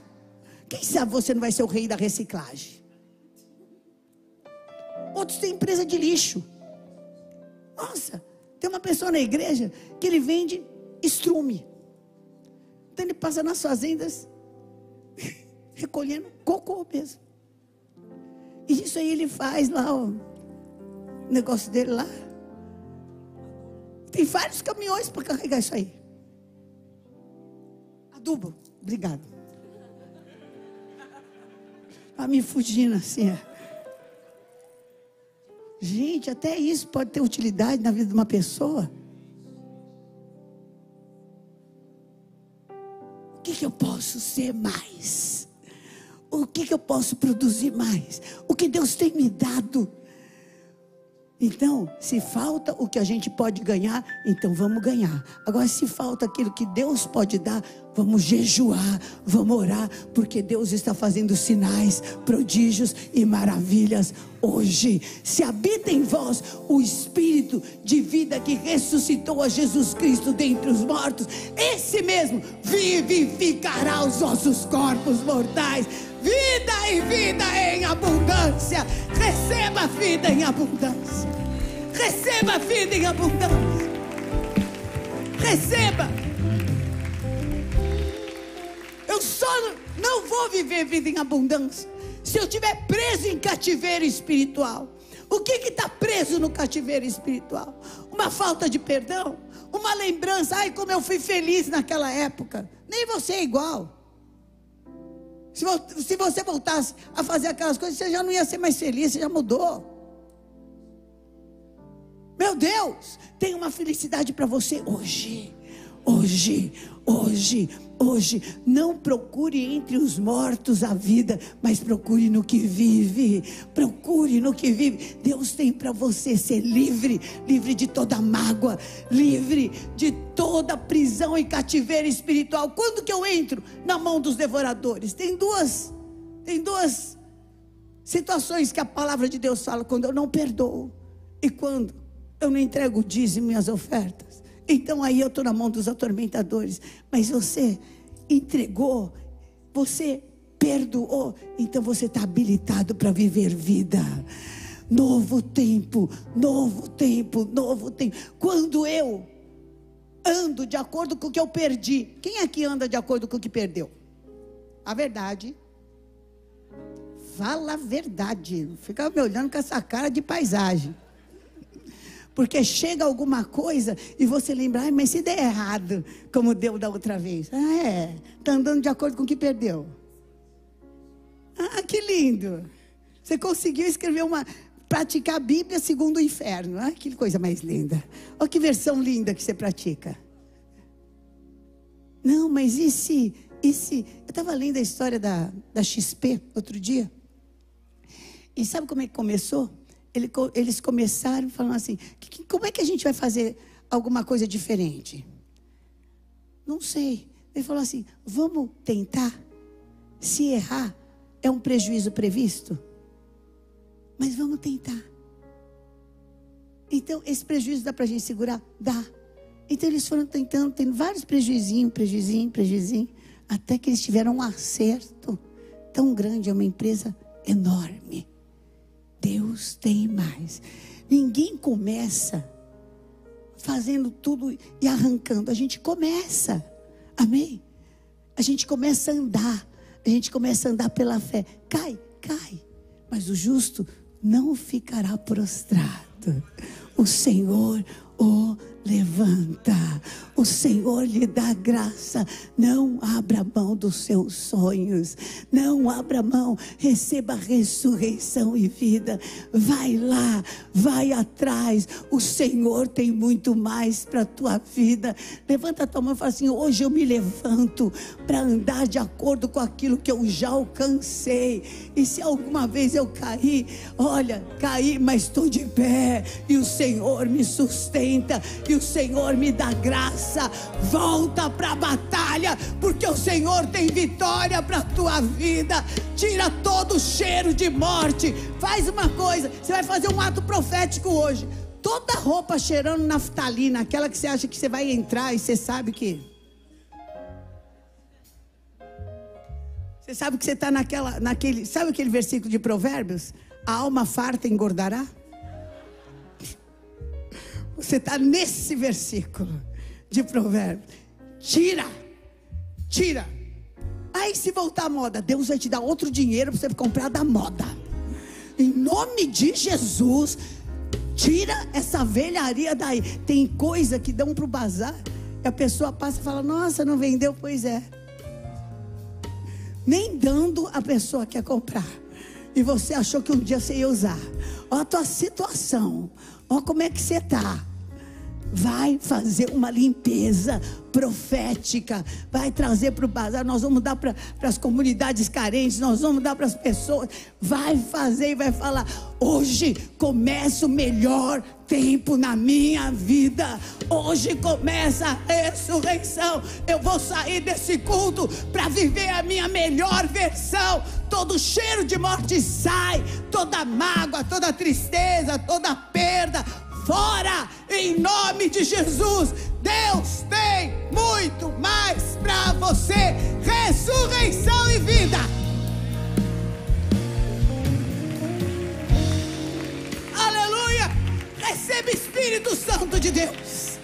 Quem 0.67 0.83
sabe 0.83 1.13
você 1.13 1.33
não 1.33 1.39
vai 1.39 1.53
ser 1.53 1.63
o 1.63 1.65
rei 1.65 1.87
da 1.87 1.95
reciclagem? 1.95 2.83
Outros 5.15 5.37
têm 5.37 5.53
empresa 5.53 5.85
de 5.85 5.97
lixo. 5.97 6.43
Nossa, 7.77 8.21
tem 8.59 8.69
uma 8.69 8.81
pessoa 8.81 9.13
na 9.13 9.19
igreja 9.19 9.71
que 9.97 10.07
ele 10.07 10.19
vende 10.19 10.74
estrume. 11.05 11.65
Então 12.93 13.05
ele 13.05 13.13
passa 13.13 13.43
nas 13.43 13.61
fazendas 13.61 14.27
recolhendo 15.73 16.27
cocô 16.43 16.85
mesmo. 16.91 17.21
E 18.67 18.83
isso 18.83 18.97
aí 18.97 19.11
ele 19.11 19.27
faz 19.27 19.69
lá 19.69 19.93
o 19.93 20.15
negócio 21.29 21.71
dele 21.71 21.91
lá. 21.91 22.07
Tem 24.11 24.23
vários 24.23 24.61
caminhões 24.61 25.09
para 25.09 25.23
carregar 25.23 25.59
isso 25.59 25.75
aí. 25.75 25.93
Adubo, 28.13 28.55
obrigado. 28.81 29.21
Está 32.09 32.27
me 32.27 32.41
fugindo 32.41 32.95
assim. 32.95 33.29
É. 33.29 33.55
Gente, 35.81 36.29
até 36.29 36.55
isso 36.57 36.87
pode 36.87 37.11
ter 37.11 37.21
utilidade 37.21 37.83
na 37.83 37.91
vida 37.91 38.05
de 38.05 38.13
uma 38.13 38.25
pessoa. 38.25 38.89
Que, 43.45 43.53
que 43.53 43.65
eu 43.65 43.69
posso 43.69 44.19
ser 44.19 44.51
mais? 44.51 45.47
O 46.31 46.47
que, 46.47 46.65
que 46.65 46.73
eu 46.73 46.79
posso 46.79 47.15
produzir 47.15 47.71
mais? 47.71 48.19
O 48.47 48.55
que 48.55 48.67
Deus 48.67 48.95
tem 48.95 49.13
me 49.13 49.29
dado? 49.29 49.87
Então, 51.39 51.87
se 51.99 52.19
falta 52.19 52.73
o 52.79 52.87
que 52.89 52.97
a 52.97 53.03
gente 53.03 53.29
pode 53.29 53.61
ganhar, 53.61 54.03
então 54.25 54.51
vamos 54.53 54.81
ganhar. 54.81 55.23
Agora, 55.45 55.67
se 55.67 55.85
falta 55.85 56.25
aquilo 56.25 56.51
que 56.51 56.65
Deus 56.65 57.05
pode 57.05 57.37
dar, 57.37 57.61
vamos 57.95 58.23
jejuar, 58.23 58.99
vamos 59.25 59.57
orar, 59.57 59.89
porque 60.13 60.41
Deus 60.41 60.71
está 60.71 60.93
fazendo 60.93 61.35
sinais, 61.35 62.03
prodígios 62.25 62.93
e 63.13 63.25
maravilhas 63.25 64.13
hoje. 64.41 65.01
Se 65.23 65.41
habita 65.43 65.91
em 65.91 66.03
vós 66.03 66.43
o 66.67 66.81
Espírito 66.81 67.63
de 67.83 68.01
vida 68.01 68.39
que 68.39 68.55
ressuscitou 68.55 69.41
a 69.41 69.47
Jesus 69.47 69.93
Cristo 69.93 70.33
dentre 70.33 70.69
os 70.69 70.81
mortos, 70.81 71.27
esse 71.55 72.01
mesmo 72.01 72.41
vivificará 72.61 74.03
os 74.03 74.17
vossos 74.17 74.65
corpos 74.65 75.21
mortais. 75.21 75.87
Vida 76.21 76.91
e 76.91 77.01
vida 77.01 77.43
em 77.55 77.85
abundância. 77.85 78.85
Receba 79.09 79.87
vida 79.87 80.29
em 80.29 80.43
abundância. 80.43 81.29
Receba 81.93 82.57
vida 82.59 82.95
em 82.95 83.05
abundância. 83.05 83.85
Receba. 85.37 86.24
Eu 89.15 89.21
só 89.21 89.47
não 89.97 90.27
vou 90.27 90.49
viver 90.49 90.83
vida 90.83 91.07
em 91.07 91.17
abundância 91.17 91.89
se 92.21 92.37
eu 92.37 92.43
estiver 92.43 92.85
preso 92.85 93.27
em 93.29 93.39
cativeiro 93.39 94.03
espiritual. 94.03 94.89
O 95.29 95.39
que 95.39 95.53
está 95.53 95.87
preso 95.87 96.37
no 96.37 96.49
cativeiro 96.49 97.05
espiritual? 97.05 97.79
Uma 98.11 98.29
falta 98.29 98.69
de 98.69 98.77
perdão? 98.77 99.37
Uma 99.71 99.93
lembrança, 99.93 100.57
ai, 100.57 100.71
como 100.71 100.91
eu 100.91 100.99
fui 100.99 101.17
feliz 101.17 101.69
naquela 101.69 102.11
época. 102.11 102.69
Nem 102.89 103.05
você 103.05 103.35
é 103.35 103.43
igual. 103.43 103.89
Se 105.53 105.63
você 106.17 106.43
voltasse 106.43 106.93
a 107.15 107.23
fazer 107.23 107.47
aquelas 107.47 107.77
coisas, 107.77 107.97
você 107.97 108.11
já 108.11 108.21
não 108.21 108.33
ia 108.33 108.43
ser 108.43 108.57
mais 108.57 108.77
feliz, 108.77 109.13
você 109.13 109.19
já 109.21 109.29
mudou. 109.29 109.93
Meu 112.37 112.53
Deus, 112.53 113.17
tem 113.39 113.55
uma 113.55 113.71
felicidade 113.71 114.33
para 114.33 114.45
você 114.45 114.83
hoje. 114.85 115.54
Hoje, 116.05 116.71
hoje, 117.05 117.67
hoje. 117.97 118.41
Não 118.65 118.95
procure 118.95 119.59
entre 119.75 119.97
os 119.97 120.19
mortos 120.19 120.83
a 120.83 120.93
vida, 120.93 121.39
mas 121.61 121.79
procure 121.79 122.29
no 122.29 122.43
que 122.43 122.59
vive. 122.59 123.43
Procure 123.73 124.39
no 124.39 124.53
que 124.53 124.71
vive. 124.71 125.17
Deus 125.23 125.53
tem 125.53 125.71
para 125.73 125.91
você 125.91 126.37
ser 126.37 126.59
livre, 126.59 127.19
livre 127.47 127.73
de 127.73 127.87
toda 127.87 128.21
mágoa, 128.21 128.77
livre 129.09 129.71
de 129.95 130.11
toda 130.35 130.77
prisão 130.77 131.37
e 131.37 131.43
cativeiro 131.43 132.07
espiritual. 132.07 132.69
Quando 132.71 133.03
que 133.03 133.11
eu 133.11 133.25
entro 133.25 133.63
na 133.85 133.97
mão 133.97 134.19
dos 134.21 134.35
devoradores? 134.35 135.13
Tem 135.13 135.35
duas, 135.35 135.91
tem 136.43 136.61
duas 136.61 137.17
situações 138.03 138.71
que 138.71 138.79
a 138.79 138.85
palavra 138.85 139.27
de 139.27 139.39
Deus 139.39 139.65
fala 139.65 139.83
quando 139.83 140.05
eu 140.05 140.13
não 140.13 140.27
perdoo 140.29 140.91
e 141.41 141.49
quando 141.49 141.93
eu 142.39 142.51
não 142.51 142.59
entrego 142.59 142.99
o 142.99 143.03
dízimo 143.03 143.51
e 143.51 143.55
as 143.55 143.67
ofertas. 143.67 144.34
Então 144.67 145.03
aí 145.03 145.19
eu 145.19 145.27
estou 145.27 145.43
na 145.43 145.53
mão 145.53 145.69
dos 145.69 145.87
atormentadores. 145.87 146.81
Mas 147.11 147.29
você 147.29 147.79
entregou, 148.29 149.13
você 149.73 150.23
perdoou, 150.57 151.35
então 151.59 151.81
você 151.81 152.05
está 152.05 152.23
habilitado 152.23 152.95
para 152.95 153.11
viver 153.11 153.53
vida. 153.53 153.99
Novo 154.89 155.41
tempo, 155.41 156.09
novo 156.35 156.89
tempo, 156.89 157.45
novo 157.45 157.91
tempo. 157.91 158.15
Quando 158.39 158.85
eu 158.85 159.25
ando 160.25 160.65
de 160.65 160.75
acordo 160.75 161.15
com 161.15 161.27
o 161.27 161.31
que 161.31 161.39
eu 161.39 161.47
perdi, 161.47 162.17
quem 162.21 162.39
aqui 162.39 162.63
anda 162.65 162.89
de 162.89 162.95
acordo 162.95 163.27
com 163.27 163.37
o 163.37 163.39
que 163.39 163.49
perdeu? 163.49 163.91
A 164.83 164.93
verdade. 164.93 165.55
Fala 167.35 167.73
a 167.73 167.77
verdade. 167.77 168.77
Fica 168.81 169.09
me 169.09 169.21
olhando 169.21 169.51
com 169.51 169.57
essa 169.57 169.81
cara 169.81 170.09
de 170.09 170.21
paisagem. 170.21 170.95
Porque 172.35 172.61
chega 172.65 173.05
alguma 173.05 173.45
coisa 173.45 173.97
e 174.19 174.25
você 174.25 174.53
lembra, 174.53 174.81
ah, 174.85 174.91
mas 174.91 175.09
se 175.09 175.21
der 175.21 175.39
errado, 175.39 176.03
como 176.33 176.53
deu 176.53 176.77
da 176.77 176.89
outra 176.89 177.17
vez. 177.17 177.49
Ah, 177.53 177.87
é, 177.87 178.15
está 178.37 178.51
andando 178.51 178.81
de 178.81 178.89
acordo 178.89 179.15
com 179.15 179.23
o 179.23 179.25
que 179.25 179.37
perdeu. 179.37 179.87
Ah, 181.57 181.81
que 181.81 182.01
lindo. 182.01 182.69
Você 183.23 183.37
conseguiu 183.37 183.87
escrever 183.87 184.23
uma. 184.23 184.45
Praticar 184.87 185.37
a 185.37 185.39
Bíblia 185.39 185.79
segundo 185.79 186.17
o 186.17 186.21
inferno. 186.21 186.77
Ah, 186.77 186.91
que 186.91 187.15
coisa 187.15 187.39
mais 187.39 187.61
linda. 187.61 188.03
Olha 188.37 188.49
que 188.49 188.59
versão 188.59 189.01
linda 189.01 189.33
que 189.33 189.41
você 189.41 189.53
pratica. 189.53 190.17
Não, 192.21 192.49
mas 192.49 192.77
e 192.77 192.91
se. 192.91 193.33
E 193.63 193.73
se 193.73 194.05
eu 194.25 194.29
estava 194.29 194.53
lendo 194.53 194.77
a 194.77 194.81
história 194.81 195.19
da, 195.19 195.51
da 195.73 195.81
XP 195.81 196.41
outro 196.53 196.77
dia. 196.79 197.09
E 198.55 198.65
sabe 198.65 198.85
como 198.85 199.01
é 199.01 199.07
que 199.07 199.13
começou? 199.13 199.69
Ele, 200.15 200.31
eles 200.53 200.79
começaram 200.79 201.49
falando 201.49 201.75
assim: 201.75 201.97
que, 202.19 202.43
como 202.45 202.65
é 202.65 202.71
que 202.71 202.81
a 202.81 202.85
gente 202.85 203.03
vai 203.03 203.13
fazer 203.13 203.57
alguma 203.89 204.23
coisa 204.23 204.47
diferente? 204.47 205.25
Não 206.65 206.79
sei. 206.79 207.27
Ele 207.53 207.63
falou 207.63 207.81
assim: 207.81 208.05
vamos 208.25 208.69
tentar. 208.83 209.41
Se 210.19 210.45
errar, 210.45 210.95
é 211.41 211.51
um 211.51 211.59
prejuízo 211.59 212.11
previsto. 212.11 212.77
Mas 214.17 214.35
vamos 214.35 214.59
tentar. 214.59 215.03
Então, 216.89 217.21
esse 217.25 217.43
prejuízo 217.43 217.83
dá 217.83 217.91
para 217.91 218.05
a 218.05 218.07
gente 218.07 218.21
segurar? 218.21 218.61
Dá. 218.79 219.05
Então, 219.69 219.89
eles 219.89 220.07
foram 220.07 220.25
tentando, 220.25 220.71
tendo 220.71 220.93
vários 220.93 221.25
prejuizinhos, 221.25 221.91
prejuizinho, 221.91 222.49
prejuizinho. 222.49 223.09
até 223.47 223.77
que 223.77 223.89
eles 223.89 224.01
tiveram 224.01 224.37
um 224.37 224.41
acerto 224.41 225.37
tão 225.93 226.13
grande, 226.13 226.49
é 226.49 226.53
uma 226.53 226.63
empresa 226.63 227.15
enorme. 227.45 228.27
Deus 229.21 229.75
tem 229.75 230.07
mais. 230.07 230.61
Ninguém 231.09 231.57
começa 231.57 232.47
fazendo 233.57 234.11
tudo 234.11 234.55
e 234.81 234.87
arrancando. 234.87 235.49
A 235.49 235.53
gente 235.53 235.79
começa. 235.79 236.63
Amém? 237.17 237.61
A 238.35 238.41
gente 238.41 238.67
começa 238.67 239.11
a 239.11 239.15
andar. 239.15 239.67
A 240.05 240.09
gente 240.09 240.29
começa 240.29 240.69
a 240.69 240.71
andar 240.71 240.89
pela 240.89 241.19
fé. 241.19 241.45
Cai, 241.67 241.97
cai. 242.21 242.61
Mas 243.09 243.29
o 243.29 243.35
justo 243.35 243.87
não 244.21 244.55
ficará 244.55 245.17
prostrado. 245.17 246.43
O 246.97 247.05
Senhor 247.05 247.83
o 248.17 248.55
levanta. 248.85 249.75
O 250.35 250.45
Senhor 250.45 251.03
lhe 251.05 251.25
dá 251.25 251.53
graça. 251.53 252.25
Não 252.57 252.99
abra 253.01 253.45
mão 253.55 253.75
dos 253.75 253.95
seus 253.95 254.35
sonhos. 254.35 255.17
Não 255.51 255.89
abra 255.89 256.21
mão. 256.21 256.57
Receba 256.77 257.33
ressurreição 257.33 258.55
e 258.55 258.67
vida. 258.67 259.19
Vai 259.51 259.95
lá, 259.95 260.43
vai 260.73 261.13
atrás. 261.13 261.87
O 262.11 262.19
Senhor 262.19 262.87
tem 262.87 263.11
muito 263.11 263.55
mais 263.55 264.05
para 264.05 264.21
a 264.21 264.25
tua 264.25 264.61
vida. 264.75 265.15
Levanta 265.47 265.83
a 265.83 265.87
tua 265.87 266.01
mão 266.01 266.13
e 266.13 266.17
fala 266.17 266.29
assim: 266.29 266.49
hoje 266.49 266.83
eu 266.83 266.89
me 266.89 267.05
levanto 267.05 267.91
para 268.27 268.41
andar 268.41 268.87
de 268.87 268.99
acordo 268.99 269.47
com 269.47 269.59
aquilo 269.59 269.97
que 269.97 270.11
eu 270.11 270.27
já 270.27 270.49
alcancei. 270.49 271.63
E 271.95 272.05
se 272.05 272.21
alguma 272.21 272.67
vez 272.67 272.93
eu 272.93 273.07
cair, 273.07 273.65
olha, 273.97 274.43
caí, 274.59 274.99
mas 274.99 275.23
estou 275.23 275.49
de 275.49 275.65
pé. 275.65 276.23
E 276.47 276.57
o 276.57 276.65
Senhor 276.65 277.27
me 277.27 277.43
sustenta. 277.43 278.41
E 278.67 278.74
o 278.75 278.81
Senhor 278.81 279.35
me 279.35 279.51
dá 279.51 279.71
graça. 279.73 280.49
Volta 280.91 281.49
para 281.49 281.71
a 281.71 281.75
batalha, 281.75 282.57
porque 282.79 283.07
o 283.07 283.15
Senhor 283.15 283.65
tem 283.67 283.87
vitória 283.87 284.61
para 284.61 284.81
tua 284.81 285.21
vida. 285.21 285.83
Tira 286.15 286.49
todo 286.49 286.95
o 286.95 286.99
cheiro 286.99 287.53
de 287.53 287.69
morte. 287.69 288.33
Faz 288.59 288.87
uma 288.87 289.09
coisa, 289.09 289.49
você 289.61 289.73
vai 289.73 289.83
fazer 289.83 290.13
um 290.13 290.19
ato 290.21 290.41
profético 290.41 291.09
hoje. 291.09 291.47
Toda 291.81 292.13
roupa 292.13 292.57
cheirando 292.57 293.03
naftalina, 293.03 293.81
aquela 293.81 294.09
que 294.09 294.17
você 294.17 294.27
acha 294.27 294.47
que 294.47 294.57
você 294.57 294.67
vai 294.67 294.91
entrar 294.91 295.33
e 295.33 295.39
você 295.39 295.55
sabe 295.55 295.91
que 295.91 296.35
Você 300.05 300.13
sabe 300.13 300.37
que 300.37 300.45
você 300.45 300.51
está 300.51 300.69
naquela, 300.69 301.19
naquele, 301.19 301.65
sabe 301.65 301.89
aquele 301.89 302.11
versículo 302.11 302.47
de 302.47 302.59
Provérbios? 302.59 303.33
A 303.65 303.73
alma 303.73 304.05
farta 304.05 304.47
engordará? 304.47 305.03
Você 307.75 307.97
está 307.97 308.17
nesse 308.17 308.75
versículo 308.75 309.61
de 310.09 310.23
Provérbios. 310.23 310.89
Tira, 311.39 311.85
tira. 312.89 313.27
Aí 314.13 314.33
se 314.33 314.51
voltar 314.51 314.85
à 314.85 314.89
moda, 314.89 315.21
Deus 315.21 315.49
vai 315.49 315.59
te 315.59 315.67
dar 315.67 315.81
outro 315.81 316.09
dinheiro 316.09 316.51
para 316.51 316.59
você 316.59 316.73
comprar 316.73 317.09
da 317.09 317.23
moda. 317.23 317.65
Em 318.57 318.71
nome 318.71 319.27
de 319.27 319.53
Jesus, 319.53 320.37
tira 321.15 321.53
essa 321.73 322.05
velharia 322.05 322.73
daí. 322.73 323.01
Tem 323.25 323.45
coisa 323.45 323.99
que 323.99 324.13
dão 324.13 324.33
para 324.33 324.45
o 324.45 324.47
bazar. 324.47 324.95
E 325.43 325.47
a 325.47 325.51
pessoa 325.51 325.91
passa 325.91 326.21
e 326.21 326.23
fala: 326.23 326.41
Nossa, 326.41 326.85
não 326.85 326.97
vendeu? 326.97 327.33
Pois 327.33 327.65
é. 327.65 327.83
Nem 329.85 330.17
dando 330.17 330.67
a 330.73 330.81
pessoa 330.81 331.25
quer 331.25 331.43
comprar. 331.43 331.85
E 332.55 332.63
você 332.63 332.93
achou 332.93 333.21
que 333.21 333.33
um 333.33 333.39
dia 333.39 333.59
você 333.59 333.75
ia 333.75 333.89
usar. 333.89 334.17
Olha 334.71 334.81
a 334.81 334.85
tua 334.85 335.03
situação. 335.03 336.09
Olha 336.49 336.61
como 336.61 336.83
é 336.83 336.89
que 336.89 337.01
você 337.01 337.15
está. 337.15 337.63
Vai 338.53 338.97
fazer 339.01 339.49
uma 339.51 339.71
limpeza 339.71 340.61
profética, 340.95 342.05
vai 342.31 342.49
trazer 342.49 342.91
para 342.91 343.03
o 343.03 343.07
bazar, 343.07 343.43
nós 343.43 343.63
vamos 343.63 343.83
dar 343.83 343.97
para 343.97 344.15
as 344.41 344.57
comunidades 344.57 345.27
carentes, 345.27 345.77
nós 345.77 345.99
vamos 345.99 346.23
dar 346.23 346.37
para 346.37 346.45
as 346.45 346.55
pessoas, 346.55 347.09
vai 347.41 347.75
fazer 347.77 348.29
e 348.29 348.35
vai 348.35 348.49
falar: 348.49 348.87
hoje 349.19 349.75
começa 349.97 350.65
o 350.65 350.69
melhor 350.69 351.43
tempo 351.67 352.15
na 352.15 352.33
minha 352.33 352.91
vida, 352.91 353.59
hoje 353.89 354.35
começa 354.35 355.05
a 355.05 355.33
ressurreição. 355.33 356.41
Eu 356.65 356.79
vou 356.81 356.97
sair 356.97 357.41
desse 357.41 357.77
culto 357.79 358.29
para 358.53 358.69
viver 358.69 359.09
a 359.09 359.21
minha 359.21 359.49
melhor 359.49 360.07
versão. 360.07 360.81
Todo 361.09 361.37
cheiro 361.37 361.83
de 361.83 361.97
morte 361.97 362.41
sai, 362.41 363.03
toda 363.29 363.65
mágoa, 363.65 364.23
toda 364.23 364.53
tristeza, 364.53 365.37
toda 365.37 365.75
perda 365.75 366.43
fora, 366.85 367.49
em 367.69 367.99
nome 367.99 368.49
de 368.49 368.63
Jesus. 368.63 369.33
Deus 369.61 370.23
tem 370.29 370.73
muito 370.91 371.49
mais 371.59 372.17
para 372.21 372.53
você: 372.53 373.15
ressurreição 373.41 374.71
e 374.71 374.79
vida. 374.79 375.17
Aleluia! 380.15 380.91
Receba 381.37 381.89
Espírito 381.89 382.55
Santo 382.55 382.99
de 382.99 383.11
Deus. 383.11 383.74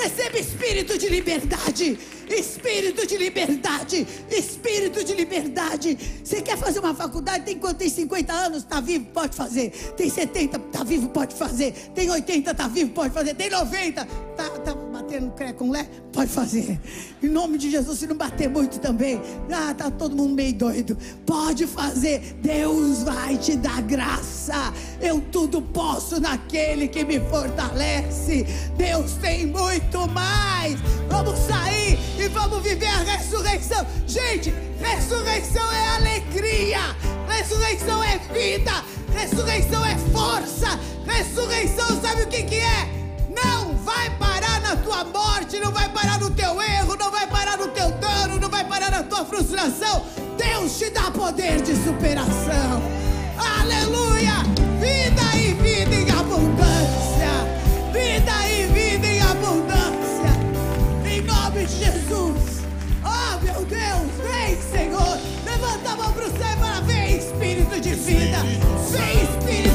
Receba 0.00 0.38
espírito 0.38 0.96
de 0.96 1.08
liberdade 1.08 1.98
espírito 2.34 3.06
de 3.06 3.16
liberdade, 3.16 4.06
espírito 4.30 5.02
de 5.04 5.14
liberdade. 5.14 5.98
Você 6.22 6.40
quer 6.40 6.56
fazer 6.56 6.78
uma 6.78 6.94
faculdade? 6.94 7.44
Tem 7.44 7.58
quanto? 7.58 7.78
Tem 7.78 7.88
50 7.88 8.32
anos? 8.32 8.58
Está 8.58 8.80
vivo? 8.80 9.06
Pode 9.06 9.34
fazer. 9.34 9.70
Tem 9.96 10.08
70? 10.08 10.58
Está 10.58 10.84
vivo? 10.84 11.08
Pode 11.08 11.34
fazer. 11.34 11.72
Tem 11.94 12.10
80? 12.10 12.50
Está 12.50 12.68
vivo? 12.68 12.90
Pode 12.90 13.12
fazer. 13.12 13.34
Tem 13.34 13.50
90? 13.50 14.02
Está 14.02 14.48
tá 14.60 14.89
batendo 15.20 15.30
cré 15.32 15.52
com 15.52 15.70
lé? 15.70 15.86
Pode 16.12 16.30
fazer. 16.30 16.80
Em 17.22 17.28
nome 17.28 17.58
de 17.58 17.70
Jesus, 17.70 17.98
se 17.98 18.06
não 18.06 18.16
bater 18.16 18.48
muito 18.48 18.78
também. 18.80 19.20
Ah, 19.52 19.74
tá 19.74 19.90
todo 19.90 20.16
mundo 20.16 20.34
meio 20.34 20.54
doido. 20.54 20.96
Pode 21.26 21.66
fazer. 21.66 22.36
Deus 22.42 23.02
vai 23.02 23.36
te 23.36 23.56
dar 23.56 23.82
graça. 23.82 24.72
Eu 25.00 25.20
tudo 25.20 25.60
posso 25.60 26.20
naquele 26.20 26.88
que 26.88 27.04
me 27.04 27.20
fortalece. 27.20 28.46
Deus 28.76 29.12
tem 29.14 29.46
muito 29.46 30.08
mais. 30.08 30.78
Vamos 31.08 31.38
sair 31.40 31.98
e 32.18 32.28
vamos 32.28 32.62
viver 32.62 32.86
a 32.86 33.02
ressurreição. 33.02 33.86
Gente, 34.06 34.52
ressurreição 34.80 35.72
é 35.72 35.88
alegria, 35.96 36.96
ressurreição 37.28 38.02
é 38.02 38.18
vida, 38.32 38.72
ressurreição 39.14 39.84
é 39.84 39.96
força, 40.12 40.78
ressurreição 41.06 42.00
sabe 42.00 42.22
o 42.22 42.26
que, 42.28 42.42
que 42.44 42.56
é? 42.56 42.99
Vai 43.84 44.10
parar 44.18 44.60
na 44.60 44.76
tua 44.76 45.04
morte, 45.04 45.58
não 45.58 45.72
vai 45.72 45.88
parar 45.88 46.18
no 46.18 46.30
teu 46.30 46.60
erro, 46.60 46.96
não 46.96 47.10
vai 47.10 47.26
parar 47.26 47.56
no 47.56 47.68
teu 47.68 47.90
dano, 47.92 48.38
não 48.38 48.48
vai 48.48 48.64
parar 48.64 48.90
na 48.90 49.02
tua 49.02 49.24
frustração. 49.24 50.04
Deus 50.36 50.78
te 50.78 50.90
dá 50.90 51.10
poder 51.10 51.60
de 51.62 51.74
superação. 51.76 52.82
Aleluia! 53.60 54.34
Vida 54.80 55.22
e 55.36 55.54
vida 55.54 55.94
em 55.94 56.10
abundância. 56.10 57.32
Vida 57.92 58.48
e 58.48 58.66
vida 58.66 59.06
em 59.06 59.20
abundância. 59.20 60.30
Em 61.04 61.20
nome 61.22 61.64
de 61.66 61.78
Jesus. 61.78 62.60
Oh, 63.02 63.42
meu 63.42 63.64
Deus, 63.64 64.10
vem, 64.22 64.60
Senhor. 64.60 65.18
Levanta 65.44 65.90
a 65.90 65.96
mão 65.96 66.12
para 66.12 66.26
o 66.26 66.30
céu 66.30 66.48
e 66.54 66.60
fala: 66.60 66.80
vem, 66.82 67.16
Espírito 67.16 67.80
de 67.80 67.94
vida. 67.94 68.38
Vem, 68.90 69.22
Espírito 69.24 69.69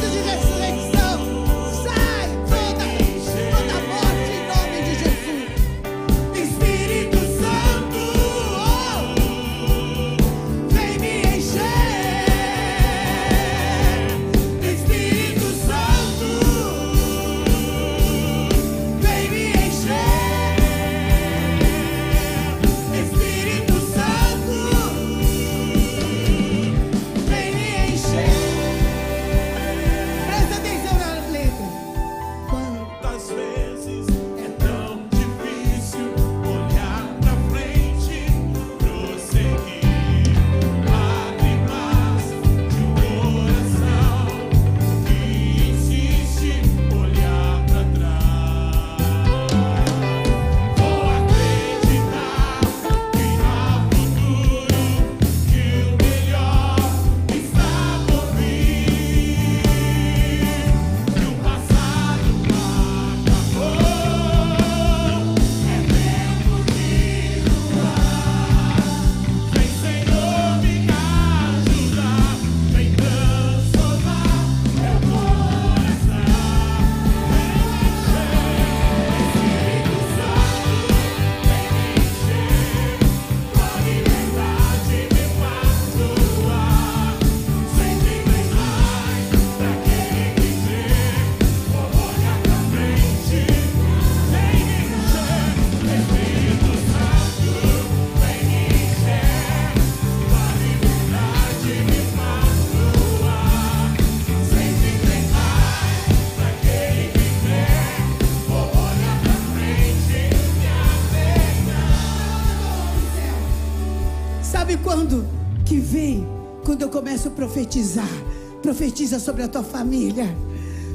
profetizar. 117.56 118.10
Profetiza 118.62 119.18
sobre 119.18 119.44
a 119.44 119.48
tua 119.48 119.64
família. 119.64 120.28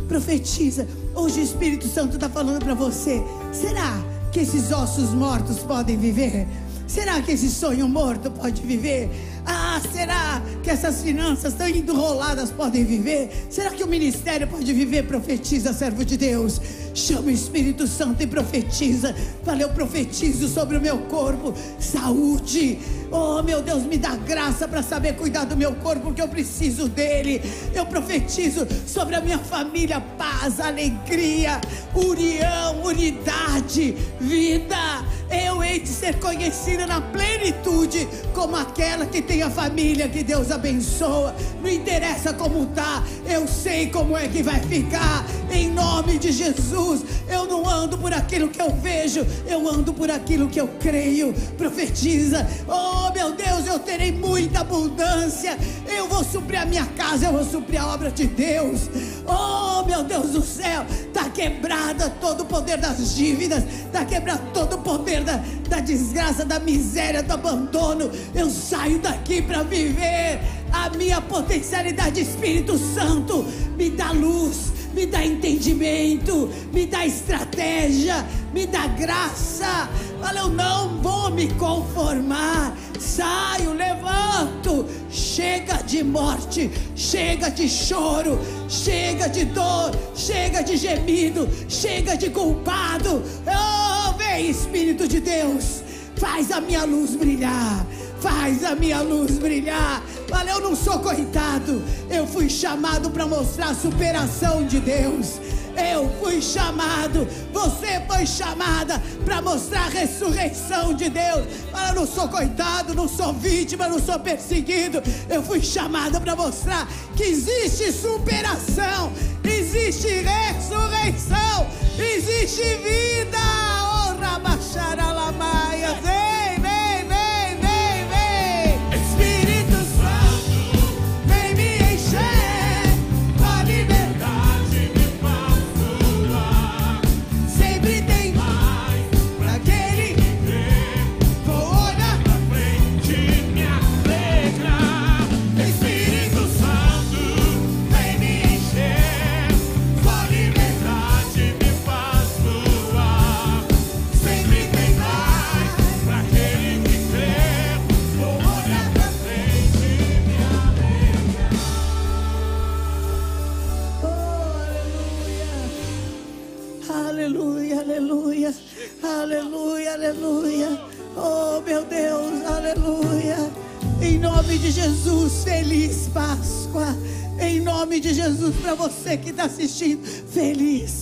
Profetiza. 0.07 0.87
Hoje 1.15 1.41
o 1.41 1.43
Espírito 1.43 1.89
Santo 1.89 2.17
está 2.17 2.29
falando 2.29 2.63
para 2.63 2.75
você. 2.75 3.23
Será 3.51 3.99
que 4.31 4.41
esses 4.41 4.71
ossos 4.71 5.15
mortos 5.15 5.61
podem 5.61 5.97
viver? 5.97 6.47
Será 6.87 7.23
que 7.23 7.33
esse 7.33 7.49
sonho 7.49 7.89
morto 7.89 8.31
pode 8.31 8.61
viver? 8.61 9.09
Ah, 9.47 9.81
será 9.91 10.43
que 10.63 10.69
essas 10.69 11.03
finanças 11.03 11.55
tão 11.55 11.67
enroladas 11.67 12.51
podem 12.51 12.85
viver? 12.85 13.31
Será 13.49 13.71
que 13.71 13.83
o 13.83 13.87
ministério 13.87 14.47
pode 14.47 14.71
viver? 14.73 15.07
Profetiza, 15.07 15.73
servo 15.73 16.05
de 16.05 16.19
Deus. 16.19 16.61
Chama 16.93 17.29
o 17.29 17.31
Espírito 17.31 17.87
Santo 17.87 18.23
e 18.23 18.27
profetiza. 18.27 19.15
Fala, 19.45 19.63
eu 19.63 19.71
profetizo 19.71 20.47
sobre 20.49 20.77
o 20.77 20.81
meu 20.81 20.99
corpo 21.03 21.55
saúde. 21.79 22.79
Oh, 23.13 23.43
meu 23.43 23.61
Deus, 23.61 23.83
me 23.83 23.99
dá 23.99 24.15
graça 24.15 24.69
para 24.69 24.85
saber 24.85 25.15
cuidar 25.15 25.45
do 25.45 25.57
meu 25.57 25.75
corpo, 25.75 26.03
porque 26.03 26.23
eu 26.23 26.29
preciso 26.29 26.89
dele. 26.89 27.43
Eu 27.75 27.85
profetizo 27.85 28.67
sobre 28.87 29.17
a 29.17 29.21
minha 29.21 29.39
família 29.39 30.01
paz, 30.17 30.61
alegria, 30.61 31.61
união, 31.93 32.85
unidade, 32.85 33.97
vida. 34.21 35.05
Eu 35.29 35.63
hei 35.63 35.81
de 35.81 35.89
ser 35.89 36.19
conhecida 36.21 36.87
na 36.87 37.01
plenitude 37.01 38.09
como 38.33 38.57
aquela 38.57 39.07
que 39.07 39.21
tem 39.21 39.43
a 39.43 39.51
família 39.51 40.09
que 40.09 40.23
Deus 40.23 40.53
abençoa. 40.53 41.35
Não 41.61 41.69
interessa 41.69 42.33
como 42.33 42.67
tá, 42.67 43.03
eu 43.29 43.47
sei 43.49 43.91
como 43.91 44.17
é 44.17 44.29
que 44.29 44.43
vai 44.43 44.61
ficar. 44.61 45.25
Em 45.51 45.69
nome 45.69 46.17
de 46.17 46.31
Jesus, 46.31 47.03
eu 47.29 47.47
não 47.47 47.60
ando 47.71 47.97
por 47.97 48.13
aquilo 48.13 48.49
que 48.49 48.61
eu 48.61 48.71
vejo, 48.75 49.27
eu 49.47 49.69
ando 49.69 49.93
por 49.93 50.11
aquilo 50.11 50.49
que 50.49 50.61
eu 50.61 50.69
creio. 50.81 51.33
Profetiza. 51.57 52.47
Oh, 52.69 53.13
meu 53.13 53.33
Deus, 53.33 53.67
eu 53.67 53.79
terei 53.79 54.13
muita 54.13 54.61
abundância. 54.61 55.57
Eu 55.87 56.09
vou 56.09 56.25
suprir 56.25 56.61
a 56.61 56.67
minha 56.67 56.87
casa, 56.87 57.27
eu 57.27 57.33
vou 57.33 57.45
suprir 57.45 57.81
a 57.81 57.87
obra 57.87 58.11
de 58.11 58.27
Deus. 58.27 58.89
Oh, 59.27 59.85
meu 59.85 60.03
Deus 60.03 60.31
do 60.31 60.43
céu, 60.43 60.85
tá 61.13 61.29
quebrada 61.31 62.11
todo 62.21 62.43
o 62.43 62.47
poder 62.47 62.79
das 62.79 63.15
dívidas, 63.15 63.65
tá 63.93 64.05
quebrado 64.05 64.43
todo 64.53 64.75
o 64.75 64.79
poder 64.79 65.23
da, 65.23 65.41
da 65.69 65.81
desgraça, 65.81 66.45
da 66.45 66.59
miséria, 66.59 67.23
do 67.23 67.33
abandono. 67.33 68.11
Eu 68.35 68.51
saio 68.51 68.99
daqui 68.99 69.41
para 69.41 69.63
viver 69.63 70.41
a 70.73 70.91
minha 70.91 71.21
potencialidade. 71.21 72.21
Espírito 72.21 72.79
Santo, 72.79 73.45
me 73.77 73.91
dá 73.91 74.13
luz, 74.13 74.73
me 74.95 75.07
dá 75.07 75.25
entendimento, 75.25 76.49
me 76.73 76.87
dá 76.87 77.07
estratégia, 77.07 78.27
me 78.53 78.67
dá 78.67 78.87
graça. 78.87 79.89
Fala, 80.21 80.41
eu 80.41 80.49
não 80.49 80.99
vou 80.99 81.31
me 81.31 81.49
conformar. 81.55 82.77
Saio, 82.99 83.73
levanto. 83.73 84.87
Chega 85.11 85.83
de 85.83 86.05
morte, 86.05 86.71
chega 86.95 87.51
de 87.51 87.69
choro, 87.69 88.39
chega 88.69 89.29
de 89.29 89.45
dor, 89.47 89.91
chega 90.15 90.63
de 90.63 90.77
gemido, 90.77 91.49
chega 91.69 92.17
de 92.17 92.31
culpado. 92.31 93.23
Oh, 93.47 94.13
vem, 94.19 94.51
Espírito 94.51 95.09
de 95.09 95.21
Deus, 95.21 95.83
faz 96.17 96.51
a 96.53 96.61
minha 96.61 96.85
luz 96.85 97.17
brilhar. 97.17 97.87
Faz 98.21 98.65
a 98.65 98.75
minha 98.75 99.01
luz 99.01 99.39
brilhar. 99.39 100.03
Fala, 100.29 100.51
eu 100.51 100.61
não 100.61 100.77
sou 100.77 100.99
coitado. 100.99 101.83
Eu 102.11 102.27
fui 102.27 102.49
chamado 102.49 103.11
para 103.11 103.27
mostrar 103.27 103.71
a 103.71 103.75
superação 103.75 104.67
de 104.67 104.79
Deus. 104.81 105.41
Eu 105.77 106.11
fui 106.21 106.43
chamado, 106.43 107.27
você 107.53 108.03
foi 108.07 108.27
chamada 108.27 109.01
para 109.25 109.41
mostrar 109.41 109.87
a 109.87 109.89
ressurreição 109.89 110.93
de 110.93 111.09
Deus. 111.09 111.47
Fala, 111.71 111.93
não 111.93 112.07
sou 112.07 112.29
coitado, 112.29 112.95
não 112.95 113.09
sou 113.09 113.33
vítima, 113.33 113.89
não 113.89 113.99
sou 113.99 114.19
perseguido. 114.19 115.03
Eu 115.29 115.43
fui 115.43 115.63
chamada 115.63 116.21
para 116.21 116.37
mostrar 116.37 116.87
que 117.17 117.23
existe 117.23 117.93
superação, 117.93 119.13
existe 119.45 120.09
ressurreição, 120.09 121.67
existe 121.99 122.63
vida. 122.63 123.39
Oh, 123.39 124.21
Rabacharalamaia, 124.21 125.95
vem, 126.03 126.20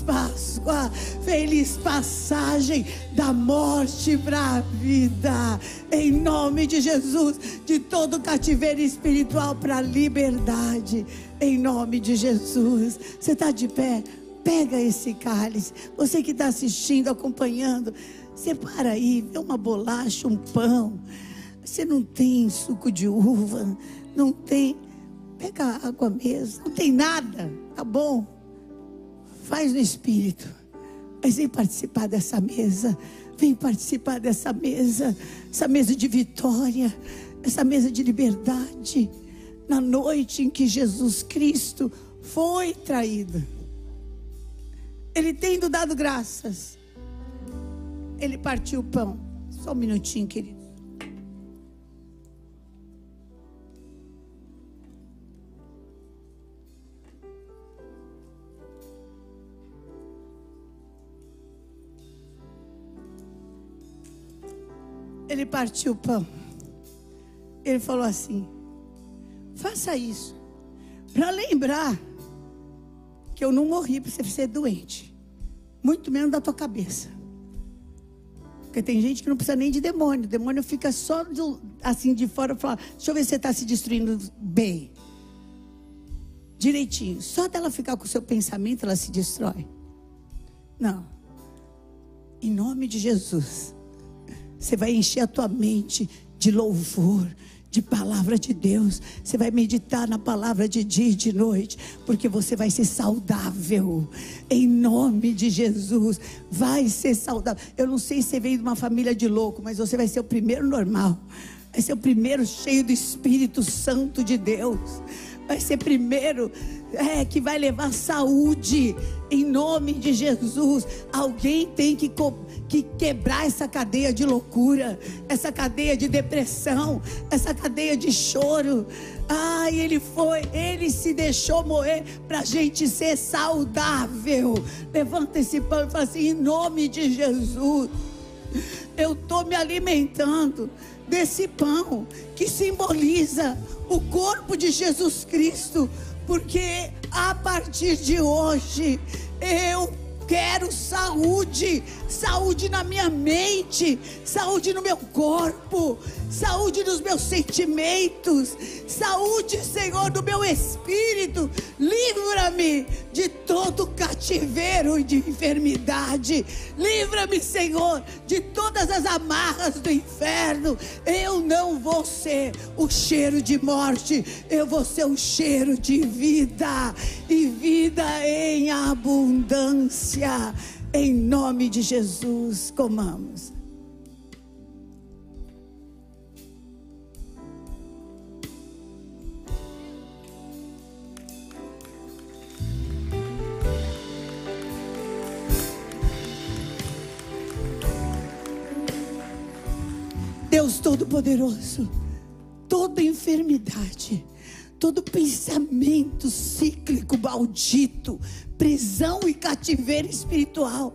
Páscoa, 0.09 0.91
feliz 1.23 1.77
passagem 1.77 2.87
da 3.13 3.31
morte 3.31 4.17
para 4.17 4.57
a 4.57 4.61
vida. 4.63 5.61
Em 5.93 6.11
nome 6.11 6.67
de 6.67 6.81
Jesus, 6.81 7.39
de 7.67 7.79
todo 7.79 8.19
cativeiro 8.19 8.81
espiritual 8.81 9.55
para 9.55 9.77
a 9.77 9.83
liberdade. 9.83 11.05
Em 11.39 11.59
nome 11.59 12.01
de 12.01 12.17
Jesus. 12.17 12.99
Você 13.21 13.33
está 13.33 13.51
de 13.51 13.69
pé? 13.69 14.03
Pega 14.43 14.81
esse 14.81 15.13
cálice. 15.13 15.75
Você 15.95 16.23
que 16.23 16.31
está 16.31 16.47
assistindo, 16.47 17.09
acompanhando, 17.09 17.93
separa 18.35 18.93
aí, 18.93 19.21
vê 19.21 19.39
uma 19.39 19.59
bolacha, 19.59 20.27
um 20.27 20.39
pão. 20.39 20.99
Você 21.63 21.85
não 21.85 22.03
tem 22.03 22.49
suco 22.49 22.91
de 22.91 23.07
uva, 23.07 23.77
não 24.17 24.33
tem. 24.33 24.75
Pega 25.37 25.79
água 25.87 26.09
mesmo, 26.09 26.65
não 26.65 26.73
tem 26.73 26.91
nada, 26.91 27.53
tá 27.77 27.85
bom? 27.85 28.38
Faz 29.49 29.73
no 29.73 29.79
espírito. 29.79 30.47
Mas 31.23 31.37
vem 31.37 31.49
participar 31.49 32.07
dessa 32.07 32.39
mesa. 32.39 32.97
Vem 33.39 33.55
participar 33.55 34.21
dessa 34.21 34.53
mesa. 34.53 35.17
Essa 35.51 35.67
mesa 35.67 35.97
de 35.97 36.07
vitória. 36.07 36.95
Essa 37.43 37.65
mesa 37.65 37.91
de 37.91 38.03
liberdade. 38.03 39.11
Na 39.67 39.81
noite 39.81 40.43
em 40.43 40.51
que 40.51 40.67
Jesus 40.67 41.23
Cristo 41.23 41.91
foi 42.21 42.75
traído. 42.75 43.43
Ele 45.15 45.33
tendo 45.33 45.71
dado 45.71 45.97
graças. 45.97 46.77
Ele 48.19 48.37
partiu 48.37 48.81
o 48.81 48.85
pão. 48.85 49.19
Só 49.51 49.73
um 49.73 49.77
minutinho, 49.77 50.27
querido. 50.27 50.58
Ele 65.29 65.45
partiu 65.45 65.93
o 65.93 65.97
pão. 65.97 66.27
Ele 67.65 67.79
falou 67.79 68.05
assim: 68.05 68.47
faça 69.55 69.97
isso 69.97 70.35
para 71.13 71.31
lembrar 71.31 71.99
que 73.35 73.45
eu 73.45 73.53
não 73.53 73.67
morri 73.67 74.01
para 74.01 74.11
você 74.11 74.25
ser 74.25 74.47
doente, 74.47 75.15
muito 75.83 76.11
menos 76.11 76.31
da 76.31 76.41
tua 76.41 76.55
cabeça. 76.55 77.09
Porque 78.63 78.83
tem 78.83 79.01
gente 79.01 79.23
que 79.23 79.29
não 79.29 79.37
precisa 79.37 79.57
nem 79.57 79.71
de 79.71 79.81
demônio, 79.81 80.25
o 80.25 80.29
demônio 80.29 80.63
fica 80.63 80.93
só 80.93 81.25
do- 81.25 81.61
assim 81.83 82.15
de 82.15 82.27
fora, 82.27 82.55
fala: 82.57 82.77
deixa 82.97 83.11
eu 83.11 83.15
ver 83.15 83.25
se 83.25 83.31
você 83.31 83.37
está 83.37 83.53
se 83.53 83.65
destruindo 83.65 84.19
bem, 84.39 84.93
direitinho. 86.59 87.21
Só 87.23 87.49
dela 87.49 87.71
ficar 87.71 87.97
com 87.97 88.05
o 88.05 88.09
seu 88.09 88.23
pensamento, 88.23 88.85
ela 88.85 88.97
se 88.97 89.11
destrói. 89.11 89.67
Não. 90.79 91.05
Em 92.41 92.51
nome 92.53 92.87
de 92.87 92.99
Jesus. 92.99 93.75
Você 94.59 94.77
vai 94.77 94.93
encher 94.93 95.21
a 95.21 95.27
tua 95.27 95.49
mente 95.49 96.09
de 96.39 96.51
louvor, 96.51 97.27
de 97.71 97.83
palavra 97.83 98.39
de 98.39 98.55
Deus. 98.55 99.01
Você 99.23 99.37
vai 99.37 99.51
meditar 99.51 100.09
na 100.09 100.19
palavra 100.19 100.69
de 100.69 100.83
dia 100.83 101.09
e 101.09 101.15
de 101.15 101.33
noite, 101.33 101.79
porque 102.07 102.29
você 102.29 102.57
vai 102.57 102.71
ser 102.71 102.85
saudável. 102.85 104.09
Em 104.49 104.67
nome 104.67 105.33
de 105.33 105.51
Jesus, 105.51 106.21
vai 106.51 106.89
ser 106.89 107.15
saudável. 107.15 107.63
Eu 107.77 107.87
não 107.87 107.99
sei 107.99 108.23
se 108.23 108.31
você 108.31 108.41
veio 108.41 108.57
de 108.57 108.63
uma 108.63 108.77
família 108.77 109.15
de 109.15 109.29
louco, 109.29 109.63
mas 109.63 109.79
você 109.79 109.97
vai 109.97 110.09
ser 110.09 110.21
o 110.21 110.25
primeiro 110.25 110.67
normal. 110.67 111.19
vai 111.73 111.83
ser 111.83 111.93
o 111.93 111.99
primeiro 111.99 112.45
cheio 112.47 112.83
do 112.83 112.93
Espírito 112.93 113.63
Santo 113.63 114.25
de 114.25 114.37
Deus. 114.37 115.03
Vai 115.49 115.59
ser 115.59 115.79
primeiro 115.79 116.53
é, 116.93 117.25
que 117.25 117.41
vai 117.41 117.59
levar 117.59 117.91
saúde 117.91 118.95
em 119.31 119.47
nome 119.47 119.95
de 119.95 120.13
Jesus. 120.13 120.87
Alguém 121.11 121.67
tem 121.67 121.97
que, 121.97 122.13
que 122.69 122.83
quebrar 122.83 123.47
essa 123.47 123.67
cadeia 123.67 124.13
de 124.13 124.27
loucura, 124.27 124.99
essa 125.27 125.51
cadeia 125.51 125.97
de 125.97 126.07
depressão, 126.07 127.01
essa 127.31 127.55
cadeia 127.55 127.97
de 127.97 128.13
choro. 128.13 128.87
Ai, 129.27 129.81
ele 129.81 129.99
foi, 129.99 130.43
ele 130.53 130.91
se 130.91 131.15
deixou 131.15 131.65
morrer 131.65 132.05
para 132.29 132.41
a 132.41 132.45
gente 132.45 132.87
ser 132.87 133.17
saudável. 133.17 134.55
Levanta 134.93 135.39
esse 135.39 135.63
pão 135.63 135.87
e 135.87 135.91
fala 135.91 136.05
assim: 136.05 136.29
em 136.29 136.35
nome 136.35 136.89
de 136.89 137.11
Jesus 137.11 137.89
eu 138.97 139.13
estou 139.13 139.45
me 139.45 139.55
alimentando 139.55 140.71
desse 141.09 141.49
pão 141.49 142.07
que 142.37 142.49
simboliza 142.49 143.57
o 143.89 144.01
corpo 144.01 144.57
de 144.57 144.71
Jesus 144.71 145.25
Cristo, 145.25 145.89
porque 146.27 146.91
a 147.11 147.35
partir 147.35 147.97
de 147.97 148.21
hoje 148.21 149.01
eu 149.41 149.93
quero 150.27 150.71
saúde, 150.71 151.83
saúde 152.07 152.69
na 152.69 152.85
minha 152.85 153.09
mente, 153.09 153.99
saúde 154.25 154.75
no 154.75 154.83
meu 154.83 154.97
corpo, 154.97 155.99
saúde 156.31 156.85
nos 156.85 157.01
meus 157.01 157.23
sentimentos, 157.23 158.57
saúde, 158.87 159.65
Senhor, 159.65 160.11
do 160.11 160.23
meu 160.23 160.45
espírito. 160.45 161.51
Livra-me 161.79 162.87
de 163.13 163.29
todo 163.29 163.87
cativeiro 163.89 164.99
e 164.99 165.05
de 165.05 165.17
enfermidade. 165.17 166.45
Livra-me, 166.77 167.41
Senhor, 167.41 168.03
de 168.27 168.41
todas 168.41 168.91
as 168.91 169.07
amarras 169.07 169.75
do 169.81 169.91
inferno. 169.91 170.77
Eu 171.05 171.41
não 171.41 171.79
vou 171.79 172.05
ser 172.05 172.53
o 172.77 172.89
cheiro 172.89 173.41
de 173.43 173.63
morte, 173.63 174.25
eu 174.51 174.67
vou 174.67 174.85
ser 174.85 175.07
o 175.07 175.17
cheiro 175.17 175.79
de 175.79 176.01
vida 176.01 176.95
e 177.29 177.47
vida 177.47 178.05
em 178.27 178.71
abundância. 178.71 180.55
Em 180.93 181.13
nome 181.13 181.69
de 181.69 181.83
Jesus, 181.83 182.73
comamos. 182.75 183.58
Todo-Poderoso, 200.99 201.89
toda 202.69 203.01
enfermidade, 203.01 204.27
todo 204.81 205.01
pensamento 205.01 206.29
cíclico 206.29 207.17
maldito, 207.17 208.21
prisão 208.59 209.21
e 209.25 209.33
cativeiro 209.33 210.09
espiritual. 210.09 210.93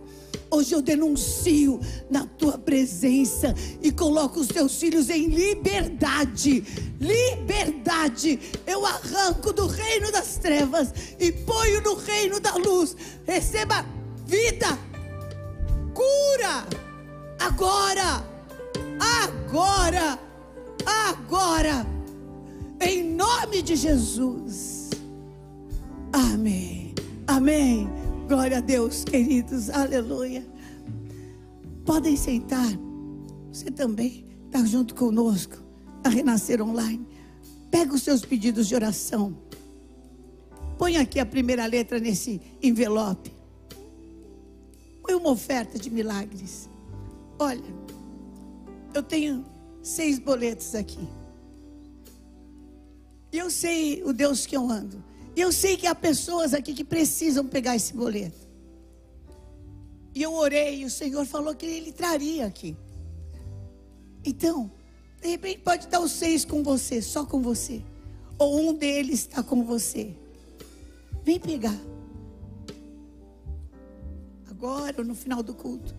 Hoje 0.50 0.74
eu 0.74 0.82
denuncio 0.82 1.80
na 2.10 2.26
tua 2.26 2.58
presença 2.58 3.54
e 3.80 3.90
coloco 3.90 4.40
os 4.40 4.48
teus 4.48 4.78
filhos 4.78 5.08
em 5.08 5.28
liberdade. 5.28 6.62
Liberdade. 7.00 8.38
Eu 8.66 8.84
arranco 8.84 9.54
do 9.54 9.66
reino 9.66 10.12
das 10.12 10.36
trevas 10.36 10.92
e 11.18 11.32
ponho 11.32 11.80
no 11.80 11.94
reino 11.94 12.38
da 12.40 12.54
luz. 12.56 12.94
Receba 13.24 13.86
vida, 14.26 14.78
cura, 15.94 16.66
agora 17.38 18.33
agora, 19.00 20.18
agora, 20.84 21.86
em 22.80 23.14
nome 23.14 23.62
de 23.62 23.76
Jesus. 23.76 24.90
Amém, 26.12 26.94
amém. 27.26 27.88
Glória 28.28 28.58
a 28.58 28.60
Deus, 28.60 29.04
queridos, 29.04 29.68
aleluia. 29.70 30.44
Podem 31.84 32.16
sentar, 32.16 32.70
você 33.52 33.70
também 33.70 34.24
está 34.46 34.64
junto 34.64 34.94
conosco, 34.94 35.56
a 36.02 36.08
Renascer 36.08 36.62
Online. 36.62 37.06
Pega 37.70 37.94
os 37.94 38.02
seus 38.02 38.24
pedidos 38.24 38.68
de 38.68 38.74
oração, 38.74 39.36
põe 40.78 40.96
aqui 40.96 41.18
a 41.18 41.26
primeira 41.26 41.66
letra 41.66 41.98
nesse 41.98 42.40
envelope. 42.62 43.32
Põe 45.02 45.14
uma 45.14 45.30
oferta 45.30 45.78
de 45.78 45.90
milagres. 45.90 46.68
Olha, 47.38 47.62
eu 48.94 49.02
tenho 49.02 49.44
seis 49.82 50.18
boletos 50.18 50.74
aqui. 50.74 51.06
E 53.32 53.38
eu 53.38 53.50
sei 53.50 54.02
o 54.04 54.12
Deus 54.12 54.46
que 54.46 54.56
eu 54.56 54.70
ando. 54.70 55.02
E 55.36 55.40
eu 55.40 55.50
sei 55.50 55.76
que 55.76 55.88
há 55.88 55.94
pessoas 55.94 56.54
aqui 56.54 56.72
que 56.72 56.84
precisam 56.84 57.44
pegar 57.46 57.74
esse 57.74 57.92
boleto. 57.92 58.38
E 60.14 60.22
eu 60.22 60.32
orei 60.32 60.82
e 60.82 60.84
o 60.84 60.90
Senhor 60.90 61.26
falou 61.26 61.54
que 61.56 61.66
Ele 61.66 61.90
traria 61.90 62.46
aqui. 62.46 62.76
Então, 64.24 64.70
de 65.20 65.28
repente 65.28 65.58
pode 65.58 65.86
estar 65.86 65.98
os 65.98 66.12
seis 66.12 66.44
com 66.44 66.62
você, 66.62 67.02
só 67.02 67.26
com 67.26 67.42
você. 67.42 67.82
Ou 68.38 68.60
um 68.60 68.74
deles 68.74 69.20
está 69.20 69.42
com 69.42 69.64
você. 69.64 70.14
Vem 71.24 71.40
pegar. 71.40 71.78
Agora 74.48 75.02
no 75.02 75.16
final 75.16 75.42
do 75.42 75.52
culto. 75.52 75.94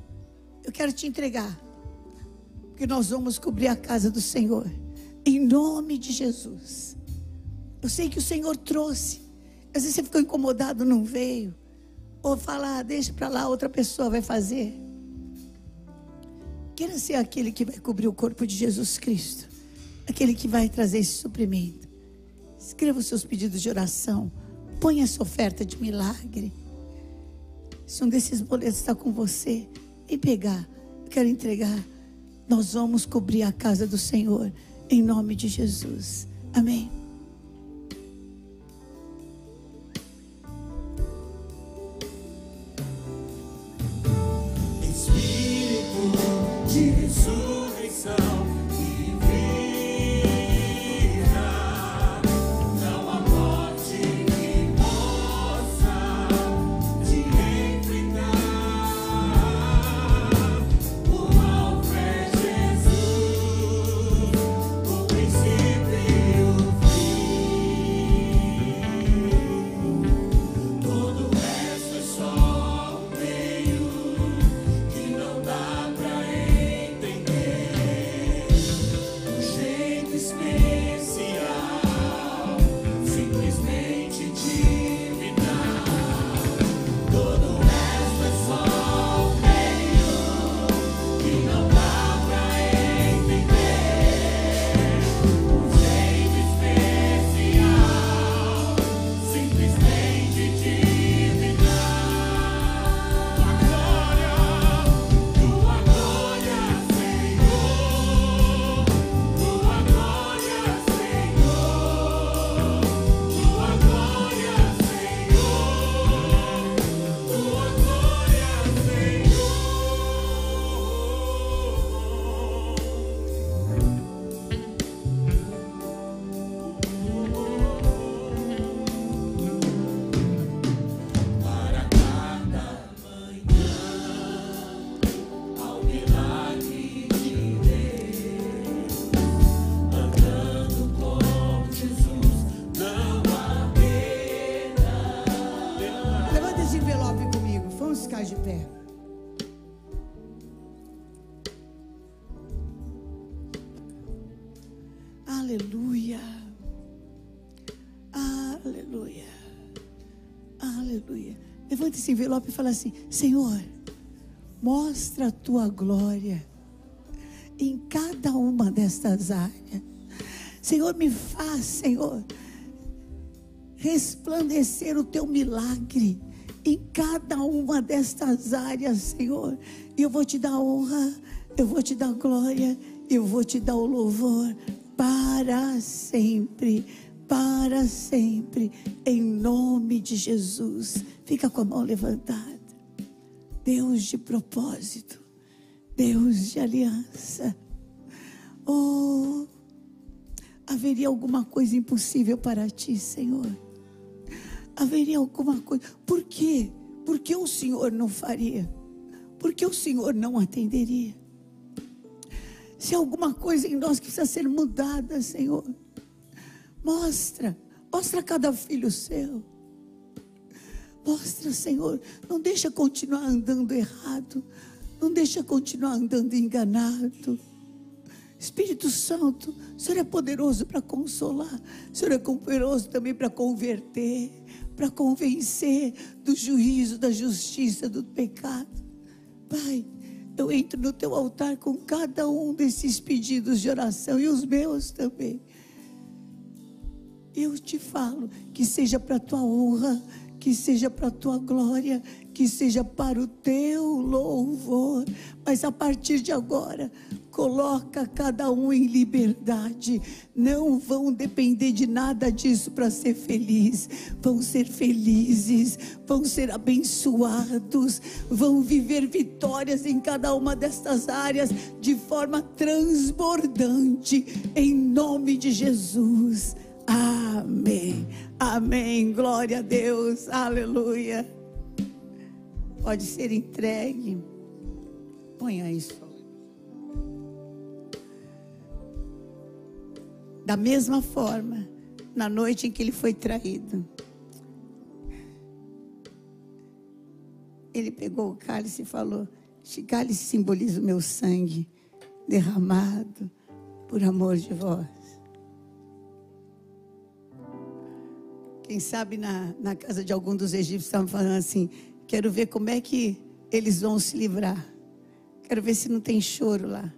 Eu 0.64 0.72
quero 0.72 0.94
te 0.94 1.06
entregar 1.06 1.65
que 2.76 2.86
nós 2.86 3.10
vamos 3.10 3.40
cobrir 3.40 3.68
a 3.68 3.76
casa 3.76 4.12
do 4.12 4.20
Senhor, 4.22 4.70
em 5.26 5.40
nome 5.40 5.98
de 5.98 6.12
Jesus. 6.12 6.96
Eu 7.82 7.90
sei 7.90 8.10
que 8.10 8.20
o 8.20 8.22
Senhor 8.22 8.56
trouxe, 8.58 9.22
às 9.74 9.84
vezes 9.84 9.96
você 9.96 10.04
ficou 10.04 10.20
incomodado, 10.20 10.84
não 10.84 11.04
veio, 11.04 11.56
ou 12.22 12.36
falar, 12.36 12.84
deixa 12.84 13.14
para 13.14 13.28
lá, 13.28 13.48
outra 13.48 13.70
pessoa 13.70 14.10
vai 14.10 14.22
fazer. 14.22 14.74
Queira 16.76 16.98
ser 16.98 17.14
aquele 17.16 17.52
que 17.52 17.64
vai 17.64 17.78
cobrir 17.78 18.08
o 18.08 18.14
corpo 18.14 18.46
de 18.46 18.56
Jesus 18.56 18.98
Cristo, 18.98 19.48
aquele 20.08 20.34
que 20.34 20.48
vai 20.48 20.68
trazer 20.68 21.00
esse 21.00 21.14
suprimento. 21.14 21.88
Escreva 22.60 23.00
os 23.00 23.06
seus 23.06 23.24
pedidos 23.24 23.62
de 23.62 23.70
oração, 23.70 24.32
ponha 24.80 25.04
essa 25.04 25.22
oferta 25.22 25.64
de 25.64 25.80
milagre. 25.80 26.52
Se 27.86 28.04
um 28.04 28.10
desses 28.10 28.42
boletos 28.42 28.80
está 28.80 28.96
com 28.96 29.14
você, 29.14 29.68
vem 30.08 30.18
pegar, 30.18 30.68
eu 31.04 31.10
quero 31.10 31.30
entregar 31.30 31.80
nós 32.48 32.74
vamos 32.74 33.06
cobrir 33.06 33.44
a 33.44 33.52
casa 33.52 33.88
do 33.88 33.98
Senhor 33.98 34.52
em 34.90 35.02
nome 35.02 35.36
de 35.36 35.48
Jesus. 35.48 36.28
Amém. 36.54 37.05
Envelope 162.16 162.50
e 162.50 162.52
fala 162.52 162.70
assim: 162.70 162.94
Senhor, 163.10 163.62
mostra 164.62 165.28
a 165.28 165.32
tua 165.32 165.68
glória 165.68 166.46
em 167.60 167.78
cada 167.90 168.32
uma 168.32 168.72
destas 168.72 169.30
áreas. 169.32 169.82
Senhor, 170.62 170.96
me 170.96 171.12
faz, 171.12 171.64
Senhor, 171.64 172.24
resplandecer 173.76 174.98
o 174.98 175.04
teu 175.04 175.28
milagre 175.28 176.20
em 176.66 176.80
cada 176.92 177.38
uma 177.38 177.82
destas 177.82 178.54
áreas, 178.54 178.98
Senhor. 178.98 179.58
E 179.96 180.02
eu 180.02 180.10
vou 180.10 180.26
te 180.26 180.40
dar 180.40 180.58
honra, 180.60 181.14
eu 181.56 181.68
vou 181.68 181.84
te 181.84 181.94
dar 181.94 182.14
glória, 182.14 182.78
eu 183.10 183.24
vou 183.24 183.44
te 183.44 183.60
dar 183.60 183.76
o 183.76 183.86
louvor 183.86 184.56
para 184.98 185.80
sempre, 185.80 186.84
para 187.28 187.86
sempre, 187.86 188.72
em 189.06 189.22
nome 189.22 190.00
de 190.00 190.16
Jesus. 190.16 191.04
Fica 191.26 191.50
com 191.50 191.62
a 191.62 191.66
mão 191.66 191.82
levantada. 191.82 192.60
Deus 193.64 194.04
de 194.04 194.18
propósito, 194.18 195.24
Deus 195.96 196.52
de 196.52 196.60
aliança. 196.60 197.56
Oh, 198.66 199.48
haveria 200.68 201.08
alguma 201.08 201.44
coisa 201.44 201.76
impossível 201.76 202.38
para 202.38 202.70
ti, 202.70 202.98
Senhor? 202.98 203.48
Haveria 204.76 205.18
alguma 205.18 205.62
coisa. 205.62 205.84
Por 206.06 206.24
quê? 206.24 206.72
Por 207.06 207.20
que 207.20 207.36
o 207.36 207.48
Senhor 207.48 207.92
não 207.92 208.08
faria? 208.08 208.72
Por 209.40 209.54
que 209.54 209.66
o 209.66 209.74
Senhor 209.74 210.14
não 210.14 210.38
atenderia? 210.38 211.16
Se 212.78 212.94
há 212.94 212.98
alguma 212.98 213.34
coisa 213.34 213.68
em 213.68 213.76
nós 213.76 214.00
que 214.00 214.08
precisa 214.08 214.26
ser 214.26 214.48
mudada, 214.48 215.22
Senhor, 215.22 215.64
mostra, 216.86 217.58
mostra 217.92 218.20
a 218.20 218.24
cada 218.24 218.54
filho 218.54 218.92
seu. 218.92 219.44
Mostra, 221.04 221.52
Senhor, 221.52 222.00
não 222.30 222.40
deixa 222.40 222.70
continuar 222.70 223.26
andando 223.26 223.72
errado, 223.72 224.44
não 225.02 225.12
deixa 225.12 225.44
continuar 225.44 225.94
andando 225.94 226.34
enganado. 226.34 227.40
Espírito 228.38 228.90
Santo, 228.90 229.54
o 229.76 229.80
Senhor 229.80 230.00
é 230.00 230.04
poderoso 230.04 230.66
para 230.66 230.82
consolar, 230.82 231.62
o 231.92 231.96
Senhor 231.96 232.12
é 232.12 232.18
poderoso 232.20 232.90
também 232.90 233.14
para 233.14 233.30
converter, 233.30 234.32
para 234.76 234.90
convencer 234.92 235.94
do 236.24 236.36
juízo, 236.36 237.00
da 237.00 237.12
justiça, 237.12 237.90
do 237.90 238.04
pecado. 238.04 238.84
Pai, 239.50 239.86
eu 240.38 240.52
entro 240.52 240.80
no 240.80 240.94
teu 240.94 241.16
altar 241.16 241.58
com 241.58 241.76
cada 241.78 242.30
um 242.30 242.54
desses 242.54 243.00
pedidos 243.00 243.62
de 243.62 243.70
oração 243.70 244.20
e 244.20 244.28
os 244.28 244.46
meus 244.46 244.92
também. 244.92 245.42
Eu 247.36 247.58
te 247.60 247.78
falo 247.78 248.30
que 248.54 248.66
seja 248.66 248.98
para 248.98 249.18
a 249.18 249.20
tua 249.20 249.44
honra, 249.44 250.02
que 250.40 250.54
seja 250.54 250.90
para 250.90 251.08
a 251.08 251.12
tua 251.12 251.38
glória, 251.38 252.02
que 252.34 252.48
seja 252.48 252.84
para 252.84 253.20
o 253.20 253.28
teu 253.28 253.84
louvor. 253.84 255.04
Mas 255.46 255.64
a 255.64 255.72
partir 255.72 256.22
de 256.22 256.32
agora, 256.32 256.92
coloca 257.32 258.08
cada 258.08 258.50
um 258.50 258.72
em 258.72 258.86
liberdade. 258.86 260.02
Não 260.34 260.80
vão 260.80 261.12
depender 261.12 261.74
de 261.74 261.86
nada 261.86 262.32
disso 262.32 262.72
para 262.72 262.90
ser 262.90 263.14
feliz. 263.16 263.90
Vão 264.22 264.42
ser 264.42 264.66
felizes, 264.66 265.78
vão 266.08 266.24
ser 266.24 266.52
abençoados, 266.52 268.02
vão 268.30 268.62
viver 268.62 269.08
vitórias 269.08 269.86
em 269.86 270.00
cada 270.00 270.34
uma 270.34 270.56
destas 270.56 271.10
áreas 271.10 271.50
de 271.82 271.96
forma 271.96 272.42
transbordante, 272.42 274.26
em 274.56 274.74
nome 274.74 275.36
de 275.36 275.52
Jesus. 275.52 276.56
Amém. 276.88 278.08
Amém. 278.40 279.14
Glória 279.14 279.60
a 279.60 279.62
Deus. 279.62 280.30
Aleluia. 280.30 281.26
Pode 282.82 283.04
ser 283.04 283.32
entregue. 283.32 284.24
Ponha 285.38 285.72
isso. 285.72 286.06
Da 290.46 290.56
mesma 290.56 291.02
forma, 291.02 291.68
na 292.16 292.30
noite 292.30 292.68
em 292.68 292.72
que 292.72 292.84
ele 292.84 292.92
foi 292.92 293.14
traído, 293.14 293.84
ele 297.74 297.90
pegou 297.90 298.32
o 298.32 298.36
cálice 298.36 298.84
e 298.84 298.86
falou: 298.86 299.28
Este 299.64 299.82
cálice 299.82 300.24
simboliza 300.24 300.80
o 300.80 300.84
meu 300.84 301.02
sangue 301.02 301.68
derramado 302.28 303.30
por 303.88 304.04
amor 304.04 304.38
de 304.38 304.54
vós. 304.54 304.95
Quem 308.66 308.80
sabe 308.80 309.16
na, 309.16 309.54
na 309.60 309.76
casa 309.76 310.04
de 310.04 310.12
algum 310.12 310.36
dos 310.36 310.52
egípcios 310.52 310.86
estavam 310.86 311.08
falando 311.08 311.38
assim: 311.38 311.70
quero 312.08 312.32
ver 312.32 312.48
como 312.48 312.68
é 312.68 312.82
que 312.82 313.22
eles 313.52 313.82
vão 313.82 314.00
se 314.00 314.18
livrar. 314.18 314.74
Quero 315.44 315.62
ver 315.62 315.76
se 315.76 315.88
não 315.88 316.00
tem 316.02 316.20
choro 316.20 316.68
lá. 316.68 316.92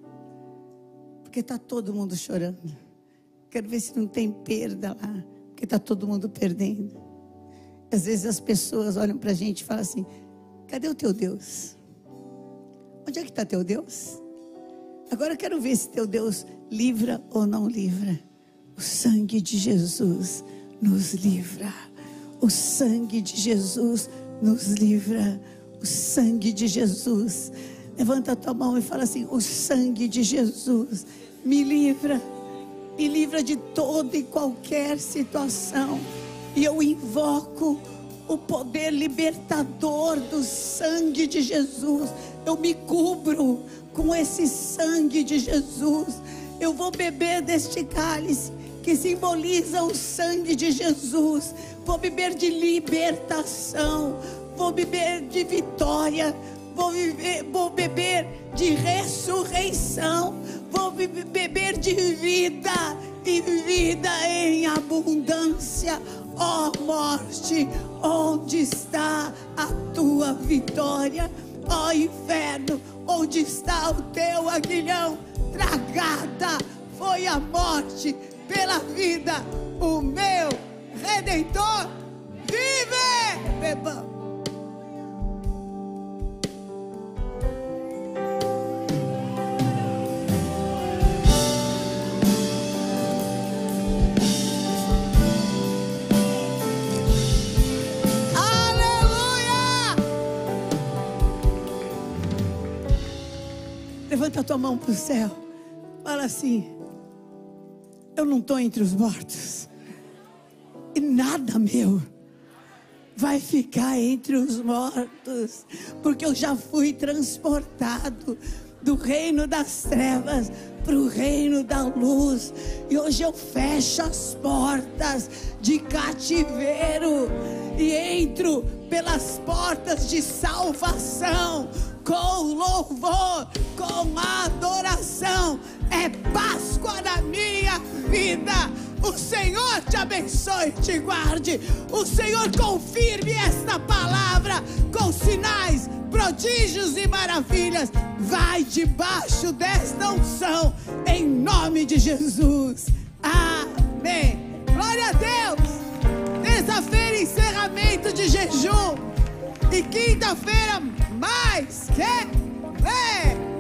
Porque 1.24 1.42
está 1.42 1.58
todo 1.58 1.94
mundo 1.94 2.16
chorando. 2.16 2.74
Quero 3.50 3.68
ver 3.68 3.82
se 3.82 4.00
não 4.00 4.08
tem 4.08 4.32
perda 4.32 4.94
lá. 4.94 5.26
Porque 5.50 5.66
está 5.66 5.78
todo 5.78 6.08
mundo 6.08 6.30
perdendo. 6.30 6.98
Às 7.92 8.06
vezes 8.06 8.26
as 8.26 8.40
pessoas 8.40 8.96
olham 8.96 9.18
para 9.18 9.32
a 9.32 9.34
gente 9.34 9.60
e 9.60 9.64
falam 9.66 9.82
assim: 9.82 10.06
cadê 10.70 10.88
o 10.88 10.96
teu 10.96 11.12
Deus? 11.12 11.78
Onde 13.06 13.20
é 13.20 13.24
que 13.24 13.30
está 13.30 13.44
teu 13.44 13.62
Deus? 13.62 14.22
Agora 15.12 15.34
eu 15.34 15.38
quero 15.38 15.60
ver 15.60 15.76
se 15.76 15.90
teu 15.90 16.08
Deus 16.08 16.46
livra 16.72 17.22
ou 17.30 17.46
não 17.46 17.68
livra. 17.68 18.18
O 18.78 18.80
sangue 18.80 19.42
de 19.42 19.58
Jesus 19.58 20.46
nos 20.82 21.14
livra. 21.14 21.74
O 22.40 22.50
sangue 22.50 23.22
de 23.22 23.36
Jesus 23.36 24.10
nos 24.42 24.68
livra. 24.68 25.40
O 25.82 25.86
sangue 25.86 26.54
de 26.54 26.68
Jesus. 26.68 27.52
Levanta 27.98 28.34
a 28.34 28.36
tua 28.36 28.54
mão 28.54 28.78
e 28.78 28.82
fala 28.82 29.04
assim: 29.04 29.28
O 29.30 29.42
sangue 29.42 30.08
de 30.08 30.24
Jesus 30.24 31.06
me 31.44 31.64
livra. 31.64 32.22
Me 32.98 33.08
livra 33.08 33.44
de 33.44 33.56
toda 33.56 34.18
e 34.18 34.24
qualquer 34.24 35.00
situação. 35.00 36.00
E 36.56 36.64
eu 36.64 36.82
invoco 36.82 37.80
o 38.28 38.38
poder 38.38 38.92
libertador 38.92 40.20
do 40.20 40.44
sangue 40.44 41.28
de 41.28 41.42
Jesus. 41.42 42.10
Eu 42.46 42.58
me 42.58 42.74
cubro 42.74 43.64
com 43.94 44.14
esse 44.14 44.48
sangue 44.48 45.24
de 45.24 45.40
Jesus. 45.40 46.22
Eu 46.60 46.74
vou 46.74 46.92
beber 46.92 47.42
deste 47.42 47.84
cálice 47.84 48.52
que 48.88 48.96
simboliza 48.96 49.84
o 49.84 49.94
sangue 49.94 50.56
de 50.56 50.72
Jesus. 50.72 51.54
Vou 51.86 51.98
beber 51.98 52.34
de 52.34 52.50
libertação, 52.50 54.18
vou 54.56 54.72
beber 54.72 55.24
de 55.24 55.44
vitória, 55.44 56.34
vou, 56.74 56.92
viver, 56.92 57.44
vou 57.52 57.70
beber 57.70 58.26
de 58.56 58.70
ressurreição, 58.76 60.36
vou 60.72 60.92
be- 60.92 61.06
beber 61.06 61.78
de 61.78 61.94
vida 61.96 62.72
e 63.26 63.42
vida 63.42 64.10
em 64.26 64.66
abundância. 64.68 66.02
Ó 66.38 66.72
morte, 66.86 67.68
onde 68.02 68.62
está 68.62 69.34
a 69.58 69.66
tua 69.94 70.32
vitória? 70.32 71.30
Ó 71.70 71.92
inferno, 71.92 72.80
onde 73.06 73.42
está 73.42 73.90
o 73.92 74.02
teu 74.14 74.48
aguilhão? 74.48 75.18
Tragada 75.52 76.58
foi 76.98 77.28
a 77.28 77.38
morte 77.38 78.16
pela 78.48 78.80
vida, 78.80 79.34
o 79.80 80.02
meu 80.02 80.50
redentor 81.04 81.90
vive! 82.46 83.58
Bebam. 83.60 84.06
Aleluia! 98.36 99.96
Levanta 104.10 104.40
a 104.40 104.44
tua 104.44 104.58
mão 104.58 104.78
para 104.78 104.92
o 104.92 104.96
céu. 104.96 105.30
Fala 106.04 106.24
assim: 106.26 106.77
Eu 108.18 108.26
não 108.26 108.40
estou 108.40 108.60
entre 108.60 108.82
os 108.82 108.96
mortos. 108.96 109.70
E 110.96 111.00
nada 111.00 111.60
meu 111.60 112.02
vai 113.16 113.40
ficar 113.40 113.98
entre 113.98 114.36
os 114.36 114.60
mortos, 114.60 115.66
porque 116.02 116.26
eu 116.26 116.34
já 116.34 116.56
fui 116.56 116.94
transportado 116.94 118.38
do 118.82 118.96
reino 118.96 119.48
das 119.48 119.84
trevas 119.84 120.52
para 120.84 120.96
o 120.96 121.08
reino 121.08 121.64
da 121.64 121.84
luz, 121.84 122.54
e 122.90 122.98
hoje 122.98 123.24
eu 123.24 123.34
fecho 123.34 124.02
as 124.02 124.36
portas 124.42 125.30
de 125.62 125.80
cativeiro 125.80 127.30
e 127.78 127.92
entro 127.92 128.64
pelas 128.90 129.42
portas 129.46 130.10
de 130.10 130.22
salvação, 130.22 131.70
com 132.04 132.54
louvor, 132.54 133.48
com 133.76 134.18
adoração. 134.18 135.60
É 135.92 136.10
Páscoa 136.32 137.02
na 137.02 137.22
minha 137.22 137.80
vida. 138.10 138.54
O 139.02 139.18
Senhor 139.18 139.82
te 139.90 139.96
abençoe 139.96 140.70
e 140.70 140.82
te 140.82 141.00
guarde. 141.00 141.60
O 141.92 142.06
Senhor 142.06 142.50
confirme 142.58 143.34
esta 143.34 143.80
palavra 143.80 144.64
com 144.92 145.12
sinais, 145.12 145.90
prodígios 146.10 146.98
e 146.98 147.08
maravilhas. 147.08 147.92
Vai 148.20 148.64
debaixo 148.64 149.52
desta 149.54 150.12
unção, 150.12 150.74
em 151.06 151.26
nome 151.26 151.86
de 151.86 152.00
Jesus. 152.00 152.88
Amém. 153.22 154.64
Glória 154.74 155.10
a 155.10 155.14
Deus. 155.14 155.70
Terça-feira, 156.44 157.22
encerramento 157.22 158.12
de 158.12 158.28
jejum. 158.28 158.96
E 159.72 159.84
quinta-feira, 159.84 160.82
mais 161.20 161.88
que 161.94 162.38
vem. 162.82 163.57